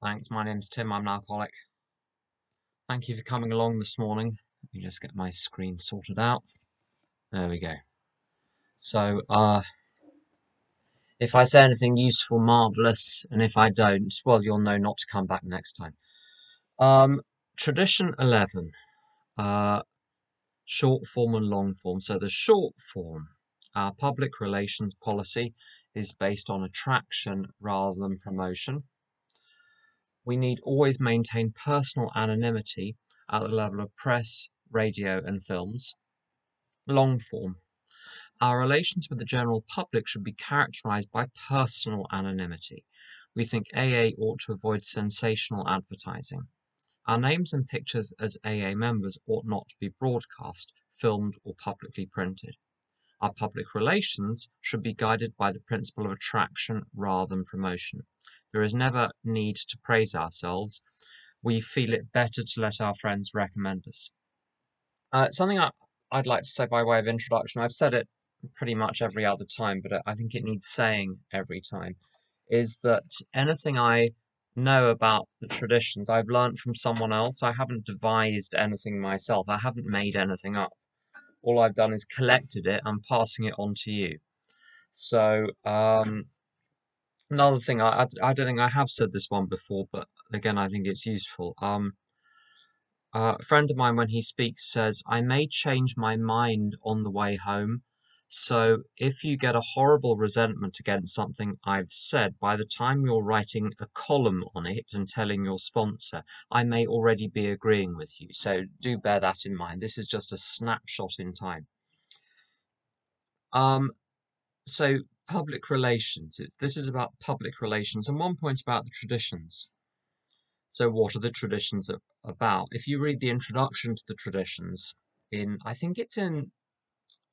Thanks. 0.00 0.30
My 0.30 0.44
name's 0.44 0.68
Tim. 0.68 0.92
I'm 0.92 1.02
an 1.02 1.08
alcoholic. 1.08 1.52
Thank 2.88 3.08
you 3.08 3.16
for 3.16 3.22
coming 3.22 3.50
along 3.50 3.80
this 3.80 3.98
morning. 3.98 4.28
Let 4.62 4.72
me 4.72 4.80
just 4.80 5.00
get 5.00 5.12
my 5.16 5.30
screen 5.30 5.76
sorted 5.76 6.20
out. 6.20 6.44
There 7.32 7.48
we 7.48 7.58
go. 7.58 7.74
So, 8.76 9.22
uh, 9.28 9.62
if 11.18 11.34
I 11.34 11.42
say 11.42 11.62
anything 11.62 11.96
useful, 11.96 12.38
marvelous, 12.38 13.26
and 13.32 13.42
if 13.42 13.56
I 13.56 13.70
don't, 13.70 14.14
well, 14.24 14.40
you'll 14.40 14.60
know 14.60 14.76
not 14.76 14.98
to 14.98 15.06
come 15.10 15.26
back 15.26 15.42
next 15.42 15.72
time. 15.72 15.96
Um, 16.78 17.20
tradition 17.56 18.14
11. 18.20 18.70
Uh, 19.36 19.82
short 20.64 21.08
form 21.08 21.34
and 21.34 21.46
long 21.46 21.74
form. 21.74 22.00
So 22.00 22.20
the 22.20 22.28
short 22.28 22.74
form, 22.78 23.26
our 23.74 23.92
public 23.92 24.38
relations 24.40 24.94
policy 24.94 25.54
is 25.96 26.12
based 26.12 26.50
on 26.50 26.62
attraction 26.62 27.46
rather 27.60 27.98
than 27.98 28.20
promotion. 28.20 28.84
We 30.28 30.36
need 30.36 30.60
always 30.60 31.00
maintain 31.00 31.52
personal 31.52 32.12
anonymity 32.14 32.98
at 33.30 33.38
the 33.38 33.48
level 33.48 33.80
of 33.80 33.96
press, 33.96 34.50
radio, 34.70 35.24
and 35.24 35.42
films. 35.42 35.94
Long 36.86 37.18
form. 37.18 37.62
Our 38.38 38.58
relations 38.58 39.08
with 39.08 39.20
the 39.20 39.24
general 39.24 39.62
public 39.62 40.06
should 40.06 40.24
be 40.24 40.34
characterized 40.34 41.10
by 41.10 41.30
personal 41.48 42.06
anonymity. 42.12 42.84
We 43.34 43.46
think 43.46 43.68
AA 43.72 44.10
ought 44.18 44.40
to 44.40 44.52
avoid 44.52 44.84
sensational 44.84 45.66
advertising. 45.66 46.48
Our 47.06 47.16
names 47.16 47.54
and 47.54 47.66
pictures 47.66 48.12
as 48.18 48.36
AA 48.44 48.74
members 48.74 49.16
ought 49.26 49.46
not 49.46 49.66
to 49.70 49.76
be 49.80 49.88
broadcast, 49.88 50.70
filmed, 50.92 51.38
or 51.42 51.54
publicly 51.54 52.04
printed. 52.04 52.58
Our 53.20 53.32
public 53.32 53.74
relations 53.74 54.48
should 54.60 54.82
be 54.82 54.94
guided 54.94 55.36
by 55.36 55.52
the 55.52 55.60
principle 55.60 56.06
of 56.06 56.12
attraction 56.12 56.84
rather 56.94 57.34
than 57.34 57.44
promotion. 57.44 58.06
There 58.52 58.62
is 58.62 58.72
never 58.72 59.10
need 59.24 59.56
to 59.56 59.78
praise 59.82 60.14
ourselves. 60.14 60.82
We 61.42 61.60
feel 61.60 61.92
it 61.94 62.12
better 62.12 62.42
to 62.42 62.60
let 62.60 62.80
our 62.80 62.94
friends 62.94 63.32
recommend 63.34 63.86
us. 63.88 64.10
Uh, 65.12 65.30
something 65.30 65.58
I, 65.58 65.70
I'd 66.12 66.26
like 66.26 66.42
to 66.42 66.48
say 66.48 66.66
by 66.66 66.82
way 66.82 66.98
of 66.98 67.08
introduction, 67.08 67.60
I've 67.60 67.72
said 67.72 67.94
it 67.94 68.08
pretty 68.54 68.74
much 68.74 69.02
every 69.02 69.24
other 69.24 69.44
time, 69.44 69.80
but 69.82 70.02
I 70.06 70.14
think 70.14 70.34
it 70.34 70.44
needs 70.44 70.66
saying 70.68 71.18
every 71.32 71.60
time, 71.60 71.96
is 72.48 72.78
that 72.84 73.04
anything 73.34 73.78
I 73.78 74.10
know 74.58 74.90
about 74.90 75.28
the 75.40 75.46
traditions 75.46 76.08
I've 76.08 76.28
learned 76.28 76.58
from 76.58 76.74
someone 76.74 77.12
else. 77.12 77.42
I 77.42 77.52
haven't 77.52 77.84
devised 77.84 78.54
anything 78.54 79.00
myself. 79.00 79.48
I 79.48 79.58
haven't 79.58 79.86
made 79.86 80.16
anything 80.16 80.56
up. 80.56 80.72
All 81.42 81.60
I've 81.60 81.74
done 81.74 81.92
is 81.92 82.04
collected 82.04 82.66
it 82.66 82.82
and 82.84 83.02
passing 83.02 83.46
it 83.46 83.54
on 83.58 83.74
to 83.84 83.90
you. 83.90 84.18
So, 84.90 85.46
um, 85.64 86.26
another 87.30 87.58
thing, 87.58 87.80
I, 87.80 88.06
I, 88.22 88.32
don't 88.32 88.46
think 88.46 88.60
I 88.60 88.68
have 88.68 88.90
said 88.90 89.12
this 89.12 89.30
one 89.30 89.46
before, 89.46 89.86
but 89.92 90.08
again, 90.32 90.58
I 90.58 90.68
think 90.68 90.86
it's 90.86 91.06
useful. 91.06 91.54
Um, 91.60 91.92
uh, 93.14 93.36
a 93.38 93.44
friend 93.44 93.70
of 93.70 93.76
mine, 93.76 93.96
when 93.96 94.08
he 94.08 94.20
speaks, 94.20 94.70
says, 94.70 95.02
I 95.06 95.20
may 95.20 95.46
change 95.46 95.96
my 95.96 96.16
mind 96.16 96.76
on 96.82 97.02
the 97.02 97.10
way 97.10 97.36
home, 97.36 97.82
so 98.30 98.82
if 98.98 99.24
you 99.24 99.38
get 99.38 99.56
a 99.56 99.62
horrible 99.62 100.14
resentment 100.14 100.80
against 100.80 101.14
something 101.14 101.58
I've 101.64 101.90
said, 101.90 102.38
by 102.38 102.56
the 102.56 102.66
time 102.66 103.06
you're 103.06 103.22
writing 103.22 103.72
a 103.80 103.86
column 103.94 104.44
on 104.54 104.66
it 104.66 104.90
and 104.92 105.08
telling 105.08 105.46
your 105.46 105.58
sponsor, 105.58 106.22
I 106.50 106.64
may 106.64 106.86
already 106.86 107.28
be 107.28 107.46
agreeing 107.46 107.96
with 107.96 108.20
you. 108.20 108.28
So 108.32 108.64
do 108.80 108.98
bear 108.98 109.20
that 109.20 109.46
in 109.46 109.56
mind. 109.56 109.80
This 109.80 109.96
is 109.96 110.06
just 110.06 110.34
a 110.34 110.36
snapshot 110.36 111.14
in 111.18 111.32
time. 111.32 111.66
Um, 113.54 113.92
so 114.66 114.98
public 115.26 115.70
relations. 115.70 116.38
It's, 116.38 116.56
this 116.56 116.76
is 116.76 116.86
about 116.86 117.18
public 117.20 117.62
relations 117.62 118.10
and 118.10 118.18
one 118.18 118.36
point 118.36 118.60
about 118.60 118.84
the 118.84 118.90
traditions. 118.90 119.70
So 120.68 120.90
what 120.90 121.16
are 121.16 121.20
the 121.20 121.30
traditions 121.30 121.90
about? 122.24 122.68
If 122.72 122.88
you 122.88 123.00
read 123.00 123.20
the 123.20 123.30
introduction 123.30 123.94
to 123.94 124.04
the 124.06 124.14
traditions 124.14 124.94
in, 125.32 125.58
I 125.64 125.72
think 125.72 125.96
it's 125.96 126.18
in 126.18 126.52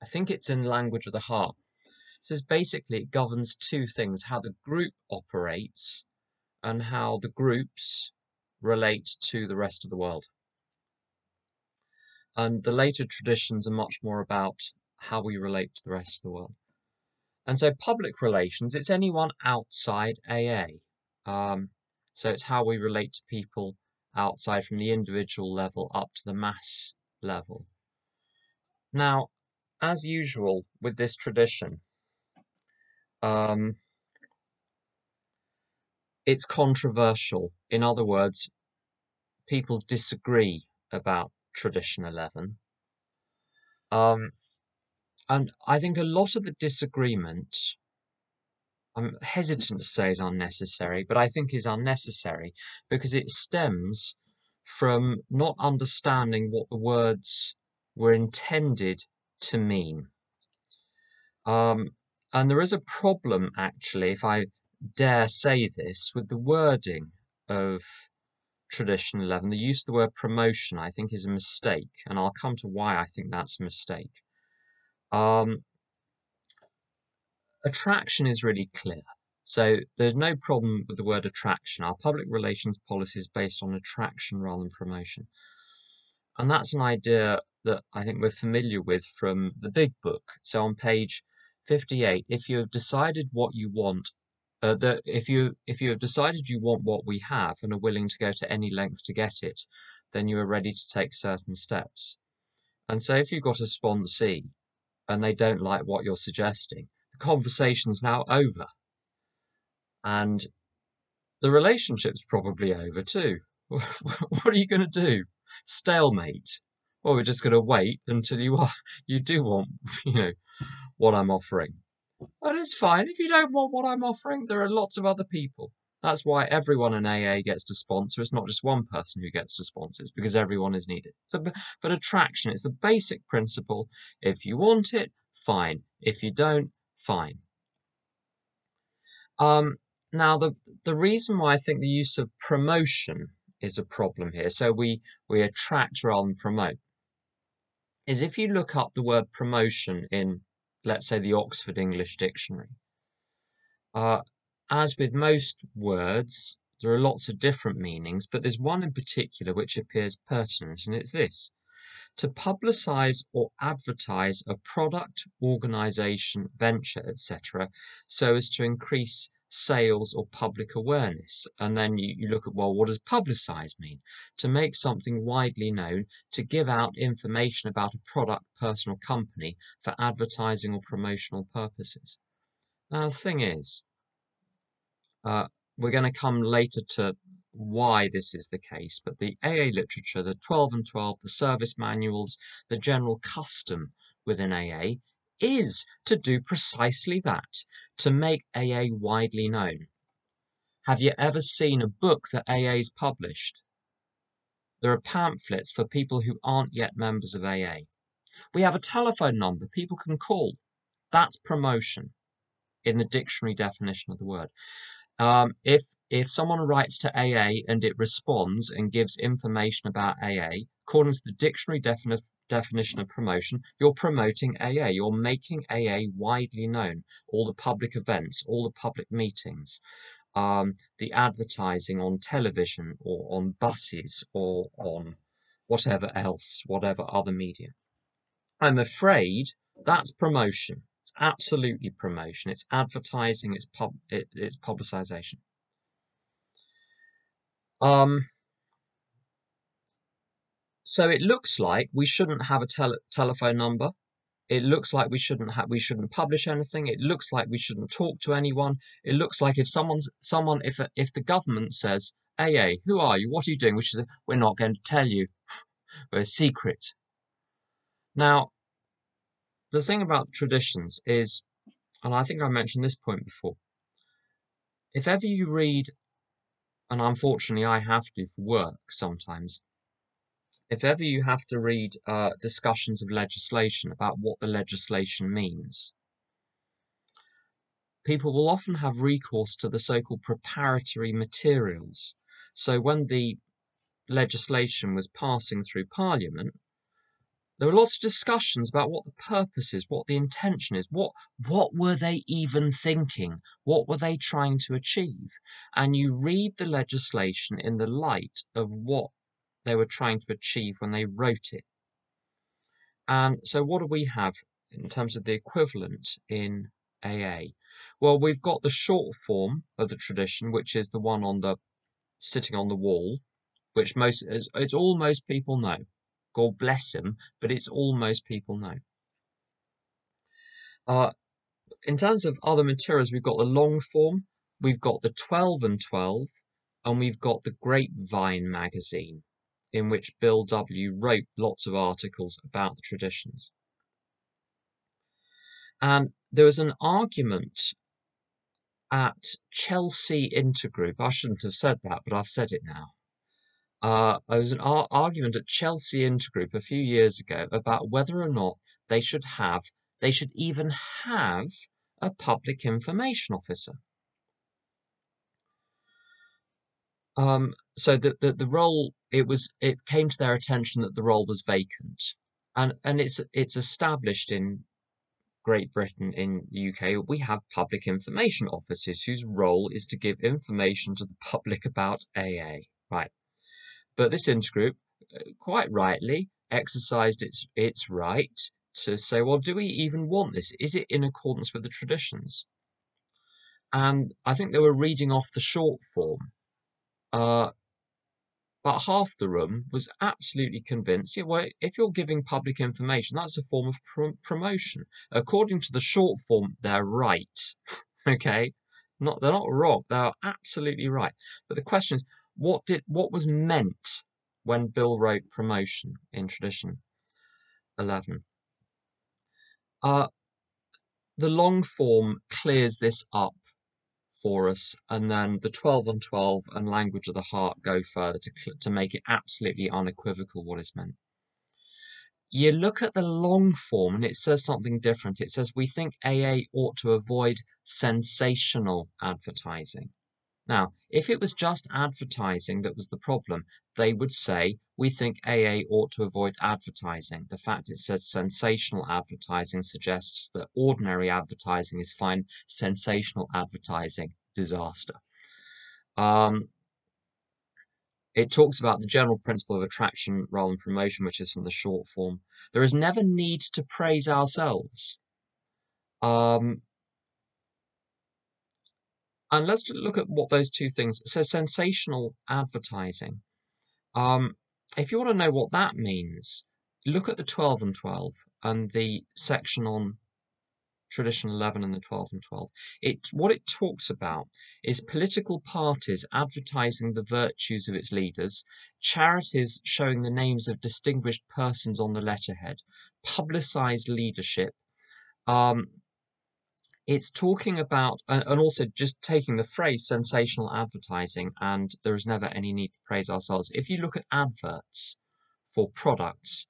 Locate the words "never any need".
502.05-502.69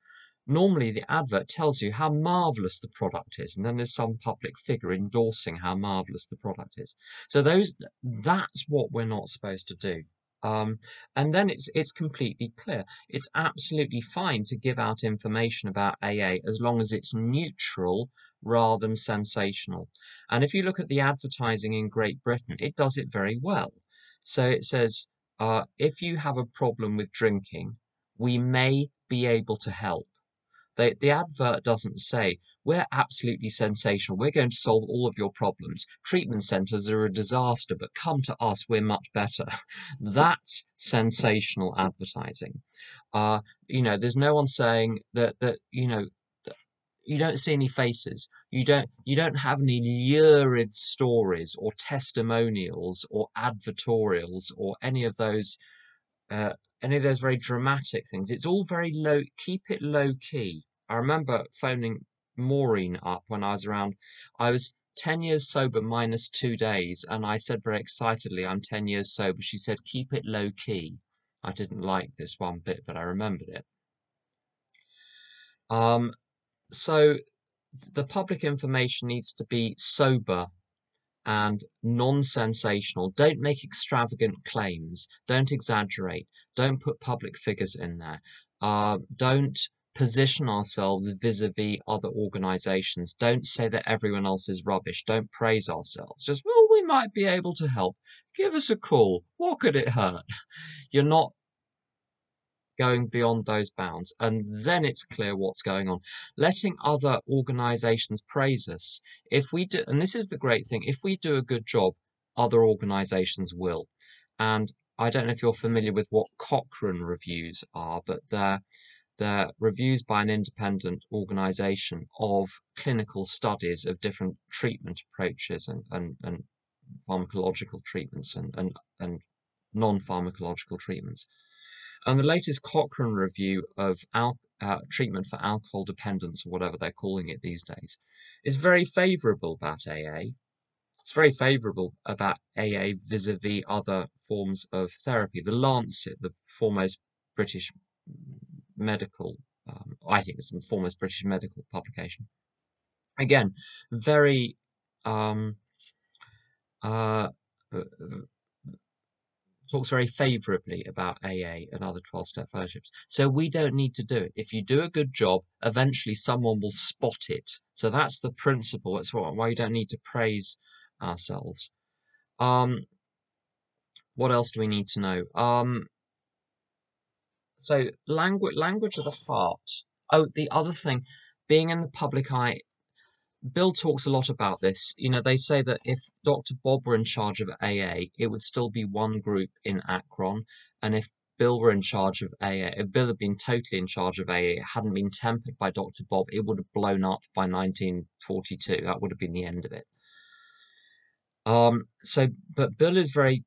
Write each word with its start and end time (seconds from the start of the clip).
normally 0.47 0.91
the 0.91 1.09
advert 1.11 1.47
tells 1.47 1.81
you 1.81 1.91
how 1.91 2.09
marvelous 2.09 2.79
the 2.79 2.87
product 2.89 3.39
is 3.39 3.57
and 3.57 3.65
then 3.65 3.77
there's 3.77 3.95
some 3.95 4.17
public 4.17 4.59
figure 4.59 4.93
endorsing 4.93 5.55
how 5.55 5.75
marvelous 5.75 6.27
the 6.27 6.37
product 6.37 6.73
is. 6.77 6.95
So 7.27 7.41
those 7.41 7.73
that's 8.03 8.65
what 8.67 8.91
we're 8.91 9.05
not 9.05 9.27
supposed 9.27 9.69
to 9.69 9.75
do. 9.75 10.03
Um, 10.43 10.77
and 11.15 11.33
then 11.33 11.49
it's 11.49 11.69
it's 11.73 11.91
completely 11.91 12.53
clear. 12.55 12.85
It's 13.09 13.29
absolutely 13.33 14.01
fine 14.01 14.43
to 14.45 14.57
give 14.57 14.77
out 14.77 15.03
information 15.03 15.69
about 15.69 15.97
aa 16.03 16.37
as 16.45 16.59
long 16.61 16.79
as 16.79 16.91
it's 16.91 17.15
neutral 17.15 18.09
rather 18.45 18.87
than 18.87 18.95
sensational 18.95 19.89
and 20.29 20.43
if 20.43 20.53
you 20.53 20.63
look 20.63 20.79
at 20.79 20.87
the 20.87 21.01
advertising 21.01 21.73
in 21.73 21.89
great 21.89 22.21
britain 22.23 22.55
it 22.59 22.75
does 22.75 22.97
it 22.97 23.11
very 23.11 23.37
well 23.41 23.73
so 24.21 24.47
it 24.47 24.63
says 24.63 25.07
uh, 25.39 25.65
if 25.77 26.01
you 26.01 26.15
have 26.15 26.37
a 26.37 26.45
problem 26.45 26.95
with 26.95 27.11
drinking 27.11 27.75
we 28.17 28.37
may 28.37 28.87
be 29.09 29.25
able 29.25 29.57
to 29.57 29.71
help 29.71 30.07
the 30.75 31.11
advert 31.11 31.63
doesn't 31.63 31.99
say, 31.99 32.39
we're 32.65 32.85
absolutely 32.91 33.47
sensational. 33.47 34.17
We're 34.17 34.31
going 34.31 34.49
to 34.49 34.55
solve 34.55 34.83
all 34.89 35.07
of 35.07 35.17
your 35.17 35.31
problems. 35.31 35.87
Treatment 36.03 36.43
centres 36.43 36.89
are 36.89 37.05
a 37.05 37.13
disaster, 37.13 37.75
but 37.75 37.93
come 37.93 38.21
to 38.23 38.35
us, 38.41 38.67
we're 38.67 38.81
much 38.81 39.13
better. 39.13 39.45
That's 40.01 40.65
sensational 40.75 41.73
advertising. 41.77 42.61
Uh, 43.13 43.41
you 43.67 43.83
know, 43.83 43.95
there's 43.97 44.17
no 44.17 44.35
one 44.35 44.47
saying 44.47 44.99
that, 45.13 45.39
that 45.39 45.59
you 45.71 45.87
know, 45.87 46.09
you 47.05 47.17
don't 47.19 47.37
see 47.37 47.53
any 47.53 47.67
faces. 47.67 48.29
You 48.51 48.65
don't 48.65 48.89
you 49.03 49.15
don't 49.15 49.37
have 49.37 49.61
any 49.61 49.81
lurid 50.11 50.73
stories 50.73 51.55
or 51.57 51.71
testimonials 51.77 53.05
or 53.09 53.29
advertorials 53.37 54.51
or 54.57 54.75
any 54.81 55.05
of 55.05 55.15
those 55.15 55.57
uh, 56.29 56.53
any 56.81 56.97
of 56.97 57.03
those 57.03 57.19
very 57.19 57.37
dramatic 57.37 58.05
things. 58.09 58.31
It's 58.31 58.45
all 58.45 58.63
very 58.63 58.91
low, 58.93 59.21
keep 59.37 59.63
it 59.69 59.81
low 59.81 60.13
key. 60.19 60.63
I 60.89 60.95
remember 60.95 61.45
phoning 61.51 62.05
Maureen 62.37 62.99
up 63.01 63.23
when 63.27 63.43
I 63.43 63.53
was 63.53 63.65
around, 63.65 63.95
I 64.39 64.51
was 64.51 64.73
10 64.97 65.23
years 65.23 65.49
sober 65.49 65.81
minus 65.81 66.29
two 66.29 66.57
days, 66.57 67.05
and 67.07 67.25
I 67.25 67.37
said 67.37 67.63
very 67.63 67.79
excitedly, 67.79 68.45
I'm 68.45 68.61
10 68.61 68.87
years 68.87 69.13
sober. 69.13 69.41
She 69.41 69.57
said, 69.57 69.83
keep 69.83 70.13
it 70.13 70.25
low 70.25 70.51
key. 70.51 70.97
I 71.43 71.51
didn't 71.51 71.81
like 71.81 72.11
this 72.17 72.39
one 72.39 72.59
bit, 72.59 72.83
but 72.85 72.97
I 72.97 73.01
remembered 73.01 73.49
it. 73.49 73.65
Um, 75.69 76.13
so 76.71 77.17
the 77.93 78.05
public 78.05 78.43
information 78.43 79.07
needs 79.07 79.33
to 79.33 79.45
be 79.45 79.75
sober 79.77 80.47
and 81.25 81.63
non-sensational. 81.81 83.11
Don't 83.11 83.39
make 83.39 83.63
extravagant 83.63 84.35
claims. 84.45 85.07
Don't 85.27 85.51
exaggerate. 85.51 86.27
Don't 86.55 86.81
put 86.81 86.99
public 86.99 87.37
figures 87.37 87.75
in 87.75 87.97
there. 87.97 88.21
Uh, 88.61 88.99
don't 89.15 89.57
position 89.95 90.49
ourselves 90.49 91.09
vis-a-vis 91.21 91.77
other 91.87 92.09
organizations. 92.09 93.15
Don't 93.15 93.43
say 93.43 93.69
that 93.69 93.89
everyone 93.89 94.25
else 94.25 94.49
is 94.49 94.65
rubbish. 94.65 95.03
Don't 95.05 95.31
praise 95.31 95.69
ourselves. 95.69 96.25
Just, 96.25 96.43
well, 96.45 96.67
we 96.69 96.83
might 96.83 97.13
be 97.13 97.25
able 97.25 97.53
to 97.55 97.67
help. 97.67 97.95
Give 98.35 98.53
us 98.53 98.69
a 98.69 98.75
call. 98.75 99.23
What 99.37 99.59
could 99.59 99.75
it 99.75 99.89
hurt? 99.89 100.25
You're 100.91 101.03
not 101.03 101.31
going 102.77 103.07
beyond 103.07 103.45
those 103.45 103.71
bounds. 103.71 104.13
And 104.19 104.45
then 104.63 104.85
it's 104.85 105.05
clear 105.05 105.35
what's 105.35 105.61
going 105.61 105.89
on. 105.89 105.99
Letting 106.37 106.75
other 106.83 107.19
organizations 107.27 108.21
praise 108.27 108.67
us. 108.69 109.01
If 109.31 109.51
we 109.53 109.65
do, 109.65 109.83
and 109.87 110.01
this 110.01 110.15
is 110.15 110.27
the 110.27 110.37
great 110.37 110.67
thing, 110.67 110.83
if 110.85 110.99
we 111.03 111.17
do 111.17 111.35
a 111.35 111.41
good 111.41 111.65
job, 111.65 111.93
other 112.37 112.63
organizations 112.63 113.53
will. 113.55 113.87
And 114.39 114.71
I 114.97 115.09
don't 115.09 115.27
know 115.27 115.33
if 115.33 115.41
you're 115.41 115.53
familiar 115.53 115.93
with 115.93 116.07
what 116.09 116.27
Cochrane 116.37 117.01
reviews 117.01 117.63
are, 117.73 118.01
but 118.05 118.21
they're, 118.29 118.61
they're 119.17 119.51
reviews 119.59 120.03
by 120.03 120.21
an 120.21 120.29
independent 120.29 121.03
organization 121.11 122.07
of 122.19 122.49
clinical 122.77 123.25
studies 123.25 123.85
of 123.85 123.99
different 123.99 124.37
treatment 124.51 125.01
approaches 125.09 125.67
and, 125.67 125.83
and, 125.91 126.15
and 126.23 126.43
pharmacological 127.09 127.83
treatments 127.83 128.35
and, 128.35 128.53
and, 128.57 128.75
and 128.99 129.21
non-pharmacological 129.73 130.79
treatments. 130.79 131.27
And 132.05 132.19
the 132.19 132.23
latest 132.27 132.61
Cochrane 132.61 133.13
review 133.13 133.65
of 133.77 133.99
al- 134.13 134.39
uh, 134.61 134.79
treatment 134.91 135.27
for 135.27 135.37
alcohol 135.41 135.85
dependence, 135.85 136.45
or 136.45 136.51
whatever 136.51 136.77
they're 136.77 136.91
calling 136.91 137.29
it 137.29 137.41
these 137.41 137.63
days, 137.63 137.97
is 138.43 138.55
very 138.55 138.85
favourable 138.85 139.53
about 139.53 139.87
AA. 139.87 140.31
It's 141.01 141.13
very 141.13 141.31
favourable 141.31 141.93
about 142.05 142.37
AA 142.57 142.93
vis-a-vis 143.07 143.63
other 143.67 144.07
forms 144.27 144.67
of 144.71 144.91
therapy. 145.03 145.41
The 145.41 145.51
Lancet, 145.51 146.17
the 146.21 146.33
foremost 146.47 146.99
British 147.35 147.71
medical, 148.77 149.37
um, 149.67 149.97
I 150.07 150.21
think 150.21 150.37
it's 150.37 150.51
the 150.51 150.61
foremost 150.61 150.99
British 150.99 151.23
medical 151.25 151.63
publication. 151.71 152.27
Again, 153.19 153.55
very 153.91 154.57
um, 155.05 155.55
uh, 156.81 157.29
talks 159.71 159.89
very 159.89 160.07
favorably 160.07 160.83
about 160.85 161.17
AA 161.23 161.65
and 161.71 161.81
other 161.81 161.99
12 161.99 162.27
step 162.27 162.49
fellowships. 162.51 162.91
So 163.07 163.27
we 163.27 163.49
don't 163.49 163.75
need 163.75 163.93
to 163.95 164.03
do 164.03 164.17
it. 164.17 164.33
If 164.35 164.53
you 164.53 164.63
do 164.63 164.81
a 164.81 164.89
good 164.89 165.11
job, 165.11 165.43
eventually 165.63 166.15
someone 166.15 166.59
will 166.59 166.71
spot 166.71 167.29
it. 167.29 167.49
So 167.73 167.89
that's 167.89 168.19
the 168.19 168.31
principle. 168.31 168.95
That's 168.95 169.13
why 169.13 169.47
you 169.47 169.55
don't 169.55 169.71
need 169.71 169.89
to 169.89 169.99
praise 170.03 170.57
ourselves. 171.01 171.71
Um, 172.39 172.85
what 174.15 174.31
else 174.31 174.51
do 174.51 174.59
we 174.59 174.67
need 174.67 174.87
to 174.87 175.01
know? 175.01 175.23
Um, 175.35 175.87
so 177.57 177.85
language, 178.07 178.55
language 178.55 178.97
of 178.97 179.05
the 179.05 179.17
heart. 179.27 179.69
Oh, 180.11 180.27
the 180.35 180.49
other 180.51 180.73
thing, 180.73 181.05
being 181.47 181.69
in 181.69 181.81
the 181.81 181.89
public 181.89 182.31
eye 182.31 182.61
Bill 183.53 183.73
talks 183.73 184.07
a 184.07 184.11
lot 184.11 184.29
about 184.29 184.59
this. 184.59 184.95
You 184.97 185.11
know, 185.11 185.21
they 185.21 185.37
say 185.37 185.61
that 185.61 185.79
if 185.83 185.99
Dr. 186.23 186.55
Bob 186.63 186.87
were 186.87 186.95
in 186.95 187.03
charge 187.03 187.41
of 187.41 187.49
AA, 187.61 188.09
it 188.17 188.27
would 188.27 188.41
still 188.41 188.71
be 188.71 188.85
one 188.85 189.19
group 189.19 189.51
in 189.63 189.83
Akron. 189.87 190.45
And 190.81 190.95
if 190.95 191.11
Bill 191.37 191.59
were 191.59 191.69
in 191.69 191.81
charge 191.81 192.23
of 192.23 192.33
AA, 192.41 192.73
if 192.77 192.91
Bill 192.91 193.07
had 193.07 193.19
been 193.19 193.35
totally 193.35 193.77
in 193.77 193.85
charge 193.85 194.19
of 194.19 194.29
AA, 194.29 194.57
it 194.57 194.63
hadn't 194.63 194.95
been 194.95 195.11
tempered 195.11 195.57
by 195.59 195.69
Dr. 195.69 196.05
Bob, 196.09 196.27
it 196.31 196.43
would 196.43 196.57
have 196.57 196.73
blown 196.73 197.03
up 197.03 197.21
by 197.35 197.43
1942. 197.47 198.81
That 198.83 199.01
would 199.01 199.11
have 199.11 199.19
been 199.19 199.33
the 199.33 199.45
end 199.45 199.65
of 199.65 199.73
it. 199.73 199.85
Um, 201.45 201.87
so, 201.99 202.27
but 202.51 202.77
Bill 202.77 202.97
is 202.97 203.11
very 203.11 203.43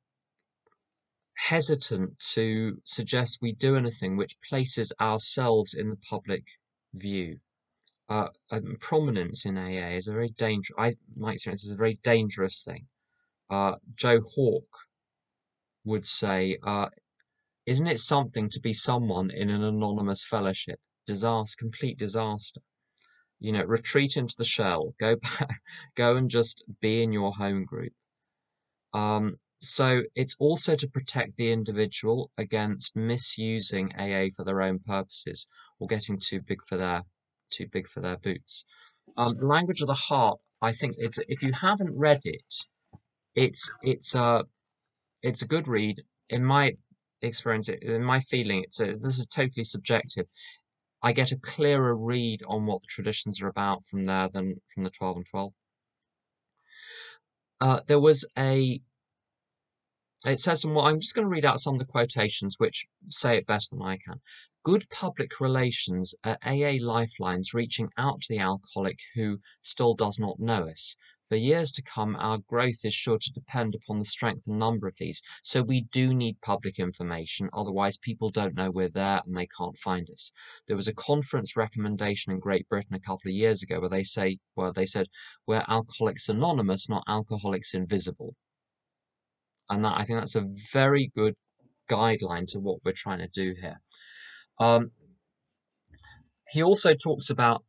hesitant 1.35 2.19
to 2.35 2.81
suggest 2.85 3.39
we 3.41 3.53
do 3.53 3.75
anything 3.75 4.17
which 4.17 4.39
places 4.49 4.93
ourselves 5.01 5.75
in 5.75 5.91
the 5.91 5.97
public 5.97 6.45
view 6.95 7.39
uh, 8.09 8.29
um, 8.51 8.77
prominence 8.81 9.45
in 9.45 9.59
AA 9.59 9.97
is 9.97 10.09
a 10.09 10.13
very 10.13 10.31
dangerous. 10.31 10.77
I 10.79 10.95
my 11.17 11.33
experience 11.33 11.65
is 11.65 11.73
a 11.73 11.77
very 11.77 11.99
dangerous 12.03 12.65
thing. 12.65 12.87
Uh, 13.51 13.77
Joe 13.95 14.21
Hawke 14.21 14.79
would 15.85 16.07
say, 16.07 16.59
uh, 16.63 16.89
"Isn't 17.67 17.87
it 17.87 17.99
something 17.99 18.49
to 18.51 18.61
be 18.61 18.73
someone 18.73 19.31
in 19.31 19.51
an 19.51 19.63
anonymous 19.63 20.25
fellowship? 20.25 20.81
Disaster, 21.07 21.57
complete 21.59 21.99
disaster. 21.99 22.63
You 23.41 23.53
know, 23.53 23.65
retreat 23.65 24.17
into 24.17 24.37
the 24.39 24.45
shell. 24.45 24.95
Go 25.01 25.17
back, 25.17 25.61
go 25.95 26.17
and 26.17 26.31
just 26.31 26.65
be 26.81 27.03
in 27.03 27.13
your 27.13 27.33
home 27.33 27.67
group." 27.67 27.93
Um, 28.95 29.37
so 29.61 30.03
it's 30.15 30.37
also 30.39 30.77
to 30.77 30.89
protect 30.89 31.37
the 31.37 31.53
individual 31.53 32.31
against 32.39 32.97
misusing 32.97 33.93
AA 33.97 34.29
for 34.35 34.45
their 34.45 34.63
own 34.63 34.79
purposes 34.79 35.47
or 35.79 35.89
getting 35.89 36.19
too 36.19 36.41
big 36.41 36.63
for 36.63 36.79
their 36.79 37.05
too 37.51 37.67
big 37.69 37.89
for 37.89 38.01
their 38.01 38.17
boots. 38.17 38.65
Um, 39.17 39.35
the 39.39 39.47
language 39.47 39.81
of 39.81 39.89
the 39.89 39.95
heart, 39.95 40.39
I 40.61 40.73
think, 40.73 40.97
it's 40.99 41.19
if 41.29 41.43
you 41.43 41.53
haven't 41.53 41.99
read 41.99 42.21
it, 42.25 42.55
it's 43.35 43.71
it's 43.83 44.15
a 44.15 44.45
it's 45.23 45.43
a 45.43 45.49
good 45.49 45.69
read. 45.69 46.01
In 46.29 46.45
my 46.45 46.77
experience 47.23 47.69
in 47.69 48.03
my 48.03 48.21
feeling 48.21 48.63
it's 48.63 48.81
a, 48.81 48.95
this 48.97 49.19
is 49.19 49.27
totally 49.27 49.65
subjective 49.65 50.27
i 51.03 51.13
get 51.13 51.33
a 51.33 51.39
clearer 51.39 51.97
read 51.97 52.43
on 52.47 52.67
what 52.67 52.81
the 52.83 52.89
traditions 52.89 53.43
are 53.43 53.49
about 53.49 53.85
from 53.85 54.05
there 54.05 54.29
than 54.29 54.61
from 54.73 54.85
the 54.85 54.91
12 54.91 55.17
and 55.17 55.27
12 55.27 55.53
uh, 57.61 57.81
there 57.87 57.99
was 57.99 58.25
a 58.39 58.81
it 60.27 60.39
says 60.39 60.63
some 60.63 60.77
i'm 60.79 60.99
just 60.99 61.15
going 61.15 61.25
to 61.25 61.31
read 61.31 61.45
out 61.45 61.61
some 61.61 61.75
of 61.75 61.79
the 61.79 61.93
quotations 61.93 62.59
which 62.59 62.87
say 63.07 63.37
it 63.37 63.47
better 63.47 63.67
than 63.71 63.83
i 63.83 63.97
can 63.97 64.21
good 64.65 64.89
public 64.91 65.41
relations 65.41 66.15
are 66.25 66.39
aa 66.45 66.77
lifelines 66.81 67.55
reaching 67.55 67.89
out 67.97 68.21
to 68.21 68.35
the 68.35 68.41
alcoholic 68.41 68.99
who 69.15 69.39
still 69.61 69.95
does 69.95 70.19
not 70.19 70.41
know 70.41 70.67
us 70.67 70.97
for 71.29 71.37
years 71.37 71.73
to 71.73 71.83
come, 71.83 72.17
our 72.17 72.39
growth 72.39 72.87
is 72.87 72.95
sure 72.95 73.19
to 73.19 73.33
depend 73.35 73.75
upon 73.75 73.99
the 73.99 74.05
strength 74.07 74.47
and 74.47 74.59
number 74.59 74.89
of 74.89 74.97
these, 74.97 75.23
so 75.43 75.61
we 75.61 75.83
do 75.83 76.15
need 76.15 76.41
public 76.41 76.79
information, 76.79 77.51
otherwise 77.53 77.99
people 77.99 78.31
don't 78.31 78.55
know 78.55 78.71
we're 78.71 78.89
there 78.89 79.21
and 79.27 79.37
they 79.37 79.47
can't 79.47 79.77
find 79.77 80.09
us. 80.09 80.33
There 80.67 80.77
was 80.77 80.89
a 80.89 80.95
conference 80.95 81.55
recommendation 81.55 82.33
in 82.33 82.39
Great 82.39 82.67
Britain 82.71 82.95
a 82.95 83.01
couple 83.01 83.29
of 83.29 83.35
years 83.35 83.63
ago 83.63 83.79
where 83.79 83.91
they 83.91 84.05
say, 84.05 84.39
well, 84.57 84.73
they 84.73 84.87
said, 84.87 85.09
we're 85.47 85.67
Alcoholics 85.69 86.31
Anonymous, 86.31 86.89
not 86.89 87.05
Alcoholics 87.07 87.75
Invisible. 87.75 88.35
And 89.71 89.85
that, 89.85 89.95
I 89.97 90.05
think 90.05 90.21
that's 90.21 90.37
a 90.37 90.49
very 90.73 91.11
good 91.15 91.35
guideline 91.91 92.47
to 92.53 92.61
what 92.61 92.79
we're 92.85 92.93
trying 92.93 93.19
to 93.19 93.29
do 93.29 93.55
here. 93.61 93.81
Um, 94.59 94.91
he 96.51 96.63
also 96.63 96.95
talks 96.95 97.31
about 97.31 97.65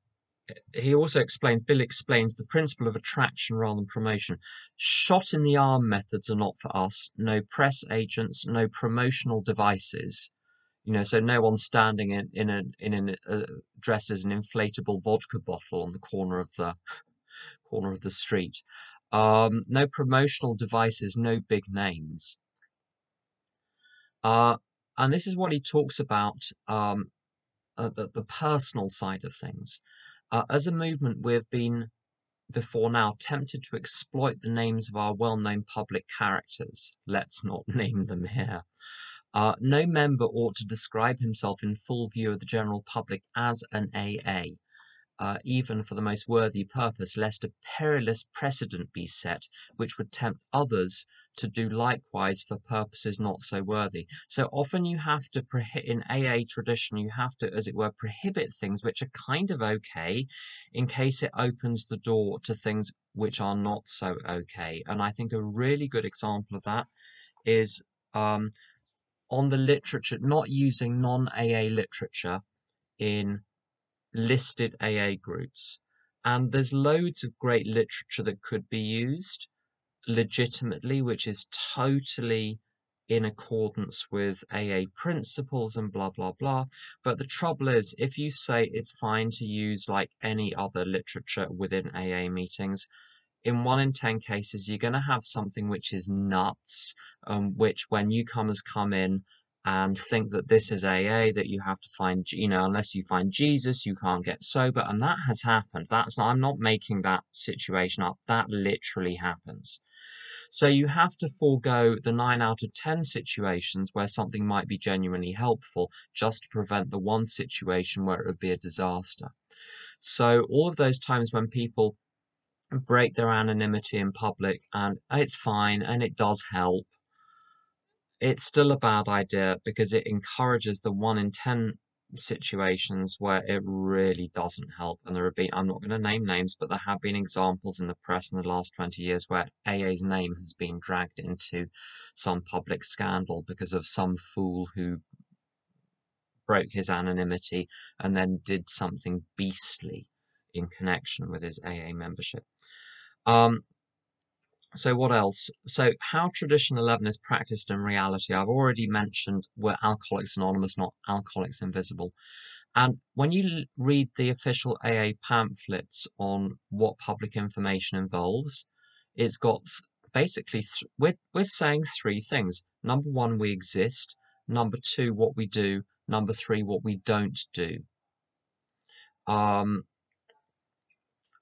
he 0.74 0.96
also 0.96 1.20
explains, 1.20 1.64
Bill 1.64 1.82
explains 1.82 2.34
the 2.34 2.46
principle 2.46 2.88
of 2.88 2.96
attraction 2.96 3.56
rather 3.56 3.76
than 3.76 3.86
promotion. 3.86 4.40
Shot 4.76 5.34
in 5.34 5.44
the 5.44 5.58
arm 5.58 5.88
methods 5.88 6.30
are 6.32 6.36
not 6.36 6.56
for 6.60 6.76
us. 6.76 7.12
No 7.18 7.42
press 7.42 7.84
agents, 7.92 8.48
no 8.48 8.68
promotional 8.68 9.42
devices. 9.42 10.32
You 10.86 10.94
know, 10.94 11.04
so 11.04 11.20
no 11.20 11.42
one 11.42 11.56
standing 11.56 12.12
in 12.12 12.30
in 12.34 12.50
a 12.50 12.64
in 12.80 13.10
a 13.10 13.16
uh, 13.28 13.46
dress 13.80 14.10
as 14.10 14.24
an 14.24 14.32
inflatable 14.32 15.04
vodka 15.04 15.40
bottle 15.40 15.84
on 15.84 15.92
the 15.92 16.00
corner 16.00 16.40
of 16.40 16.52
the 16.58 16.76
corner 17.70 17.92
of 17.92 18.02
the 18.02 18.10
street. 18.10 18.64
Um, 19.12 19.64
no 19.68 19.88
promotional 19.88 20.56
devices, 20.56 21.18
no 21.18 21.40
big 21.40 21.64
names. 21.68 22.38
Uh, 24.24 24.58
and 24.98 25.12
this 25.12 25.28
is 25.28 25.36
what 25.36 25.52
he 25.52 25.62
talks 25.62 26.00
about 26.00 26.42
um, 26.68 27.12
uh, 27.78 27.90
the, 27.90 28.10
the 28.10 28.26
personal 28.26 28.90
side 28.90 29.24
of 29.24 29.36
things. 29.36 29.82
Uh, 30.32 30.44
as 30.50 30.68
a 30.68 30.72
movement, 30.72 31.22
we 31.22 31.34
have 31.34 31.50
been 31.50 31.90
before 32.52 32.90
now 32.90 33.16
tempted 33.20 33.64
to 33.64 33.76
exploit 33.76 34.42
the 34.42 34.50
names 34.50 34.90
of 34.90 34.96
our 34.96 35.14
well-known 35.14 35.64
public 35.64 36.06
characters. 36.18 36.96
Let's 37.08 37.44
not 37.44 37.64
name 37.68 38.04
them 38.06 38.26
here. 38.26 38.64
Uh, 39.34 39.56
no 39.60 39.86
member 39.86 40.26
ought 40.26 40.56
to 40.56 40.66
describe 40.66 41.20
himself 41.20 41.64
in 41.64 41.76
full 41.76 42.10
view 42.10 42.32
of 42.32 42.40
the 42.40 42.46
general 42.46 42.84
public 42.84 43.24
as 43.36 43.64
an 43.72 43.90
AA 43.94 44.56
uh, 45.20 45.38
even 45.44 45.84
for 45.84 45.96
the 45.96 46.02
most 46.02 46.28
worthy 46.30 46.64
purpose, 46.64 47.18
lest 47.18 47.44
a 47.44 47.52
perilous 47.78 48.26
precedent 48.34 48.92
be 48.94 49.06
set, 49.06 49.42
which 49.76 49.98
would 49.98 50.12
tempt 50.12 50.40
others 50.54 51.06
to 51.36 51.48
do 51.48 51.70
likewise 51.70 52.42
for 52.42 52.58
purposes 52.60 53.20
not 53.20 53.40
so 53.42 53.62
worthy. 53.62 54.08
So 54.28 54.46
often 54.46 54.86
you 54.86 54.98
have 54.98 55.28
to, 55.30 55.46
in 55.84 56.04
AA 56.04 56.44
tradition, 56.50 56.98
you 56.98 57.10
have 57.10 57.38
to, 57.40 57.54
as 57.54 57.68
it 57.68 57.76
were, 57.76 57.92
prohibit 57.92 58.54
things 58.54 58.84
which 58.84 59.02
are 59.02 59.10
kind 59.10 59.52
of 59.52 59.62
okay 59.62 60.26
in 60.74 60.88
case 60.88 61.22
it 61.24 61.32
opens 61.38 61.86
the 61.86 61.98
door 61.98 62.40
to 62.46 62.56
things 62.56 62.94
which 63.14 63.42
are 63.42 63.56
not 63.56 63.86
so 63.86 64.16
okay. 64.28 64.84
And 64.86 65.02
I 65.02 65.12
think 65.12 65.34
a 65.34 65.44
really 65.44 65.88
good 65.88 66.06
example 66.06 66.58
of 66.58 66.64
that 66.64 66.88
is 67.46 67.84
um, 68.14 68.52
on 69.30 69.50
the 69.50 69.58
literature, 69.58 70.18
not 70.20 70.50
using 70.50 71.02
non 71.02 71.28
AA 71.30 71.68
literature 71.70 72.40
in 72.98 73.42
listed 74.28 74.76
AA 74.82 75.16
groups. 75.22 75.80
And 76.26 76.52
there's 76.52 76.74
loads 76.74 77.24
of 77.24 77.38
great 77.40 77.66
literature 77.66 78.24
that 78.24 78.42
could 78.42 78.70
be 78.70 78.80
used 78.80 79.48
legitimately, 80.08 81.02
which 81.02 81.28
is 81.28 81.48
totally 81.74 82.60
in 83.08 83.26
accordance 83.26 84.06
with 84.12 84.44
AA 84.52 84.84
principles 84.96 85.78
and 85.78 85.92
blah, 85.92 86.12
blah, 86.12 86.34
blah. 86.34 86.66
But 87.04 87.18
the 87.18 87.26
trouble 87.26 87.68
is, 87.70 87.96
if 87.98 88.18
you 88.18 88.30
say 88.30 88.70
it's 88.72 88.92
fine 88.92 89.32
to 89.32 89.46
use 89.46 89.90
like 89.90 90.12
any 90.22 90.54
other 90.54 90.86
literature 90.86 91.48
within 91.50 91.90
AA 91.96 92.30
meetings, 92.30 92.88
in 93.44 93.64
one 93.64 93.80
in 93.80 93.92
10 93.92 94.20
cases, 94.20 94.68
you're 94.68 94.78
going 94.78 94.94
to 94.94 95.00
have 95.00 95.24
something 95.24 95.70
which 95.70 95.94
is 95.94 96.10
nuts, 96.10 96.94
um, 97.26 97.56
which 97.56 97.86
when 97.90 98.10
newcomers 98.10 98.62
come 98.62 98.94
in, 98.94 99.24
Um, 99.70 99.90
and 99.90 100.00
think 100.00 100.32
that 100.32 100.48
this 100.48 100.72
is 100.72 100.84
AA, 100.84 101.32
that 101.36 101.46
you 101.46 101.62
have 101.62 101.80
to 101.80 101.90
find, 101.96 102.26
you 102.32 102.48
know, 102.48 102.66
unless 102.66 102.96
you 102.96 103.04
find 103.04 103.32
Jesus, 103.32 103.86
you 103.86 103.96
can't 103.96 104.26
get 104.26 104.42
sober. 104.42 104.80
And 104.80 105.00
that 105.02 105.18
has 105.28 105.44
happened. 105.44 105.86
That's 105.92 106.18
not, 106.18 106.30
I'm 106.30 106.40
not 106.40 106.58
making 106.58 107.04
that 107.04 107.24
situation 107.32 108.02
up. 108.02 108.18
That 108.26 108.50
literally 108.50 109.14
happens. 109.14 109.80
So 110.50 110.68
you 110.68 110.88
have 110.88 111.16
to 111.18 111.30
forego 111.30 111.96
the 112.02 112.12
nine 112.12 112.42
out 112.42 112.64
of 112.64 112.74
10 112.74 113.04
situations 113.04 113.92
where 113.94 114.08
something 114.08 114.44
might 114.44 114.68
be 114.68 114.80
genuinely 114.80 115.34
helpful 115.34 115.92
just 116.16 116.44
to 116.44 116.50
prevent 116.50 116.90
the 116.90 116.98
one 116.98 117.26
situation 117.26 118.06
where 118.06 118.20
it 118.20 118.26
would 118.26 118.40
be 118.40 118.52
a 118.52 118.58
disaster. 118.58 119.30
So 120.00 120.48
all 120.50 120.68
of 120.68 120.78
those 120.78 120.98
times 120.98 121.32
when 121.32 121.48
people 121.48 121.96
break 122.72 123.14
their 123.14 123.30
anonymity 123.30 123.98
in 123.98 124.14
public 124.14 124.62
and 124.74 124.98
it's 125.12 125.36
fine 125.36 125.84
and 125.84 126.02
it 126.02 126.16
does 126.16 126.44
help 126.50 126.88
it's 128.22 128.44
still 128.44 128.72
a 128.72 128.78
bad 128.78 129.08
idea 129.08 129.58
because 129.64 129.94
it 129.94 130.06
encourages 130.06 130.82
the 130.82 130.92
one 130.92 131.18
in 131.18 131.32
10 131.32 131.74
situations 132.16 133.18
where 133.20 133.44
it 133.46 133.62
really 133.64 134.30
doesn't 134.34 134.70
help. 134.78 135.00
And 135.06 135.16
there 135.16 135.26
have 135.26 135.36
been, 135.36 135.50
I'm 135.54 135.68
not 135.68 135.82
going 135.82 135.92
to 135.92 136.00
name 136.00 136.26
names, 136.26 136.58
but 136.60 136.70
there 136.70 136.82
have 136.86 137.02
been 137.02 137.16
examples 137.16 137.80
in 137.80 137.88
the 137.88 137.96
press 138.02 138.32
in 138.32 138.42
the 138.42 138.48
last 138.48 138.74
20 138.76 139.04
years 139.04 139.26
where 139.28 139.48
AA's 139.66 140.04
name 140.04 140.36
has 140.36 140.54
been 140.54 140.80
dragged 140.82 141.20
into 141.20 141.68
some 142.14 142.42
public 142.42 142.84
scandal 142.84 143.44
because 143.48 143.74
of 143.74 143.86
some 143.86 144.18
fool 144.34 144.68
who 144.76 145.00
broke 146.48 146.72
his 146.72 146.90
anonymity 146.90 147.70
and 148.00 148.18
then 148.18 148.42
did 148.44 148.68
something 148.68 149.24
beastly 149.38 150.08
in 150.54 150.68
connection 150.68 151.30
with 151.30 151.44
his 151.44 151.60
AA 151.64 151.94
membership. 151.94 152.44
Um, 153.26 153.64
so 154.76 154.96
what 154.96 155.12
else? 155.12 155.50
So 155.66 155.92
how 156.00 156.30
Tradition 156.34 156.78
11 156.78 157.08
is 157.08 157.18
practiced 157.18 157.72
in 157.72 157.78
reality, 157.80 158.34
I've 158.34 158.48
already 158.48 158.88
mentioned 158.88 159.48
we're 159.58 159.78
Alcoholics 159.82 160.38
Anonymous, 160.38 160.78
not 160.78 160.94
Alcoholics 161.08 161.62
Invisible. 161.62 162.14
And 162.76 163.00
when 163.16 163.32
you 163.32 163.66
read 163.78 164.10
the 164.16 164.30
official 164.30 164.78
AA 164.84 165.14
pamphlets 165.28 166.08
on 166.20 166.60
what 166.70 167.00
public 167.00 167.36
information 167.36 167.98
involves, 167.98 168.68
it's 169.16 169.38
got 169.38 169.64
basically, 170.14 170.62
th 170.62 170.84
we're, 171.00 171.18
we're 171.34 171.44
saying 171.44 171.84
three 172.00 172.20
things. 172.20 172.64
Number 172.84 173.10
one, 173.10 173.40
we 173.40 173.52
exist. 173.52 174.16
Number 174.48 174.78
two, 174.82 175.14
what 175.14 175.36
we 175.36 175.48
do. 175.48 175.84
Number 176.08 176.34
three, 176.34 176.62
what 176.64 176.84
we 176.84 176.98
don't 176.98 177.40
do. 177.54 177.84
Um, 179.26 179.84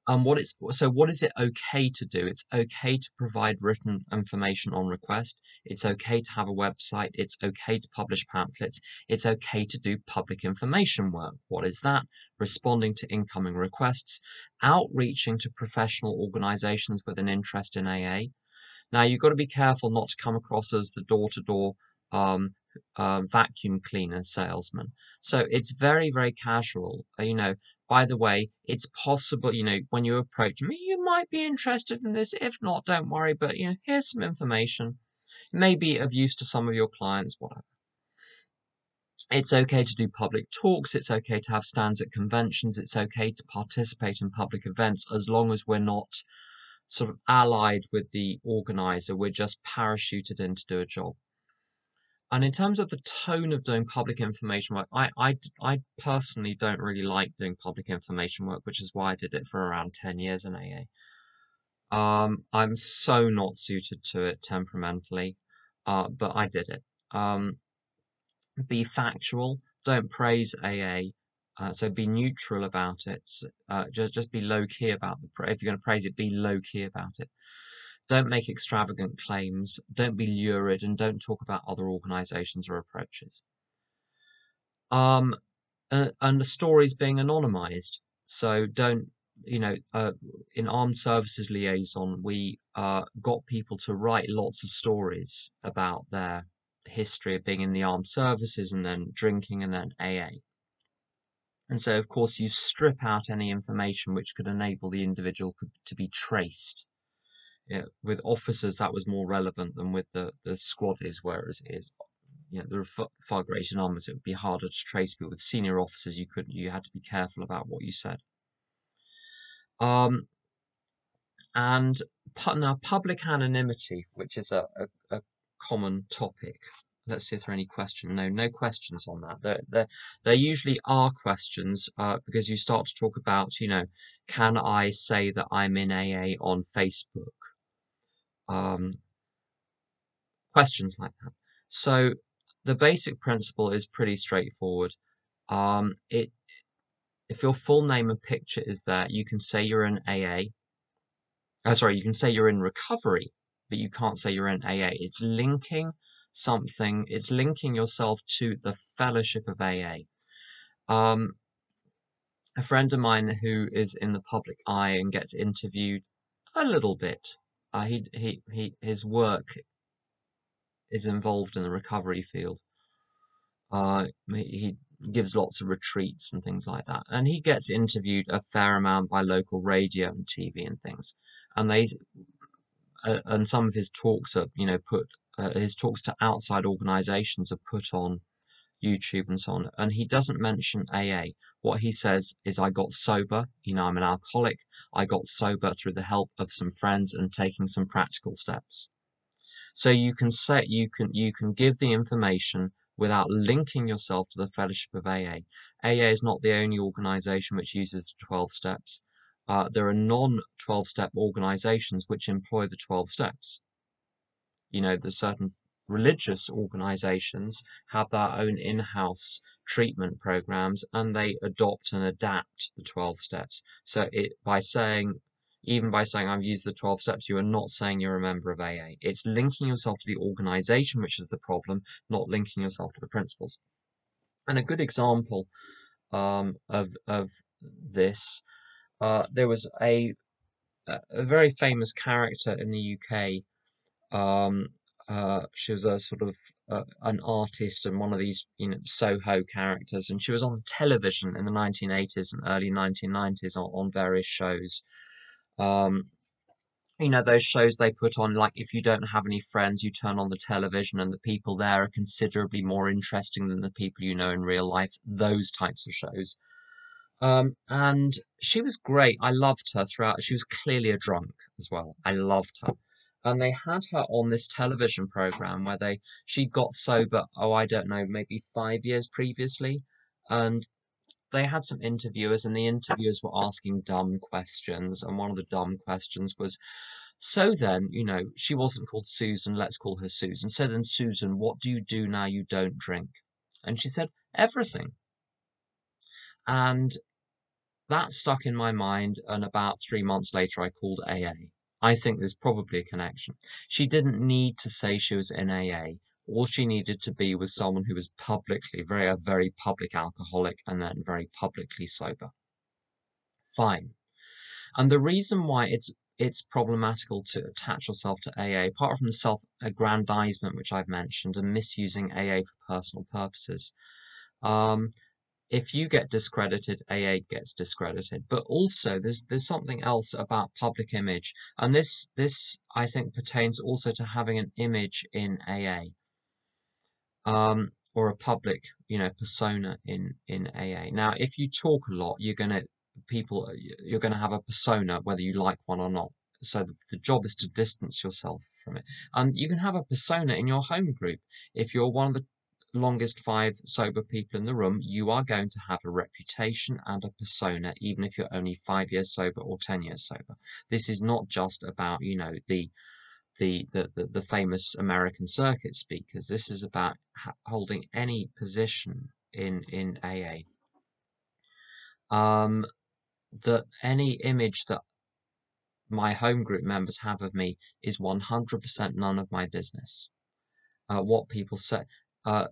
and 0.10 0.24
what 0.24 0.38
it's 0.38 0.56
so 0.70 0.89
what 0.89 1.10
is 1.10 1.22
it 1.22 1.34
okay 1.38 1.89
to 1.89 2.06
do? 2.06 2.28
It's 2.28 2.46
okay 2.54 2.98
to 2.98 3.10
provide 3.17 3.58
written 3.62 4.06
information 4.12 4.74
on 4.74 4.88
request. 4.88 5.38
It's 5.65 5.86
okay 5.86 6.22
to 6.22 6.32
have 6.32 6.48
a 6.48 6.54
website. 6.54 7.10
It's 7.13 7.38
okay 7.43 7.80
to 7.80 7.89
publish 7.89 8.26
pamphlets. 8.28 8.80
It's 9.10 9.26
okay 9.26 9.65
to 9.65 9.80
do 9.80 9.98
public 10.08 10.46
information 10.46 11.12
work. 11.12 11.36
What 11.50 11.65
is 11.65 11.82
that? 11.82 12.06
Responding 12.39 12.93
to 13.00 13.12
incoming 13.12 13.56
requests, 13.56 14.22
outreaching 14.62 15.38
to 15.39 15.52
professional 15.58 16.17
organizations 16.22 17.04
with 17.06 17.20
an 17.20 17.28
interest 17.28 17.76
in 17.76 17.86
AA. 17.86 18.28
Now 18.93 19.02
you've 19.02 19.20
got 19.20 19.30
to 19.30 19.36
be 19.36 19.48
careful 19.48 19.89
not 19.89 20.08
to 20.08 20.24
come 20.24 20.38
across 20.38 20.74
as 20.74 20.91
the 20.91 21.04
door-to-door 21.04 21.76
um, 22.13 22.56
uh, 22.96 23.22
vacuum 23.22 23.80
cleaner 23.82 24.24
salesman. 24.24 24.92
So 25.20 25.46
it's 25.50 25.72
very, 25.72 26.12
very 26.12 26.32
casual. 26.32 27.06
Uh, 27.20 27.24
you 27.24 27.36
know, 27.36 27.56
by 27.90 28.06
the 28.06 28.18
way, 28.18 28.50
it's 28.66 28.90
possible, 29.04 29.54
you 29.54 29.63
know, 29.63 29.80
when 29.90 30.06
you 30.06 30.18
approach 30.18 30.62
me, 30.62 30.78
you 30.80 31.04
might 31.04 31.30
be 31.30 31.46
interested 31.46 32.04
in 32.04 32.12
this. 32.13 32.34
If 32.34 32.58
not, 32.62 32.86
don't 32.86 33.10
worry. 33.10 33.34
But, 33.34 33.58
you 33.58 33.70
know, 33.70 33.76
here's 33.84 34.12
some 34.12 34.24
information. 34.24 35.00
It 35.54 35.58
may 35.58 35.76
be 35.76 35.98
of 35.98 36.13
use 36.13 36.36
to 36.36 36.46
some 36.46 36.68
of 36.68 36.76
your 36.76 36.90
clients, 36.90 37.38
whatever. 37.40 37.63
It's 39.30 39.52
okay 39.52 39.84
to 39.84 39.96
do 39.96 40.08
public 40.08 40.50
talks. 40.50 40.96
It's 40.96 41.12
okay 41.12 41.42
to 41.42 41.52
have 41.52 41.66
stands 41.66 42.02
at 42.02 42.13
conventions. 42.13 42.78
It's 42.78 42.96
okay 42.96 43.32
to 43.34 43.44
participate 43.44 44.22
in 44.22 44.32
public 44.32 44.66
events 44.66 45.06
as 45.13 45.28
long 45.28 45.52
as 45.52 45.68
we're 45.68 45.80
not 45.80 46.10
sort 46.86 47.10
of 47.10 47.20
allied 47.28 47.84
with 47.92 48.10
the 48.12 48.40
organizer. 48.46 49.18
We're 49.18 49.30
just 49.30 49.62
parachuted 49.63 50.40
in 50.40 50.56
to 50.56 50.66
do 50.68 50.80
a 50.80 50.86
job. 50.86 51.16
And 52.30 52.44
in 52.44 52.52
terms 52.52 52.80
of 52.80 52.90
the 52.90 52.98
tone 52.98 53.54
of 53.54 53.63
doing 53.63 53.86
public 53.86 54.20
information 54.20 54.76
work, 54.76 54.90
I, 54.92 55.10
I, 55.18 55.38
I 55.62 55.82
personally 55.98 56.56
don't 56.56 56.82
really 56.82 57.04
like 57.04 57.34
doing 57.38 57.56
public 57.56 57.90
information 57.90 58.48
work, 58.48 58.62
which 58.66 58.82
is 58.82 58.92
why 58.94 59.12
I 59.12 59.16
did 59.16 59.34
it 59.34 59.48
for 59.48 59.62
around 59.62 59.94
10 59.94 60.20
years 60.20 60.46
in 60.46 60.54
AA. 60.54 60.84
Um, 61.90 62.44
I'm 62.52 62.76
so 62.76 63.30
not 63.30 63.56
suited 63.56 64.04
to 64.12 64.24
it 64.24 64.42
temperamentally, 64.42 65.38
uh, 65.86 66.10
but 66.10 66.36
I 66.36 66.50
did 66.50 66.68
it. 66.68 66.84
Um, 67.12 67.60
be 68.68 68.84
factual. 68.84 69.60
Don't 69.86 70.10
praise 70.10 70.54
AA. 70.62 71.12
Uh, 71.60 71.72
so 71.72 71.90
be 71.90 72.08
neutral 72.08 72.66
about 72.66 73.08
it. 73.08 73.24
Uh, 73.70 73.86
just 73.90 74.13
just 74.13 74.32
be 74.32 74.42
low 74.42 74.66
key 74.68 74.90
about 74.92 75.20
the. 75.22 75.28
If 75.50 75.62
you're 75.62 75.72
going 75.72 75.80
to 75.80 75.84
praise 75.84 76.06
it, 76.06 76.16
be 76.16 76.30
low 76.30 76.60
key 76.60 76.84
about 76.84 77.13
it. 77.20 77.30
Don't 78.08 78.30
make 78.30 78.50
extravagant 78.50 79.20
claims. 79.22 79.80
Don't 79.93 80.15
be 80.15 80.28
lurid, 80.28 80.84
and 80.84 80.98
don't 80.98 81.20
talk 81.20 81.41
about 81.41 81.63
other 81.67 81.89
organisations 81.89 82.70
or 82.70 82.78
approaches. 82.78 83.43
Um, 84.91 85.36
uh, 85.91 86.10
and 86.22 86.39
the 86.39 86.46
stories 86.46 86.96
being 86.96 87.17
anonymised. 87.17 88.00
So 88.24 88.65
don't 88.65 89.12
you 89.43 89.60
know, 89.60 89.76
uh, 89.93 90.13
in 90.56 90.67
armed 90.67 90.98
services 90.98 91.50
liaison, 91.50 92.22
we 92.24 92.60
uh, 92.76 93.04
got 93.22 93.46
people 93.46 93.78
to 93.78 93.93
write 93.93 94.30
lots 94.30 94.63
of 94.63 94.70
stories 94.70 95.52
about 95.63 96.10
their 96.10 96.48
history 96.86 97.36
of 97.36 97.43
being 97.43 97.62
in 97.62 97.74
the 97.74 97.84
armed 97.84 98.08
services 98.08 98.74
and 98.74 98.86
then 98.86 99.12
drinking 99.13 99.63
and 99.63 99.74
then 99.74 99.93
AA. 100.00 100.39
And 101.70 101.82
so, 101.82 102.00
of 102.00 102.08
course, 102.08 102.39
you 102.39 102.48
strip 102.48 103.04
out 103.04 103.30
any 103.30 103.52
information 103.52 104.13
which 104.13 104.34
could 104.36 104.48
enable 104.48 104.89
the 104.89 105.04
individual 105.04 105.54
to 105.86 105.96
be 105.96 106.08
traced. 106.08 106.86
Yeah, 107.69 107.84
with 108.01 108.21
officers, 108.23 108.77
that 108.77 108.93
was 108.93 109.08
more 109.08 109.27
relevant 109.27 109.75
than 109.75 109.91
with 109.91 110.10
the, 110.12 110.32
the 110.45 110.56
squad 110.56 110.97
is 111.01 111.19
whereas 111.21 111.62
it 111.65 111.75
is, 111.75 111.93
you 112.49 112.60
know, 112.60 112.65
there 112.69 112.80
are 112.80 113.08
far 113.21 113.43
greater 113.43 113.75
numbers. 113.75 114.08
It 114.08 114.13
would 114.13 114.23
be 114.23 114.34
harder 114.34 114.69
to 114.69 114.86
trace 114.86 115.15
people. 115.15 115.32
With 115.32 115.39
senior 115.39 115.80
officers, 115.80 116.17
you 116.17 116.27
couldn't. 116.27 116.53
You 116.53 116.69
had 116.69 116.86
to 116.86 116.91
be 116.93 117.01
careful 117.01 117.43
about 117.43 117.67
what 117.67 117.84
you 117.84 117.91
said. 117.91 118.19
Um, 119.80 120.27
and 121.53 121.99
now 122.56 122.75
public 122.82 123.25
anonymity, 123.27 124.06
which 124.13 124.38
is 124.38 124.51
a, 124.51 124.67
a, 124.77 125.17
a, 125.17 125.21
common 125.60 126.06
topic. 126.12 126.60
Let's 127.08 127.25
see 127.25 127.36
if 127.36 127.45
there 127.45 127.53
are 127.53 127.53
any 127.53 127.65
questions. 127.65 128.13
No, 128.13 128.30
no 128.30 128.49
questions 128.49 129.08
on 129.08 129.21
that. 129.21 129.41
There, 129.41 129.60
there, 129.69 129.88
there 130.23 130.34
usually 130.34 130.80
are 130.86 131.12
questions 131.12 131.89
uh, 131.97 132.19
because 132.25 132.47
you 132.47 132.58
start 132.58 132.86
to 132.88 132.95
talk 132.99 133.17
about, 133.17 133.60
you 133.60 133.67
know, 133.67 133.86
can 134.27 134.58
I 134.58 134.89
say 134.89 135.32
that 135.32 135.47
I'm 135.51 135.77
in 135.77 135.91
AA 135.91 136.36
on 136.39 136.63
Facebook? 136.63 137.37
Um, 138.49 138.91
questions 140.53 140.97
like 140.99 141.12
that. 141.23 141.31
So 141.67 142.12
the 142.65 142.75
basic 142.75 143.19
principle 143.19 143.71
is 143.71 143.88
pretty 143.88 144.15
straightforward. 144.15 144.95
Um, 145.49 145.95
it 146.10 146.31
if 147.29 147.43
your 147.43 147.53
full 147.53 147.83
name 147.83 148.10
and 148.10 148.21
picture 148.21 148.63
is 148.65 148.83
there, 148.83 149.07
you 149.10 149.25
can 149.25 149.38
say 149.38 149.63
you're 149.63 149.86
in 149.86 149.99
AA. 150.07 150.43
Oh, 151.65 151.73
sorry, 151.73 151.97
you 151.97 152.03
can 152.03 152.13
say 152.13 152.29
you're 152.29 152.49
in 152.49 152.62
recovery, 152.62 153.33
but 153.69 153.79
you 153.79 153.89
can't 153.89 154.17
say 154.17 154.31
you're 154.31 154.47
in 154.47 154.63
AA. 154.63 154.91
It's 154.93 155.21
linking 155.21 155.91
something, 156.31 157.05
it's 157.10 157.31
linking 157.31 157.75
yourself 157.75 158.21
to 158.38 158.55
the 158.63 158.75
fellowship 158.97 159.47
of 159.47 159.60
AA. 159.60 159.97
Um, 160.88 161.36
a 162.57 162.63
friend 162.63 162.91
of 162.93 162.99
mine 162.99 163.27
who 163.41 163.67
is 163.71 163.95
in 163.95 164.13
the 164.13 164.21
public 164.21 164.57
eye 164.65 164.91
and 164.91 165.12
gets 165.12 165.33
interviewed 165.36 166.03
a 166.55 166.63
little 166.63 166.95
bit. 166.95 167.27
Uh, 167.78 167.86
he, 167.86 168.08
he, 168.12 168.42
he, 168.52 168.76
his 168.82 169.06
work 169.06 169.50
is 170.90 171.06
involved 171.06 171.56
in 171.58 171.62
the 171.62 171.70
recovery 171.70 172.24
field. 172.24 172.60
Uh, 173.72 174.08
he 174.34 174.76
gives 175.12 175.36
lots 175.36 175.62
of 175.62 175.68
retreats 175.68 176.34
and 176.34 176.44
things 176.44 176.66
like 176.66 176.88
that. 176.88 177.04
And 177.10 177.28
he 177.28 177.40
gets 177.40 177.70
interviewed 177.70 178.26
a 178.30 178.42
fair 178.42 178.78
amount 178.78 179.12
by 179.12 179.22
local 179.22 179.62
radio 179.62 180.10
and 180.10 180.26
TV 180.26 180.66
and 180.66 180.82
things. 180.82 181.16
And 181.56 181.70
they, 181.70 181.88
uh, 183.04 183.20
and 183.26 183.48
some 183.48 183.68
of 183.68 183.76
his 183.76 183.92
talks 183.92 184.36
are, 184.36 184.48
you 184.56 184.66
know, 184.66 184.80
put, 184.90 185.08
uh, 185.38 185.52
his 185.52 185.76
talks 185.76 186.02
to 186.04 186.16
outside 186.20 186.66
organizations 186.66 187.52
are 187.52 187.60
put 187.70 187.94
on 187.94 188.22
YouTube 188.84 189.28
and 189.28 189.40
so 189.40 189.54
on. 189.54 189.70
And 189.78 189.92
he 189.92 190.06
doesn't 190.06 190.40
mention 190.40 190.86
AA. 190.94 191.34
What 191.62 191.80
he 191.80 191.92
says 191.92 192.36
is, 192.44 192.60
I 192.60 192.70
got 192.70 192.92
sober. 192.92 193.48
You 193.63 193.74
know, 193.74 193.86
I'm 193.86 193.98
an 193.98 194.04
alcoholic. 194.04 194.60
I 194.94 195.06
got 195.06 195.26
sober 195.26 195.74
through 195.74 195.94
the 195.94 196.04
help 196.04 196.32
of 196.38 196.52
some 196.52 196.72
friends 196.72 197.13
and 197.13 197.32
taking 197.32 197.68
some 197.68 197.88
practical 197.88 198.34
steps. 198.36 198.90
So 199.74 199.90
you 199.92 200.13
can 200.13 200.30
set, 200.30 200.70
you 200.70 200.90
can, 200.90 201.13
you 201.13 201.34
can 201.34 201.54
give 201.54 201.78
the 201.78 201.94
information 201.94 202.72
without 202.98 203.30
linking 203.30 203.88
yourself 203.88 204.28
to 204.30 204.38
the 204.40 204.48
Fellowship 204.48 204.94
of 204.96 205.06
AA. 205.06 205.40
AA 205.84 206.10
is 206.10 206.24
not 206.24 206.42
the 206.42 206.54
only 206.54 206.80
organization 206.80 207.58
which 207.58 207.76
uses 207.76 208.08
the 208.20 208.26
12 208.26 208.52
steps. 208.52 209.02
Uh, 209.48 209.70
there 209.70 209.88
are 209.88 209.94
non 209.94 210.42
12 210.60 210.88
step 210.88 211.12
organizations 211.16 212.06
which 212.08 212.28
employ 212.28 212.68
the 212.68 212.76
12 212.76 213.10
steps. 213.10 213.62
You 214.72 214.82
know, 214.82 214.98
there's 214.98 215.18
certain 215.18 215.54
religious 215.88 216.50
organizations 216.50 217.63
have 217.88 218.10
their 218.10 218.32
own 218.32 218.58
in 218.58 218.80
house 218.80 219.41
treatment 219.65 220.19
programs 220.19 220.86
and 220.93 221.15
they 221.15 221.38
adopt 221.41 221.93
and 221.93 222.04
adapt 222.04 222.71
the 222.76 222.84
12 222.84 223.19
steps. 223.19 223.63
So, 223.84 224.10
it, 224.12 224.34
by 224.43 224.60
saying 224.60 225.19
even 225.67 225.91
by 225.91 226.04
saying 226.04 226.28
I've 226.28 226.43
used 226.43 226.65
the 226.65 226.73
12 226.73 227.02
steps, 227.02 227.28
you 227.28 227.38
are 227.38 227.43
not 227.43 227.67
saying 227.67 228.00
you're 228.00 228.15
a 228.15 228.21
member 228.21 228.52
of 228.52 228.62
AA. 228.62 228.95
It's 229.02 229.26
linking 229.26 229.67
yourself 229.67 230.00
to 230.00 230.13
the 230.13 230.21
organization, 230.21 231.02
which 231.02 231.19
is 231.19 231.28
the 231.28 231.39
problem, 231.39 231.82
not 232.10 232.30
linking 232.30 232.63
yourself 232.63 232.93
to 232.93 233.02
the 233.02 233.08
principles. 233.08 233.58
And 234.47 234.58
a 234.58 234.63
good 234.63 234.80
example 234.80 235.45
um, 236.13 236.56
of, 236.69 236.95
of 237.06 237.30
this, 237.62 238.43
uh, 239.02 239.28
there 239.32 239.50
was 239.50 239.69
a, 239.82 240.13
a 240.88 241.23
very 241.23 241.50
famous 241.50 241.91
character 241.91 242.54
in 242.54 242.71
the 242.71 242.97
UK. 242.97 244.17
Um, 244.17 244.69
uh, 245.08 245.46
she 245.54 245.72
was 245.72 245.86
a 245.86 245.98
sort 246.00 246.22
of 246.22 246.36
uh, 246.70 246.84
an 247.02 247.20
artist 247.22 247.86
and 247.86 248.00
one 248.00 248.12
of 248.13 248.20
these 248.20 248.46
you 248.58 248.70
know 248.70 248.78
Soho 248.84 249.43
characters, 249.43 250.10
and 250.10 250.22
she 250.22 250.32
was 250.32 250.43
on 250.43 250.62
television 250.65 251.38
in 251.38 251.46
the 251.46 251.52
1980s 251.52 252.34
and 252.34 252.43
early 252.46 252.70
1990s 252.70 253.56
on, 253.56 253.72
on 253.74 253.91
various 253.91 254.26
shows. 254.26 254.84
Um, 255.58 256.04
you 257.00 257.10
know 257.10 257.22
those 257.22 257.43
shows 257.43 257.78
they 257.78 257.91
put 257.91 258.17
on 258.17 258.34
like 258.34 258.54
if 258.56 258.74
you 258.74 258.82
don't 258.82 259.04
have 259.04 259.26
any 259.26 259.39
friends 259.39 259.84
you 259.84 259.91
turn 259.91 260.17
on 260.20 260.30
the 260.30 260.38
television 260.38 261.00
and 261.00 261.13
the 261.13 261.20
people 261.20 261.56
there 261.56 261.84
are 261.84 261.89
considerably 261.89 262.63
more 262.63 262.89
interesting 262.89 263.48
than 263.48 263.62
the 263.62 263.72
people 263.72 264.04
you 264.04 264.15
know 264.15 264.32
in 264.32 264.41
real 264.41 264.67
life 264.67 264.91
those 265.06 265.52
types 265.52 265.88
of 265.88 265.93
shows. 265.93 266.38
Um, 267.22 267.56
and 267.70 268.12
she 268.39 268.62
was 268.62 268.78
great. 268.78 269.17
I 269.22 269.32
loved 269.32 269.72
her 269.74 269.86
throughout. 269.86 270.22
She 270.22 270.34
was 270.34 270.43
clearly 270.43 270.91
a 270.91 270.98
drunk 270.98 271.32
as 271.58 271.70
well. 271.72 271.96
I 272.06 272.12
loved 272.12 272.60
her 272.63 272.74
and 273.28 273.42
they 273.42 273.52
had 273.52 273.82
her 273.92 274.04
on 274.10 274.30
this 274.30 274.48
television 274.48 275.08
program 275.08 275.63
where 275.66 275.78
they 275.78 276.00
she 276.26 276.46
got 276.46 276.72
sober 276.72 277.24
oh 277.38 277.54
i 277.54 277.66
don't 277.66 277.88
know 277.88 278.06
maybe 278.08 278.42
five 278.54 278.84
years 278.84 279.08
previously 279.08 279.82
and 280.30 280.68
they 281.34 281.46
had 281.46 281.63
some 281.66 281.82
interviewers, 281.82 282.46
and 282.46 282.56
the 282.56 282.68
interviewers 282.68 283.22
were 283.22 283.46
asking 283.46 283.82
dumb 283.82 284.18
questions. 284.20 285.04
And 285.04 285.18
one 285.18 285.30
of 285.30 285.36
the 285.36 285.44
dumb 285.44 285.78
questions 285.78 286.36
was, 286.40 286.58
So 287.18 287.54
then, 287.54 287.90
you 287.92 288.06
know, 288.06 288.32
she 288.38 288.56
wasn't 288.56 288.88
called 288.88 289.06
Susan, 289.06 289.56
let's 289.56 289.78
call 289.78 289.98
her 289.98 290.08
Susan. 290.08 290.48
So 290.50 290.68
then, 290.68 290.84
Susan, 290.84 291.38
what 291.38 291.60
do 291.60 291.70
you 291.70 291.82
do 291.82 292.08
now 292.08 292.26
you 292.26 292.46
don't 292.46 292.78
drink? 292.78 293.10
And 293.63 293.80
she 293.80 293.90
said, 293.90 294.10
Everything. 294.34 294.96
And 296.48 296.92
that 297.90 298.12
stuck 298.12 298.46
in 298.46 298.56
my 298.56 298.72
mind. 298.72 299.20
And 299.28 299.44
about 299.44 299.82
three 299.82 300.04
months 300.04 300.34
later, 300.34 300.62
I 300.62 300.70
called 300.70 301.02
AA. 301.06 301.34
I 301.82 301.96
think 301.96 302.18
there's 302.18 302.34
probably 302.34 302.80
a 302.80 302.84
connection. 302.84 303.36
She 303.68 303.86
didn't 303.86 304.20
need 304.20 304.58
to 304.60 304.70
say 304.70 304.98
she 304.98 305.16
was 305.16 305.30
in 305.32 305.50
AA. 305.50 306.00
All 306.28 306.46
she 306.46 306.66
needed 306.66 307.00
to 307.02 307.13
be 307.13 307.36
was 307.36 307.54
someone 307.54 307.86
who 307.86 307.94
was 307.94 308.12
publicly, 308.18 308.82
very, 308.84 309.08
a 309.08 309.16
very 309.16 309.52
public 309.52 309.94
alcoholic 309.94 310.60
and 310.66 310.82
then 310.82 311.04
very 311.06 311.28
publicly 311.28 311.86
sober. 311.86 312.32
Fine. 313.56 313.94
And 314.76 314.90
the 314.90 315.00
reason 315.00 315.44
why 315.44 315.68
it's 315.68 315.92
it's 316.18 316.42
problematical 316.42 317.22
to 317.22 317.46
attach 317.46 317.88
yourself 317.88 318.20
to 318.22 318.32
AA, 318.42 318.66
apart 318.66 318.98
from 318.98 319.06
the 319.06 319.13
self-aggrandizement 319.13 320.56
which 320.56 320.74
I've 320.74 320.88
mentioned 320.88 321.38
and 321.38 321.54
misusing 321.54 322.12
AA 322.12 322.42
for 322.42 322.56
personal 322.68 323.06
purposes. 323.12 323.72
Um, 324.42 324.90
if 325.49 325.73
you 325.73 325.88
get 325.88 326.10
discredited, 326.10 326.83
AA 326.89 327.19
gets 327.29 327.53
discredited. 327.53 328.25
But 328.27 328.43
also, 328.47 328.99
there's 328.99 329.23
there's 329.23 329.47
something 329.47 329.81
else 329.83 330.13
about 330.13 330.53
public 330.55 330.93
image, 330.93 331.33
and 331.57 331.73
this 331.73 332.07
this 332.15 332.57
I 332.75 332.88
think 332.88 333.13
pertains 333.13 333.60
also 333.60 333.91
to 333.93 334.05
having 334.05 334.39
an 334.39 334.51
image 334.57 335.05
in 335.13 335.39
AA 335.47 335.86
um, 337.25 337.71
or 337.93 338.10
a 338.10 338.15
public, 338.15 338.63
you 338.88 338.97
know, 338.97 339.10
persona 339.10 339.77
in 339.86 340.15
in 340.27 340.47
AA. 340.47 340.89
Now, 340.91 341.13
if 341.17 341.38
you 341.38 341.49
talk 341.49 341.88
a 341.88 341.93
lot, 341.93 342.17
you're 342.19 342.36
gonna 342.36 342.63
people 343.07 343.51
you're 343.55 343.99
gonna 343.99 344.17
have 344.17 344.33
a 344.33 344.41
persona 344.41 344.99
whether 345.03 345.21
you 345.21 345.33
like 345.33 345.60
one 345.65 345.79
or 345.79 345.89
not. 345.89 346.12
So 346.41 346.65
the 346.91 346.97
job 346.97 347.25
is 347.25 347.36
to 347.38 347.49
distance 347.49 348.03
yourself 348.03 348.41
from 348.63 348.77
it, 348.77 348.86
and 349.13 349.36
you 349.36 349.47
can 349.47 349.60
have 349.60 349.75
a 349.75 349.83
persona 349.83 350.33
in 350.36 350.47
your 350.47 350.62
home 350.62 350.93
group. 350.93 351.19
If 351.53 351.73
you're 351.73 351.89
one 351.89 352.07
of 352.07 352.13
the 352.15 352.25
longest 352.73 353.21
five 353.21 353.56
sober 353.63 354.03
people 354.03 354.39
in 354.39 354.45
the 354.45 354.56
room, 354.56 354.80
you 354.82 355.10
are 355.10 355.23
going 355.23 355.49
to 355.49 355.60
have 355.67 355.80
a 355.86 355.89
reputation 355.89 356.80
and 356.86 357.03
a 357.03 357.12
persona, 357.12 357.73
even 357.80 358.03
if 358.03 358.17
you're 358.17 358.34
only 358.34 358.56
five 358.56 358.91
years 358.91 359.13
sober 359.13 359.41
or 359.41 359.58
ten 359.60 359.82
years 359.82 360.06
sober. 360.06 360.38
This 360.69 360.89
is 360.89 361.01
not 361.01 361.27
just 361.27 361.63
about, 361.63 362.01
you 362.01 362.17
know, 362.17 362.34
the 362.47 362.69
the, 363.39 363.67
the, 363.71 363.89
the, 363.95 364.08
the 364.08 364.21
famous 364.21 364.75
American 364.75 365.27
circuit 365.27 365.75
speakers. 365.75 366.27
This 366.27 366.49
is 366.49 366.63
about 366.63 366.95
holding 367.45 367.86
any 367.93 368.30
position 368.38 369.10
in, 369.34 369.63
in 369.69 369.99
AA. 370.03 370.39
Um, 372.10 372.65
that 373.43 373.65
any 373.84 374.13
image 374.13 374.65
that 374.65 374.82
my 375.89 376.13
home 376.13 376.43
group 376.43 376.63
members 376.63 376.99
have 376.99 377.21
of 377.21 377.34
me 377.34 377.58
is 377.84 377.99
100% 377.99 378.95
none 378.95 379.19
of 379.19 379.32
my 379.32 379.45
business. 379.45 380.10
Uh, 380.89 381.01
what 381.01 381.30
people 381.30 381.58
say. 381.58 381.84
Uh, 382.28 382.50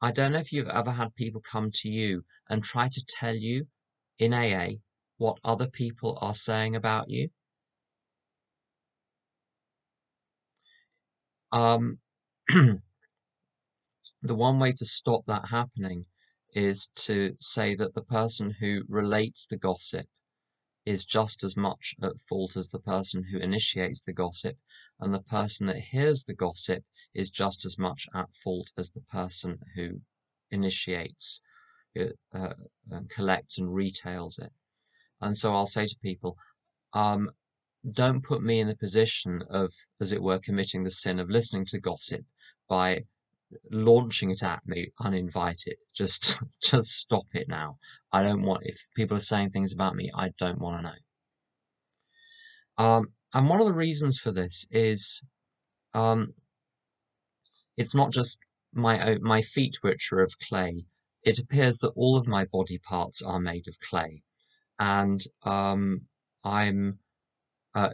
I 0.00 0.12
don't 0.12 0.32
know 0.32 0.38
if 0.38 0.50
you've 0.50 0.70
ever 0.70 0.90
had 0.90 1.14
people 1.14 1.42
come 1.42 1.70
to 1.70 1.90
you 1.90 2.24
and 2.48 2.64
try 2.64 2.88
to 2.88 3.04
tell 3.06 3.34
you 3.36 3.66
in 4.18 4.32
AA 4.32 4.80
what 5.18 5.36
other 5.44 5.68
people 5.68 6.16
are 6.22 6.32
saying 6.32 6.74
about 6.74 7.10
you. 7.10 7.28
Um, 11.52 11.98
the 12.48 12.80
one 14.22 14.58
way 14.58 14.72
to 14.72 14.86
stop 14.86 15.26
that 15.26 15.46
happening 15.50 16.06
is 16.54 16.88
to 17.04 17.36
say 17.38 17.74
that 17.74 17.94
the 17.94 18.04
person 18.04 18.50
who 18.58 18.84
relates 18.88 19.46
the 19.46 19.58
gossip 19.58 20.06
is 20.86 21.04
just 21.04 21.44
as 21.44 21.58
much 21.58 21.94
at 22.02 22.18
fault 22.26 22.56
as 22.56 22.70
the 22.70 22.80
person 22.80 23.22
who 23.22 23.38
initiates 23.38 24.04
the 24.04 24.14
gossip, 24.14 24.56
and 24.98 25.12
the 25.12 25.20
person 25.24 25.66
that 25.66 25.78
hears 25.78 26.24
the 26.24 26.32
gossip 26.34 26.82
is 27.14 27.30
just 27.30 27.64
as 27.64 27.78
much 27.78 28.06
at 28.14 28.32
fault 28.32 28.70
as 28.76 28.92
the 28.92 29.00
person 29.02 29.58
who 29.74 30.00
initiates, 30.50 31.40
it, 31.94 32.18
uh, 32.32 32.54
and 32.90 33.10
collects 33.10 33.58
and 33.58 33.74
retails 33.74 34.38
it. 34.38 34.52
And 35.20 35.36
so 35.36 35.54
I'll 35.54 35.66
say 35.66 35.86
to 35.86 35.96
people, 36.02 36.36
um, 36.92 37.30
don't 37.90 38.22
put 38.22 38.42
me 38.42 38.60
in 38.60 38.68
the 38.68 38.76
position 38.76 39.42
of, 39.50 39.72
as 40.00 40.12
it 40.12 40.22
were, 40.22 40.38
committing 40.38 40.84
the 40.84 40.90
sin 40.90 41.18
of 41.18 41.30
listening 41.30 41.64
to 41.66 41.80
gossip 41.80 42.24
by 42.68 43.04
launching 43.70 44.30
it 44.30 44.42
at 44.42 44.66
me 44.66 44.92
uninvited. 45.00 45.76
Just, 45.94 46.38
just 46.62 46.90
stop 46.90 47.26
it 47.32 47.48
now. 47.48 47.78
I 48.12 48.22
don't 48.22 48.42
want, 48.42 48.62
if 48.64 48.86
people 48.94 49.16
are 49.16 49.20
saying 49.20 49.50
things 49.50 49.72
about 49.72 49.96
me, 49.96 50.10
I 50.14 50.28
don't 50.38 50.60
want 50.60 50.76
to 50.76 50.82
know. 50.82 52.84
Um, 52.84 53.12
and 53.34 53.48
one 53.48 53.60
of 53.60 53.66
the 53.66 53.72
reasons 53.72 54.20
for 54.20 54.30
this 54.30 54.66
is, 54.70 55.22
um, 55.94 56.34
it's 57.78 57.94
not 57.94 58.12
just 58.12 58.38
my, 58.74 59.16
my 59.20 59.42
feet 59.42 59.76
which 59.82 60.12
are 60.12 60.20
of 60.20 60.38
clay. 60.48 60.84
It 61.22 61.38
appears 61.38 61.78
that 61.78 61.92
all 61.96 62.18
of 62.18 62.26
my 62.26 62.44
body 62.46 62.78
parts 62.78 63.22
are 63.22 63.40
made 63.40 63.68
of 63.68 63.80
clay. 63.80 64.22
And, 64.78 65.20
um, 65.44 66.06
I'm, 66.44 66.98
uh, 67.74 67.90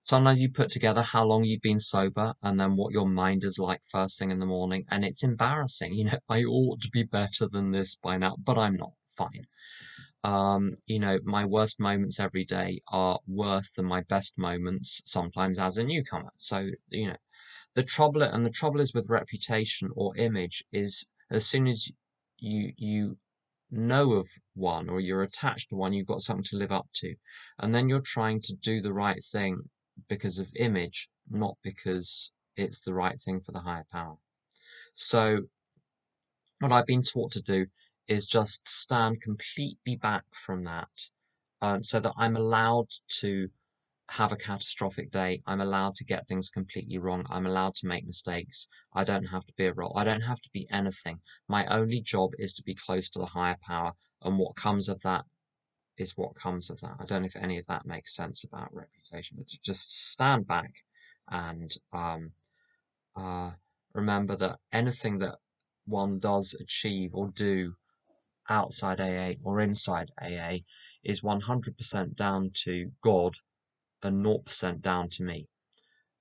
sometimes 0.00 0.42
you 0.42 0.50
put 0.50 0.68
together 0.68 1.02
how 1.02 1.24
long 1.24 1.44
you've 1.44 1.62
been 1.62 1.78
sober 1.78 2.34
and 2.42 2.60
then 2.60 2.76
what 2.76 2.92
your 2.92 3.08
mind 3.08 3.42
is 3.42 3.58
like 3.58 3.80
first 3.90 4.18
thing 4.18 4.30
in 4.30 4.38
the 4.38 4.46
morning 4.46 4.84
and 4.90 5.04
it's 5.04 5.24
embarrassing 5.24 5.94
you 5.94 6.04
know 6.04 6.18
i 6.28 6.44
ought 6.44 6.80
to 6.80 6.90
be 6.90 7.02
better 7.04 7.48
than 7.48 7.70
this 7.70 7.96
by 7.96 8.18
now 8.18 8.36
but 8.44 8.58
i'm 8.58 8.76
not 8.76 8.92
fine 9.16 9.46
um, 10.24 10.74
you 10.86 10.98
know 10.98 11.18
my 11.24 11.44
worst 11.46 11.80
moments 11.80 12.20
every 12.20 12.44
day 12.44 12.80
are 12.88 13.18
worse 13.26 13.72
than 13.72 13.86
my 13.86 14.02
best 14.02 14.36
moments 14.36 15.00
sometimes 15.04 15.58
as 15.58 15.78
a 15.78 15.84
newcomer 15.84 16.30
so 16.36 16.68
you 16.90 17.08
know 17.08 17.16
the 17.74 17.82
trouble 17.82 18.22
and 18.22 18.44
the 18.44 18.50
trouble 18.50 18.80
is 18.80 18.94
with 18.94 19.08
reputation 19.08 19.90
or 19.94 20.16
image 20.16 20.64
is 20.72 21.06
as 21.30 21.46
soon 21.46 21.66
as 21.66 21.90
you 22.38 22.72
you 22.76 23.16
know 23.70 24.12
of 24.12 24.28
one 24.54 24.88
or 24.88 25.00
you're 25.00 25.22
attached 25.22 25.70
to 25.70 25.74
one 25.74 25.92
you've 25.92 26.06
got 26.06 26.20
something 26.20 26.44
to 26.44 26.56
live 26.56 26.70
up 26.70 26.86
to 26.92 27.14
and 27.58 27.74
then 27.74 27.88
you're 27.88 28.00
trying 28.00 28.40
to 28.40 28.54
do 28.54 28.80
the 28.80 28.92
right 28.92 29.22
thing 29.32 29.68
because 30.08 30.38
of 30.38 30.48
image, 30.56 31.08
not 31.30 31.56
because 31.62 32.30
it's 32.56 32.80
the 32.82 32.94
right 32.94 33.18
thing 33.20 33.40
for 33.40 33.52
the 33.52 33.60
higher 33.60 33.86
power. 33.90 34.16
So, 34.92 35.48
what 36.60 36.72
I've 36.72 36.86
been 36.86 37.02
taught 37.02 37.32
to 37.32 37.42
do 37.42 37.66
is 38.06 38.26
just 38.26 38.66
stand 38.66 39.22
completely 39.22 39.96
back 39.96 40.24
from 40.32 40.64
that 40.64 41.10
uh, 41.62 41.80
so 41.80 42.00
that 42.00 42.14
I'm 42.16 42.36
allowed 42.36 42.90
to 43.20 43.50
have 44.10 44.32
a 44.32 44.36
catastrophic 44.36 45.10
day. 45.10 45.42
I'm 45.46 45.60
allowed 45.60 45.94
to 45.96 46.04
get 46.04 46.28
things 46.28 46.50
completely 46.50 46.98
wrong. 46.98 47.24
I'm 47.30 47.46
allowed 47.46 47.74
to 47.76 47.86
make 47.86 48.04
mistakes. 48.04 48.68
I 48.92 49.04
don't 49.04 49.24
have 49.24 49.46
to 49.46 49.52
be 49.54 49.66
a 49.66 49.72
role. 49.72 49.92
I 49.96 50.04
don't 50.04 50.20
have 50.20 50.40
to 50.42 50.50
be 50.52 50.68
anything. 50.70 51.20
My 51.48 51.66
only 51.66 52.00
job 52.00 52.32
is 52.38 52.54
to 52.54 52.62
be 52.62 52.74
close 52.74 53.10
to 53.10 53.18
the 53.18 53.26
higher 53.26 53.56
power, 53.62 53.94
and 54.22 54.38
what 54.38 54.56
comes 54.56 54.88
of 54.88 55.00
that 55.02 55.24
is 55.96 56.16
what 56.16 56.34
comes 56.34 56.70
of 56.70 56.80
that. 56.80 56.96
I 57.00 57.06
don't 57.06 57.22
know 57.22 57.26
if 57.26 57.36
any 57.36 57.58
of 57.58 57.66
that 57.66 57.86
makes 57.86 58.14
sense 58.14 58.44
about 58.44 58.74
reputation, 58.74 59.36
but 59.38 59.46
just 59.62 60.10
stand 60.10 60.46
back 60.46 60.72
and 61.28 61.70
um, 61.92 62.32
uh, 63.16 63.52
remember 63.94 64.36
that 64.36 64.58
anything 64.72 65.18
that 65.18 65.38
one 65.86 66.18
does 66.18 66.54
achieve 66.60 67.14
or 67.14 67.28
do 67.28 67.74
outside 68.48 69.00
AA 69.00 69.34
or 69.42 69.60
inside 69.60 70.10
AA 70.20 70.58
is 71.02 71.22
100% 71.22 72.16
down 72.16 72.50
to 72.64 72.90
God 73.02 73.34
and 74.04 74.24
0% 74.24 74.80
down 74.80 75.08
to 75.08 75.24
me. 75.24 75.48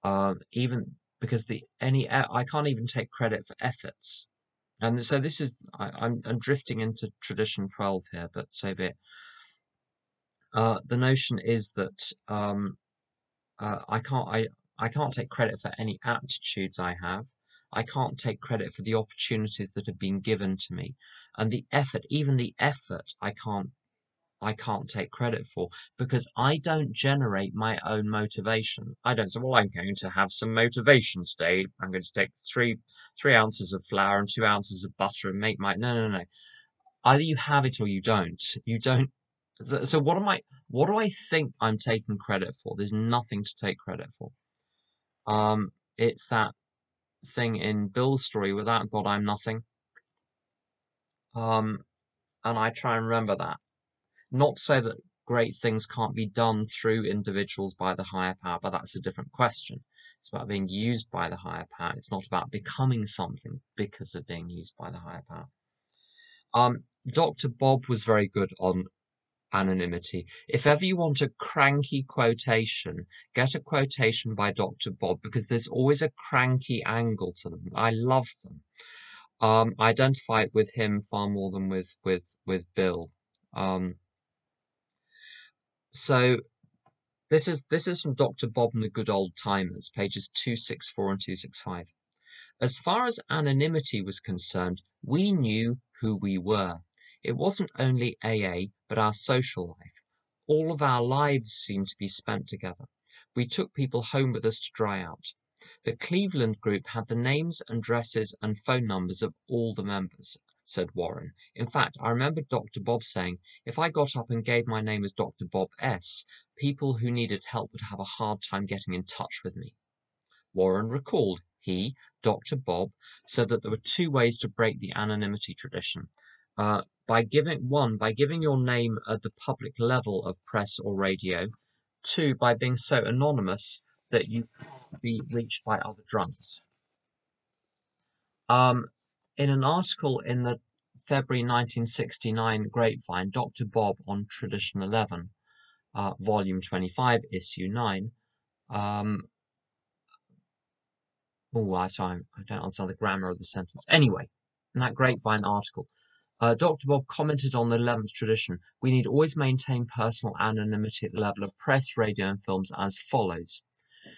Uh, 0.03 0.35
even 0.51 0.95
because 1.19 1.45
the 1.45 1.63
any 1.79 2.09
I 2.11 2.43
can't 2.43 2.67
even 2.67 2.85
take 2.85 3.09
credit 3.09 3.45
for 3.45 3.55
efforts. 3.61 4.27
And 4.81 5.01
so 5.01 5.19
this 5.19 5.39
is 5.39 5.55
I, 5.73 5.89
I'm, 5.89 6.21
I'm 6.25 6.37
drifting 6.37 6.81
into 6.81 7.11
tradition 7.21 7.69
12 7.69 8.03
here, 8.11 8.29
but 8.33 8.51
so 8.51 8.75
be 8.75 8.85
it. 8.85 8.97
Uh, 10.53 10.79
the 10.85 10.97
notion 10.97 11.39
is 11.39 11.71
that 11.71 12.11
um, 12.27 12.77
uh, 13.59 13.79
I 13.87 13.99
can't 13.99 14.27
I, 14.27 14.47
I 14.77 14.89
can't 14.89 15.13
take 15.13 15.29
credit 15.29 15.59
for 15.59 15.71
any 15.77 15.99
aptitudes 16.03 16.79
I 16.79 16.95
have. 17.01 17.25
I 17.71 17.83
can't 17.83 18.19
take 18.19 18.41
credit 18.41 18.73
for 18.73 18.81
the 18.81 18.95
opportunities 18.95 19.71
that 19.71 19.87
have 19.87 19.97
been 19.97 20.19
given 20.19 20.57
to 20.57 20.73
me, 20.73 20.95
and 21.37 21.49
the 21.49 21.65
effort, 21.71 22.03
even 22.09 22.35
the 22.35 22.53
effort, 22.59 23.13
I 23.21 23.31
can't 23.31 23.71
I 24.43 24.53
can't 24.53 24.89
take 24.89 25.11
credit 25.11 25.47
for 25.47 25.69
because 25.97 26.27
I 26.37 26.57
don't 26.57 26.91
generate 26.91 27.55
my 27.55 27.79
own 27.85 28.09
motivation. 28.09 28.95
I 29.03 29.13
don't 29.15 29.27
say, 29.27 29.39
well, 29.41 29.55
I'm 29.55 29.69
going 29.69 29.95
to 29.95 30.09
have 30.09 30.31
some 30.31 30.53
motivation 30.53 31.23
today. 31.25 31.65
I'm 31.81 31.91
going 31.91 32.03
to 32.03 32.13
take 32.13 32.31
three 32.53 32.77
three 33.19 33.35
ounces 33.35 33.73
of 33.73 33.85
flour 33.85 34.19
and 34.19 34.27
two 34.29 34.45
ounces 34.45 34.85
of 34.85 34.95
butter 34.97 35.29
and 35.29 35.39
make 35.39 35.59
my 35.59 35.75
no 35.75 35.95
no 35.95 36.07
no. 36.09 36.23
Either 37.05 37.23
you 37.23 37.35
have 37.37 37.65
it 37.65 37.81
or 37.81 37.87
you 37.87 38.01
don't. 38.01 38.41
You 38.65 38.79
don't 38.79 39.11
so, 39.61 39.83
so 39.83 39.99
what 39.99 40.17
am 40.17 40.27
I? 40.27 40.41
What 40.69 40.87
do 40.87 40.97
I 40.97 41.09
think 41.09 41.53
I'm 41.61 41.77
taking 41.77 42.17
credit 42.17 42.55
for? 42.55 42.75
There's 42.75 42.93
nothing 42.93 43.43
to 43.43 43.55
take 43.61 43.77
credit 43.77 44.09
for. 44.17 44.31
Um, 45.27 45.71
it's 45.97 46.27
that 46.27 46.53
thing 47.25 47.55
in 47.55 47.87
Bill's 47.87 48.25
story. 48.25 48.53
Without 48.53 48.89
God, 48.89 49.07
I'm 49.07 49.25
nothing. 49.25 49.63
Um, 51.35 51.83
and 52.43 52.57
I 52.57 52.71
try 52.71 52.97
and 52.97 53.05
remember 53.05 53.35
that. 53.37 53.57
Not 54.33 54.55
to 54.55 54.59
say 54.59 54.81
that 54.81 54.97
great 55.25 55.55
things 55.55 55.85
can't 55.85 56.15
be 56.15 56.25
done 56.25 56.65
through 56.65 57.05
individuals 57.05 57.75
by 57.75 57.93
the 57.93 58.03
higher 58.03 58.35
power, 58.41 58.57
but 58.59 58.71
that's 58.71 58.95
a 58.95 58.99
different 58.99 59.31
question. 59.31 59.83
It's 60.19 60.29
about 60.29 60.47
being 60.47 60.67
used 60.67 61.11
by 61.11 61.29
the 61.29 61.37
higher 61.37 61.67
power. 61.77 61.93
It's 61.95 62.11
not 62.11 62.25
about 62.25 62.49
becoming 62.49 63.05
something 63.05 63.61
because 63.75 64.15
of 64.15 64.25
being 64.25 64.49
used 64.49 64.75
by 64.75 64.89
the 64.89 64.97
higher 64.97 65.23
power. 65.29 65.47
Um, 66.53 66.83
Dr. 67.07 67.49
Bob 67.49 67.87
was 67.87 68.05
very 68.05 68.27
good 68.27 68.51
on 68.59 68.85
anonymity. 69.53 70.25
If 70.47 70.65
ever 70.65 70.83
you 70.83 70.97
want 70.97 71.21
a 71.21 71.29
cranky 71.37 72.01
quotation, 72.01 73.05
get 73.35 73.53
a 73.53 73.59
quotation 73.59 74.33
by 74.33 74.51
Dr. 74.51 74.91
Bob 74.91 75.21
because 75.21 75.47
there's 75.47 75.67
always 75.67 76.01
a 76.01 76.09
cranky 76.09 76.81
angle 76.83 77.33
to 77.43 77.49
them. 77.49 77.69
I 77.75 77.91
love 77.91 78.27
them. 78.43 78.63
Um, 79.41 79.75
I 79.77 79.89
identify 79.89 80.47
with 80.53 80.73
him 80.73 81.01
far 81.01 81.29
more 81.29 81.51
than 81.51 81.69
with 81.69 81.95
with 82.03 82.35
with 82.47 82.65
Bill. 82.73 83.11
Um, 83.53 83.95
so 85.93 86.37
this 87.29 87.47
is 87.47 87.63
this 87.69 87.87
is 87.87 88.01
from 88.01 88.15
Dr. 88.15 88.47
Bob 88.47 88.71
and 88.73 88.83
the 88.83 88.89
Good 88.89 89.09
Old 89.09 89.35
Timers, 89.35 89.91
pages 89.95 90.29
264 90.29 91.11
and 91.11 91.21
265. 91.21 91.87
As 92.61 92.79
far 92.79 93.05
as 93.05 93.19
anonymity 93.29 94.01
was 94.01 94.19
concerned, 94.19 94.81
we 95.03 95.31
knew 95.31 95.79
who 95.99 96.15
we 96.17 96.37
were. 96.37 96.77
It 97.23 97.31
wasn't 97.31 97.71
only 97.77 98.17
AA, 98.23 98.71
but 98.87 98.97
our 98.97 99.13
social 99.13 99.69
life. 99.69 99.93
All 100.47 100.71
of 100.71 100.81
our 100.81 101.01
lives 101.01 101.53
seemed 101.53 101.87
to 101.87 101.97
be 101.97 102.07
spent 102.07 102.47
together. 102.47 102.85
We 103.35 103.47
took 103.47 103.73
people 103.73 104.03
home 104.03 104.31
with 104.31 104.45
us 104.45 104.59
to 104.59 104.71
dry 104.73 105.01
out. 105.01 105.33
The 105.83 105.95
Cleveland 105.95 106.59
group 106.59 106.85
had 106.87 107.07
the 107.07 107.15
names, 107.15 107.61
and 107.67 107.79
addresses, 107.79 108.35
and 108.41 108.59
phone 108.59 108.85
numbers 108.85 109.21
of 109.21 109.33
all 109.47 109.73
the 109.73 109.83
members, 109.83 110.37
said 110.65 110.93
Warren. 110.93 111.33
In 111.55 111.67
fact, 111.67 111.97
I 111.99 112.09
remember 112.09 112.41
Dr. 112.41 112.81
Bob 112.81 113.03
saying, 113.03 113.39
if 113.65 113.77
I 113.79 113.89
got 113.89 114.15
up 114.15 114.29
and 114.29 114.43
gave 114.43 114.65
my 114.67 114.81
name 114.81 115.03
as 115.03 115.11
Dr. 115.11 115.45
Bob 115.45 115.69
S., 115.79 116.25
people 116.57 116.97
who 116.97 117.11
needed 117.11 117.43
help 117.45 117.71
would 117.71 117.81
have 117.81 117.99
a 117.99 118.03
hard 118.03 118.41
time 118.41 118.65
getting 118.65 118.93
in 118.93 119.03
touch 119.03 119.41
with 119.43 119.55
me. 119.55 119.75
Warren 120.53 120.89
recalled 120.89 121.41
he, 121.59 121.95
Dr. 122.21 122.55
Bob, 122.55 122.91
said 123.25 123.49
that 123.49 123.61
there 123.61 123.71
were 123.71 123.77
two 123.77 124.11
ways 124.11 124.39
to 124.39 124.49
break 124.49 124.79
the 124.79 124.93
anonymity 124.93 125.53
tradition. 125.53 126.09
Uh, 126.57 126.83
by 127.07 127.23
giving 127.23 127.67
one 127.67 127.97
by 127.97 128.11
giving 128.11 128.41
your 128.41 128.57
name 128.57 128.99
at 129.07 129.21
the 129.21 129.31
public 129.31 129.79
level 129.79 130.23
of 130.23 130.43
press 130.45 130.79
or 130.79 130.95
radio 130.95 131.47
two 132.03 132.35
by 132.35 132.53
being 132.53 132.75
so 132.75 133.03
anonymous 133.03 133.81
that 134.11 134.27
you 134.27 134.47
be 135.01 135.21
reached 135.31 135.65
by 135.65 135.79
other 135.79 136.03
drunks. 136.07 136.69
Um, 138.49 138.85
in 139.37 139.49
an 139.49 139.63
article 139.63 140.19
in 140.19 140.43
the 140.43 140.59
February 141.05 141.43
1969 141.43 142.69
Grapevine, 142.69 143.29
Dr. 143.29 143.65
Bob 143.65 143.97
on 144.07 144.25
Tradition 144.29 144.81
11, 144.81 145.29
uh, 145.95 146.13
volume 146.19 146.61
25, 146.61 147.21
issue 147.31 147.67
9. 147.67 148.11
Um, 148.69 149.23
oh, 151.53 151.73
I, 151.73 151.85
I 151.87 152.19
don't 152.47 152.59
understand 152.59 152.89
the 152.89 152.95
grammar 152.95 153.29
of 153.29 153.39
the 153.39 153.45
sentence. 153.45 153.85
Anyway, 153.89 154.29
in 154.75 154.81
that 154.81 154.95
Grapevine 154.95 155.43
article, 155.43 155.87
uh, 156.39 156.55
Dr. 156.55 156.87
Bob 156.87 157.07
commented 157.07 157.55
on 157.55 157.69
the 157.69 157.77
11th 157.77 158.11
tradition. 158.11 158.59
We 158.81 158.91
need 158.91 159.07
always 159.07 159.35
maintain 159.35 159.87
personal 159.87 160.35
anonymity 160.39 161.07
at 161.07 161.11
the 161.11 161.19
level 161.19 161.43
of 161.43 161.57
press, 161.57 161.97
radio, 161.97 162.27
and 162.27 162.43
films 162.43 162.71
as 162.77 162.97
follows. 162.97 163.63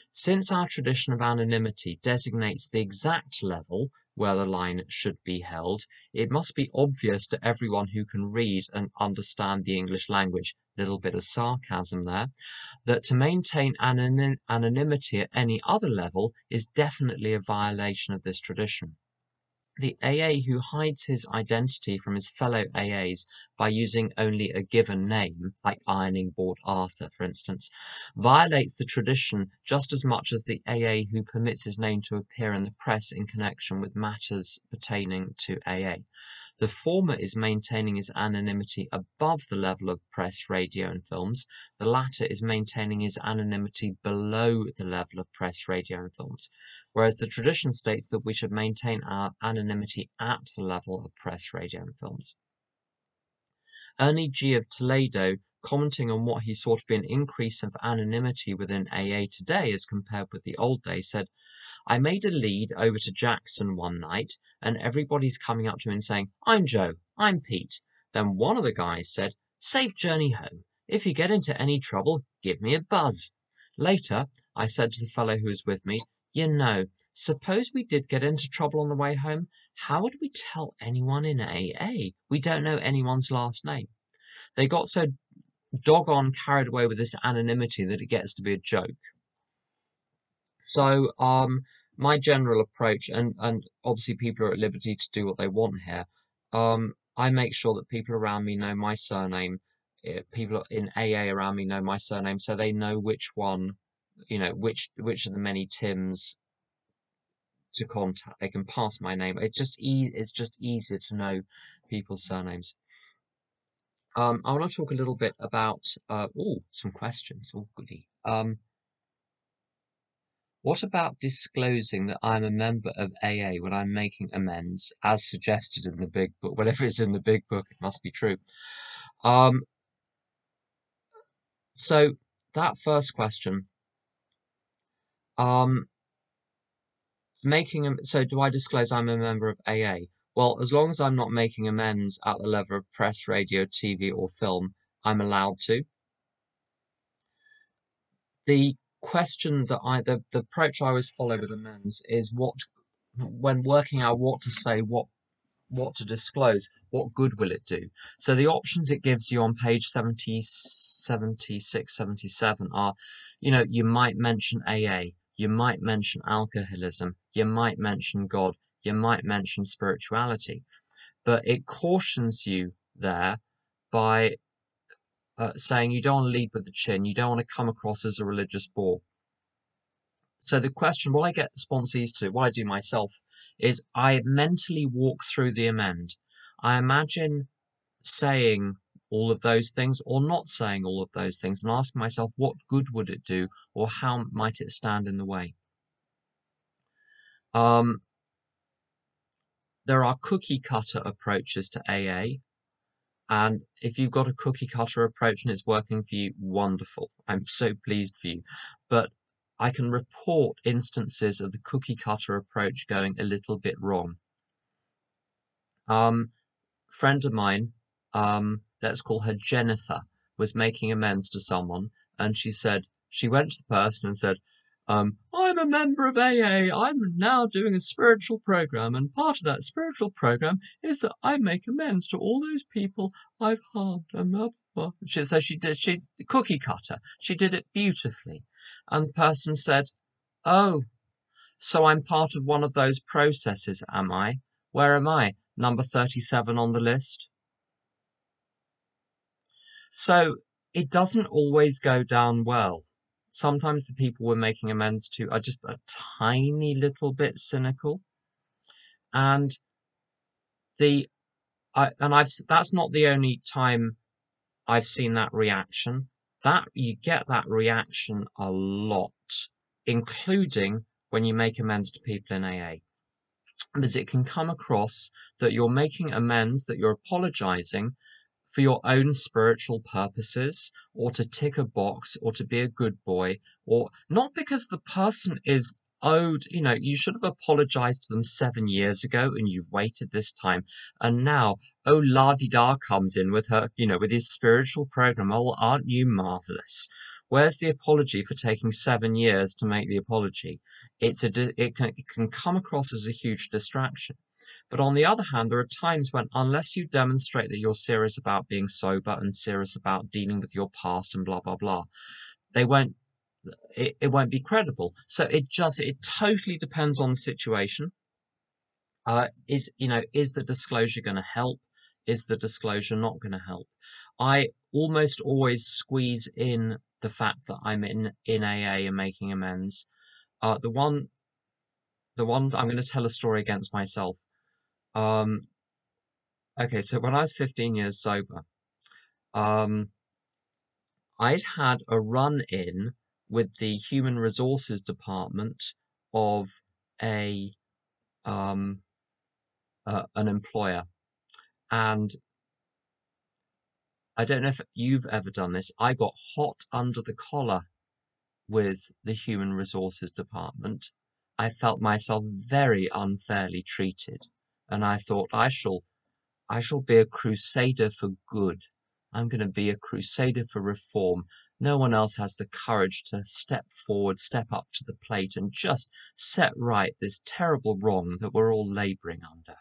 Since 0.09 0.51
our 0.51 0.67
tradition 0.67 1.13
of 1.13 1.21
anonymity 1.21 1.99
designates 2.01 2.71
the 2.71 2.79
exact 2.79 3.43
level 3.43 3.91
where 4.15 4.33
the 4.33 4.43
line 4.49 4.83
should 4.87 5.19
be 5.23 5.41
held, 5.41 5.83
it 6.11 6.31
must 6.31 6.55
be 6.55 6.71
obvious 6.73 7.27
to 7.27 7.47
everyone 7.47 7.89
who 7.89 8.03
can 8.03 8.31
read 8.31 8.63
and 8.73 8.89
understand 8.99 9.63
the 9.63 9.77
English 9.77 10.09
language, 10.09 10.55
little 10.75 10.99
bit 10.99 11.13
of 11.13 11.21
sarcasm 11.21 12.01
there, 12.01 12.29
that 12.85 13.03
to 13.03 13.15
maintain 13.15 13.75
anonym 13.79 14.37
anonymity 14.49 15.19
at 15.19 15.29
any 15.35 15.61
other 15.67 15.87
level 15.89 16.33
is 16.49 16.65
definitely 16.65 17.33
a 17.33 17.39
violation 17.39 18.15
of 18.15 18.23
this 18.23 18.39
tradition. 18.39 18.95
The 19.77 19.97
AA 20.01 20.39
who 20.47 20.59
hides 20.59 21.03
his 21.03 21.27
identity 21.33 21.97
from 21.97 22.15
his 22.15 22.29
fellow 22.29 22.63
AAs 22.73 23.27
by 23.57 23.67
using 23.67 24.13
only 24.17 24.51
a 24.51 24.63
given 24.63 25.05
name, 25.05 25.53
like 25.65 25.81
Ironing 25.85 26.29
Board 26.29 26.59
Arthur, 26.63 27.09
for 27.09 27.25
instance, 27.25 27.69
violates 28.15 28.75
the 28.77 28.85
tradition 28.85 29.51
just 29.65 29.91
as 29.91 30.05
much 30.05 30.31
as 30.31 30.43
the 30.45 30.61
AA 30.65 31.03
who 31.11 31.23
permits 31.25 31.65
his 31.65 31.77
name 31.77 31.99
to 32.07 32.15
appear 32.15 32.53
in 32.53 32.63
the 32.63 32.71
press 32.71 33.11
in 33.11 33.27
connection 33.27 33.81
with 33.81 33.97
matters 33.97 34.61
pertaining 34.71 35.33
to 35.39 35.59
AA. 35.65 35.97
The 36.57 36.69
former 36.69 37.15
is 37.15 37.35
maintaining 37.35 37.97
his 37.97 38.09
anonymity 38.15 38.87
above 38.89 39.45
the 39.49 39.57
level 39.57 39.89
of 39.89 39.99
press, 40.09 40.49
radio, 40.49 40.89
and 40.89 41.05
films. 41.05 41.47
The 41.79 41.85
latter 41.85 42.25
is 42.25 42.41
maintaining 42.41 43.01
his 43.01 43.19
anonymity 43.21 43.97
below 44.03 44.63
the 44.63 44.85
level 44.85 45.19
of 45.19 45.29
press, 45.33 45.67
radio, 45.67 45.99
and 45.99 46.15
films. 46.15 46.49
Whereas 46.93 47.17
the 47.17 47.27
tradition 47.27 47.73
states 47.73 48.07
that 48.07 48.23
we 48.23 48.33
should 48.33 48.53
maintain 48.53 49.03
our 49.03 49.35
anonymity 49.41 50.09
at 50.17 50.45
the 50.55 50.63
level 50.63 51.03
of 51.03 51.13
press, 51.15 51.53
radio, 51.53 51.81
and 51.81 51.97
films. 51.99 52.37
Ernie 53.99 54.29
G. 54.29 54.53
of 54.53 54.65
Toledo, 54.69 55.35
commenting 55.61 56.09
on 56.09 56.23
what 56.23 56.43
he 56.43 56.53
saw 56.53 56.77
to 56.77 56.85
be 56.85 56.95
an 56.95 57.03
increase 57.03 57.63
of 57.63 57.75
anonymity 57.83 58.53
within 58.53 58.87
AA 58.93 59.25
today 59.29 59.73
as 59.73 59.85
compared 59.85 60.31
with 60.31 60.43
the 60.43 60.55
old 60.55 60.83
days, 60.83 61.09
said, 61.09 61.27
I 61.87 61.99
made 61.99 62.25
a 62.25 62.31
lead 62.31 62.73
over 62.75 62.97
to 62.97 63.11
Jackson 63.11 63.75
one 63.75 63.99
night, 63.99 64.39
and 64.59 64.75
everybody's 64.75 65.37
coming 65.37 65.67
up 65.67 65.77
to 65.79 65.89
me 65.89 65.93
and 65.93 66.03
saying, 66.03 66.31
I'm 66.43 66.65
Joe, 66.65 66.95
I'm 67.15 67.41
Pete. 67.41 67.83
Then 68.11 68.37
one 68.37 68.57
of 68.57 68.63
the 68.63 68.73
guys 68.73 69.13
said, 69.13 69.35
Safe 69.57 69.93
journey 69.93 70.31
home. 70.31 70.63
If 70.87 71.05
you 71.05 71.13
get 71.13 71.29
into 71.29 71.61
any 71.61 71.79
trouble, 71.79 72.25
give 72.41 72.59
me 72.59 72.73
a 72.73 72.81
buzz. 72.81 73.33
Later, 73.77 74.25
I 74.55 74.65
said 74.65 74.93
to 74.93 75.01
the 75.01 75.11
fellow 75.11 75.37
who 75.37 75.45
was 75.45 75.63
with 75.67 75.85
me, 75.85 76.01
You 76.33 76.47
know, 76.47 76.87
suppose 77.11 77.71
we 77.71 77.83
did 77.83 78.07
get 78.07 78.23
into 78.23 78.49
trouble 78.49 78.81
on 78.81 78.89
the 78.89 78.95
way 78.95 79.13
home, 79.13 79.47
how 79.75 80.01
would 80.01 80.17
we 80.19 80.29
tell 80.29 80.73
anyone 80.79 81.23
in 81.23 81.39
AA? 81.39 82.13
We 82.29 82.39
don't 82.39 82.63
know 82.63 82.77
anyone's 82.77 83.29
last 83.29 83.63
name. 83.63 83.89
They 84.55 84.67
got 84.67 84.87
so 84.87 85.05
doggone 85.81 86.31
carried 86.31 86.67
away 86.67 86.87
with 86.87 86.97
this 86.97 87.13
anonymity 87.23 87.85
that 87.85 88.01
it 88.01 88.07
gets 88.07 88.33
to 88.35 88.41
be 88.41 88.53
a 88.53 88.57
joke. 88.57 88.97
So, 90.67 91.13
um, 91.19 91.63
my 91.95 92.17
general 92.17 92.59
approach, 92.59 93.09
and, 93.09 93.35
and 93.37 93.69
obviously 93.83 94.15
people 94.15 94.47
are 94.47 94.53
at 94.53 94.57
liberty 94.57 94.95
to 94.95 95.09
do 95.11 95.25
what 95.27 95.37
they 95.37 95.47
want 95.47 95.79
here. 95.81 96.07
Um, 96.53 96.95
I 97.15 97.29
make 97.29 97.53
sure 97.53 97.75
that 97.75 97.87
people 97.87 98.15
around 98.15 98.45
me 98.45 98.55
know 98.55 98.73
my 98.73 98.95
surname. 98.95 99.61
Eh, 100.03 100.23
people 100.31 100.65
in 100.71 100.91
AA 100.95 101.29
around 101.29 101.55
me 101.55 101.65
know 101.65 101.81
my 101.81 101.97
surname, 101.97 102.39
so 102.39 102.55
they 102.55 102.71
know 102.71 102.97
which 102.97 103.31
one, 103.35 103.77
you 104.27 104.39
know, 104.39 104.53
which 104.55 104.89
which 104.97 105.27
of 105.27 105.33
the 105.33 105.39
many 105.39 105.67
Tims 105.67 106.35
to 107.75 107.85
contact. 107.85 108.39
They 108.39 108.49
can 108.49 108.65
pass 108.65 108.99
my 108.99 109.13
name. 109.13 109.37
It's 109.37 109.57
just 109.57 109.79
e- 109.79 110.11
It's 110.15 110.31
just 110.31 110.57
easier 110.59 110.97
to 110.97 111.15
know 111.15 111.41
people's 111.89 112.23
surnames. 112.23 112.75
Um, 114.15 114.41
I 114.45 114.53
want 114.53 114.71
to 114.71 114.75
talk 114.75 114.91
a 114.91 114.95
little 114.95 115.15
bit 115.15 115.35
about 115.39 115.83
uh, 116.09 116.29
oh 116.37 116.63
some 116.71 116.91
questions. 116.91 117.51
Oh 117.55 117.67
goody. 117.75 118.07
Um, 118.25 118.57
what 120.65 120.81
about 120.81 121.19
disclosing 121.19 122.07
that 122.07 122.17
I'm 122.23 122.43
a 122.43 122.49
member 122.49 122.91
of 122.97 123.11
AA 123.21 123.57
when 123.59 123.71
I'm 123.71 123.93
making 123.93 124.31
amends, 124.33 124.91
as 125.03 125.23
suggested 125.23 125.85
in 125.85 125.97
the 125.97 126.07
big 126.07 126.31
book? 126.41 126.57
Well, 126.57 126.67
if 126.67 126.81
it's 126.81 126.99
in 126.99 127.11
the 127.11 127.19
big 127.19 127.43
book, 127.47 127.67
it 127.69 127.77
must 127.79 128.01
be 128.01 128.09
true. 128.09 128.37
Um, 129.23 129.61
so 131.73 132.13
that 132.55 132.79
first 132.79 133.13
question, 133.13 133.67
um, 135.37 135.87
making 137.43 137.97
so 138.01 138.23
do 138.23 138.41
I 138.41 138.49
disclose 138.49 138.91
I'm 138.91 139.07
a 139.07 139.17
member 139.17 139.49
of 139.49 139.59
AA? 139.67 140.07
Well, 140.35 140.57
as 140.59 140.73
long 140.73 140.89
as 140.89 140.99
I'm 140.99 141.15
not 141.15 141.29
making 141.29 141.67
amends 141.67 142.19
at 142.25 142.39
the 142.39 142.47
level 142.47 142.77
of 142.77 142.91
press, 142.91 143.27
radio, 143.27 143.65
TV, 143.65 144.11
or 144.11 144.29
film, 144.29 144.73
I'm 145.03 145.21
allowed 145.21 145.59
to. 145.65 145.83
The 148.47 148.73
question 149.05 149.65
that 149.65 149.81
I 149.83 150.01
the, 150.01 150.23
the 150.31 150.39
approach 150.39 150.81
I 150.81 150.87
always 150.87 151.09
follow 151.11 151.39
with 151.39 151.51
amends 151.51 152.01
is 152.09 152.33
what 152.33 152.55
when 153.17 153.63
working 153.63 154.01
out 154.01 154.19
what 154.19 154.41
to 154.41 154.49
say, 154.49 154.81
what 154.81 155.05
what 155.69 155.95
to 155.95 156.05
disclose, 156.05 156.69
what 156.89 157.13
good 157.13 157.39
will 157.39 157.51
it 157.51 157.63
do? 157.65 157.89
So 158.17 158.35
the 158.35 158.47
options 158.47 158.91
it 158.91 159.01
gives 159.01 159.31
you 159.31 159.41
on 159.41 159.55
page 159.55 159.85
70, 159.85 160.41
76, 160.41 161.95
77 161.95 162.69
are, 162.73 162.93
you 163.39 163.51
know, 163.51 163.63
you 163.67 163.83
might 163.83 164.15
mention 164.15 164.61
AA, 164.67 165.11
you 165.35 165.49
might 165.49 165.81
mention 165.81 166.21
alcoholism, 166.27 167.15
you 167.33 167.45
might 167.45 167.77
mention 167.77 168.27
God, 168.27 168.55
you 168.83 168.93
might 168.93 169.23
mention 169.23 169.65
spirituality, 169.65 170.63
but 171.23 171.47
it 171.47 171.65
cautions 171.65 172.45
you 172.45 172.73
there 172.95 173.39
by 173.91 174.35
uh, 175.37 175.53
saying 175.55 175.91
you 175.91 176.01
don't 176.01 176.23
want 176.23 176.33
to 176.33 176.37
lead 176.37 176.51
with 176.53 176.65
the 176.65 176.71
chin, 176.71 177.05
you 177.05 177.13
don't 177.13 177.29
want 177.29 177.41
to 177.41 177.55
come 177.55 177.69
across 177.69 178.05
as 178.05 178.19
a 178.19 178.25
religious 178.25 178.67
bore. 178.67 179.01
So 180.37 180.59
the 180.59 180.69
question, 180.69 181.13
what 181.13 181.23
I 181.23 181.31
get 181.31 181.51
the 181.53 181.59
sponsees 181.59 182.17
to, 182.19 182.29
what 182.29 182.45
I 182.45 182.49
do 182.51 182.65
myself, 182.65 183.11
is 183.59 183.83
I 183.95 184.21
mentally 184.23 184.85
walk 184.85 185.23
through 185.23 185.53
the 185.53 185.67
amend. 185.67 186.15
I 186.61 186.77
imagine 186.77 187.47
saying 187.99 188.75
all 189.09 189.31
of 189.31 189.41
those 189.41 189.71
things 189.71 190.01
or 190.05 190.21
not 190.21 190.47
saying 190.47 190.85
all 190.85 191.01
of 191.01 191.11
those 191.13 191.39
things 191.39 191.63
and 191.63 191.71
ask 191.71 191.95
myself 191.95 192.31
what 192.35 192.55
good 192.69 192.89
would 192.91 193.09
it 193.09 193.23
do 193.23 193.47
or 193.73 193.87
how 193.87 194.25
might 194.31 194.59
it 194.59 194.69
stand 194.69 195.07
in 195.07 195.17
the 195.17 195.25
way. 195.25 195.55
Um, 197.53 198.01
there 199.85 200.03
are 200.03 200.17
cookie 200.21 200.59
cutter 200.59 200.99
approaches 200.99 201.69
to 201.71 201.81
AA. 201.87 202.37
And 203.29 203.65
if 203.81 203.97
you've 203.97 204.11
got 204.11 204.27
a 204.27 204.33
cookie 204.33 204.67
cutter 204.67 205.03
approach 205.03 205.43
and 205.43 205.51
it's 205.51 205.65
working 205.65 206.03
for 206.03 206.15
you, 206.15 206.33
wonderful. 206.39 207.09
I'm 207.27 207.45
so 207.45 207.73
pleased 207.83 208.17
for 208.19 208.27
you. 208.27 208.43
But 208.89 209.11
I 209.57 209.71
can 209.71 209.89
report 209.89 210.57
instances 210.63 211.41
of 211.41 211.51
the 211.51 211.59
cookie 211.59 211.95
cutter 211.95 212.35
approach 212.35 212.87
going 212.87 213.19
a 213.19 213.23
little 213.23 213.57
bit 213.57 213.79
wrong. 213.79 214.17
Um, 215.87 216.31
friend 216.87 217.23
of 217.25 217.33
mine, 217.33 217.73
um, 218.13 218.61
let's 218.81 219.01
call 219.01 219.21
her 219.21 219.35
Jennifer, 219.35 220.01
was 220.37 220.55
making 220.55 220.91
amends 220.91 221.29
to 221.31 221.39
someone, 221.39 221.91
and 222.19 222.35
she 222.35 222.51
said 222.51 222.85
she 223.09 223.27
went 223.27 223.51
to 223.51 223.57
the 223.59 223.73
person 223.73 224.07
and 224.07 224.17
said, 224.17 224.37
um, 224.87 225.17
I'm 225.33 225.57
a 225.57 225.65
member 225.65 226.05
of 226.05 226.15
AA. 226.15 226.69
I'm 226.71 227.17
now 227.17 227.47
doing 227.47 227.73
a 227.73 227.79
spiritual 227.79 228.37
program, 228.37 228.93
and 228.93 229.11
part 229.11 229.37
of 229.37 229.45
that 229.45 229.63
spiritual 229.63 230.11
program 230.11 230.59
is 230.83 230.99
that 230.99 231.15
I 231.23 231.37
make 231.37 231.67
amends 231.67 232.07
to 232.09 232.19
all 232.19 232.41
those 232.41 232.63
people 232.63 233.11
I've 233.41 233.63
harmed. 233.73 234.05
And. 234.13 234.53
She, 235.07 235.23
so 235.25 235.39
she 235.39 235.57
did. 235.57 235.75
She 235.75 236.03
cookie 236.27 236.59
cutter. 236.59 236.99
She 237.17 237.33
did 237.33 237.55
it 237.55 237.65
beautifully, 237.73 238.43
and 238.91 239.07
the 239.07 239.13
person 239.13 239.55
said, 239.55 239.85
"Oh, 240.43 240.83
so 241.57 241.85
I'm 241.85 242.03
part 242.03 242.35
of 242.35 242.45
one 242.45 242.63
of 242.63 242.75
those 242.75 242.99
processes, 242.99 243.83
am 243.91 244.11
I? 244.11 244.39
Where 244.71 244.95
am 244.95 245.07
I? 245.07 245.35
Number 245.57 245.81
thirty-seven 245.81 246.59
on 246.59 246.73
the 246.73 246.79
list." 246.79 247.27
So 249.89 250.35
it 250.75 250.91
doesn't 250.91 251.25
always 251.25 251.79
go 251.79 252.03
down 252.03 252.43
well 252.43 252.84
sometimes 253.35 253.85
the 253.85 253.93
people 253.93 254.25
we're 254.25 254.35
making 254.35 254.71
amends 254.71 255.09
to 255.09 255.29
are 255.29 255.39
just 255.39 255.63
a 255.65 255.77
tiny 256.19 256.73
little 256.75 257.13
bit 257.13 257.35
cynical. 257.35 258.01
And 259.13 259.49
the 260.79 261.07
I, 261.73 261.91
and 261.99 262.15
I've 262.15 262.29
that's 262.47 262.73
not 262.73 262.91
the 262.91 263.07
only 263.07 263.41
time 263.53 263.97
I've 264.67 264.85
seen 264.85 265.13
that 265.15 265.33
reaction. 265.33 266.09
That 266.43 266.67
you 266.73 266.95
get 266.95 267.27
that 267.27 267.47
reaction 267.47 268.25
a 268.37 268.49
lot 268.49 269.11
including 269.85 270.85
when 271.09 271.23
you 271.25 271.33
make 271.33 271.59
amends 271.59 271.91
to 271.91 271.99
people 271.99 272.37
in 272.37 272.43
AA. 272.43 272.75
Because 273.73 273.95
it 273.95 274.07
can 274.07 274.23
come 274.23 274.49
across 274.49 275.11
that 275.39 275.53
you're 275.53 275.69
making 275.69 276.13
amends, 276.13 276.65
that 276.65 276.77
you're 276.77 276.91
apologizing 276.91 277.95
for 278.55 278.61
your 278.61 278.79
own 278.85 279.11
spiritual 279.11 279.81
purposes, 279.81 280.71
or 280.93 281.11
to 281.11 281.27
tick 281.27 281.57
a 281.57 281.65
box, 281.65 282.15
or 282.21 282.31
to 282.31 282.45
be 282.45 282.61
a 282.61 282.69
good 282.69 283.03
boy, 283.03 283.37
or 283.65 283.89
not 284.09 284.33
because 284.33 284.67
the 284.67 284.77
person 284.77 285.41
is 285.43 285.75
owed, 286.01 286.41
you 286.49 286.61
know, 286.61 286.73
you 286.73 286.95
should 286.95 287.15
have 287.15 287.33
apologized 287.33 288.03
to 288.03 288.13
them 288.13 288.23
seven 288.23 288.65
years 288.67 289.03
ago 289.03 289.33
and 289.35 289.49
you've 289.49 289.71
waited 289.71 290.09
this 290.11 290.31
time. 290.31 290.63
And 291.01 291.25
now, 291.25 291.57
oh, 291.85 291.97
La 291.97 292.35
Di 292.35 292.47
Da 292.47 292.77
comes 292.77 293.17
in 293.17 293.33
with 293.33 293.49
her, 293.49 293.69
you 293.75 293.87
know, 293.87 293.97
with 293.97 294.11
his 294.11 294.31
spiritual 294.31 294.85
program. 294.85 295.33
Oh, 295.33 295.53
aren't 295.59 295.89
you 295.89 296.05
marvelous? 296.05 296.87
Where's 297.27 297.57
the 297.57 297.69
apology 297.69 298.23
for 298.23 298.35
taking 298.35 298.71
seven 298.71 299.15
years 299.15 299.55
to 299.55 299.65
make 299.65 299.89
the 299.89 299.97
apology? 299.97 300.61
It's 301.01 301.23
a, 301.23 301.29
it 301.61 301.75
can, 301.75 301.87
it 301.89 302.07
can 302.07 302.29
come 302.29 302.55
across 302.55 302.93
as 302.93 303.07
a 303.09 303.11
huge 303.11 303.49
distraction. 303.49 304.15
But 304.69 304.79
on 304.79 304.93
the 304.93 305.05
other 305.05 305.23
hand, 305.31 305.51
there 305.51 305.59
are 305.59 305.67
times 305.79 306.09
when, 306.11 306.27
unless 306.33 306.75
you 306.75 306.87
demonstrate 306.87 307.49
that 307.49 307.59
you're 307.59 307.73
serious 307.73 308.17
about 308.17 308.47
being 308.47 308.67
sober 308.67 309.11
and 309.11 309.33
serious 309.33 309.75
about 309.75 310.09
dealing 310.09 310.39
with 310.39 310.55
your 310.55 310.69
past 310.71 311.15
and 311.15 311.23
blah, 311.23 311.39
blah, 311.39 311.55
blah, 311.55 311.83
they 312.53 312.65
won't 312.65 312.95
it, 313.75 313.97
it 314.01 314.07
won't 314.07 314.31
be 314.31 314.41
credible. 314.41 314.93
So 315.05 315.25
it 315.25 315.47
just 315.47 315.79
it 315.79 315.97
totally 316.01 316.57
depends 316.57 316.99
on 316.99 317.11
the 317.11 317.15
situation. 317.15 317.91
Uh, 319.05 319.27
is 319.47 319.71
you 319.77 319.87
know 319.87 320.01
is 320.13 320.31
the 320.31 320.43
disclosure 320.43 321.01
going 321.01 321.17
to 321.17 321.21
help? 321.21 321.59
Is 322.07 322.25
the 322.25 322.37
disclosure 322.37 322.95
not 322.95 323.19
going 323.19 323.33
to 323.33 323.45
help? 323.45 323.67
I 324.19 324.49
almost 324.73 325.21
always 325.21 325.65
squeeze 325.65 326.29
in 326.35 326.77
the 327.01 327.09
fact 327.09 327.47
that 327.47 327.59
I'm 327.63 327.83
in 327.83 328.13
in 328.25 328.43
AA 328.43 328.87
and 328.87 328.95
making 328.95 329.31
amends. 329.31 329.87
Uh, 330.41 330.57
the 330.57 330.71
one, 330.71 331.09
the 332.15 332.25
one 332.25 332.45
I'm 332.55 332.65
going 332.65 332.77
to 332.77 332.83
tell 332.83 333.05
a 333.05 333.09
story 333.09 333.41
against 333.41 333.73
myself. 333.73 334.17
Um, 334.95 335.47
okay, 336.59 336.81
so 336.81 336.99
when 336.99 337.13
I 337.13 337.21
was 337.21 337.35
15 337.35 337.75
years 337.75 338.01
sober, 338.01 338.45
um, 339.33 339.91
I'd 341.19 341.43
had 341.43 341.81
a 341.87 341.99
run 341.99 342.41
in 342.49 342.95
with 343.29 343.55
the 343.57 343.75
human 343.75 344.17
resources 344.17 344.81
department 344.81 345.61
of 346.13 346.49
a 347.01 347.51
um, 348.25 348.81
uh, 349.85 350.05
an 350.15 350.27
employer, 350.27 350.83
and 351.71 352.09
I 354.17 354.25
don't 354.25 354.43
know 354.43 354.49
if 354.49 354.61
you've 354.73 355.05
ever 355.05 355.29
done 355.29 355.51
this. 355.51 355.71
I 355.77 355.93
got 355.93 356.15
hot 356.35 356.59
under 356.71 357.01
the 357.01 357.15
collar 357.15 357.61
with 358.47 358.91
the 359.03 359.13
human 359.13 359.53
resources 359.53 360.11
department. 360.11 360.91
I 361.37 361.49
felt 361.49 361.81
myself 361.81 362.23
very 362.25 362.89
unfairly 362.93 363.61
treated, 363.61 364.21
and 364.69 364.83
I 364.83 364.97
thought 364.97 365.29
I 365.31 365.49
shall 365.49 365.83
I 366.49 366.59
shall 366.59 366.81
be 366.81 366.97
a 366.97 367.05
crusader 367.05 367.89
for 367.89 368.09
good. 368.27 368.61
I'm 369.11 369.27
going 369.27 369.39
to 369.39 369.47
be 369.47 369.69
a 369.69 369.77
crusader 369.77 370.43
for 370.45 370.61
reform. 370.61 371.25
No 371.59 371.77
one 371.77 371.93
else 371.93 372.17
has 372.17 372.35
the 372.35 372.47
courage 372.47 373.03
to 373.09 373.23
step 373.23 373.65
forward, 373.71 374.19
step 374.19 374.47
up 374.51 374.67
to 374.73 374.83
the 374.85 374.97
plate, 375.07 375.37
and 375.37 375.51
just 375.51 375.89
set 376.13 376.51
right 376.55 376.95
this 376.99 377.21
terrible 377.25 377.77
wrong 377.77 378.17
that 378.19 378.33
we're 378.33 378.53
all 378.53 378.69
labouring 378.69 379.21
under. 379.23 379.55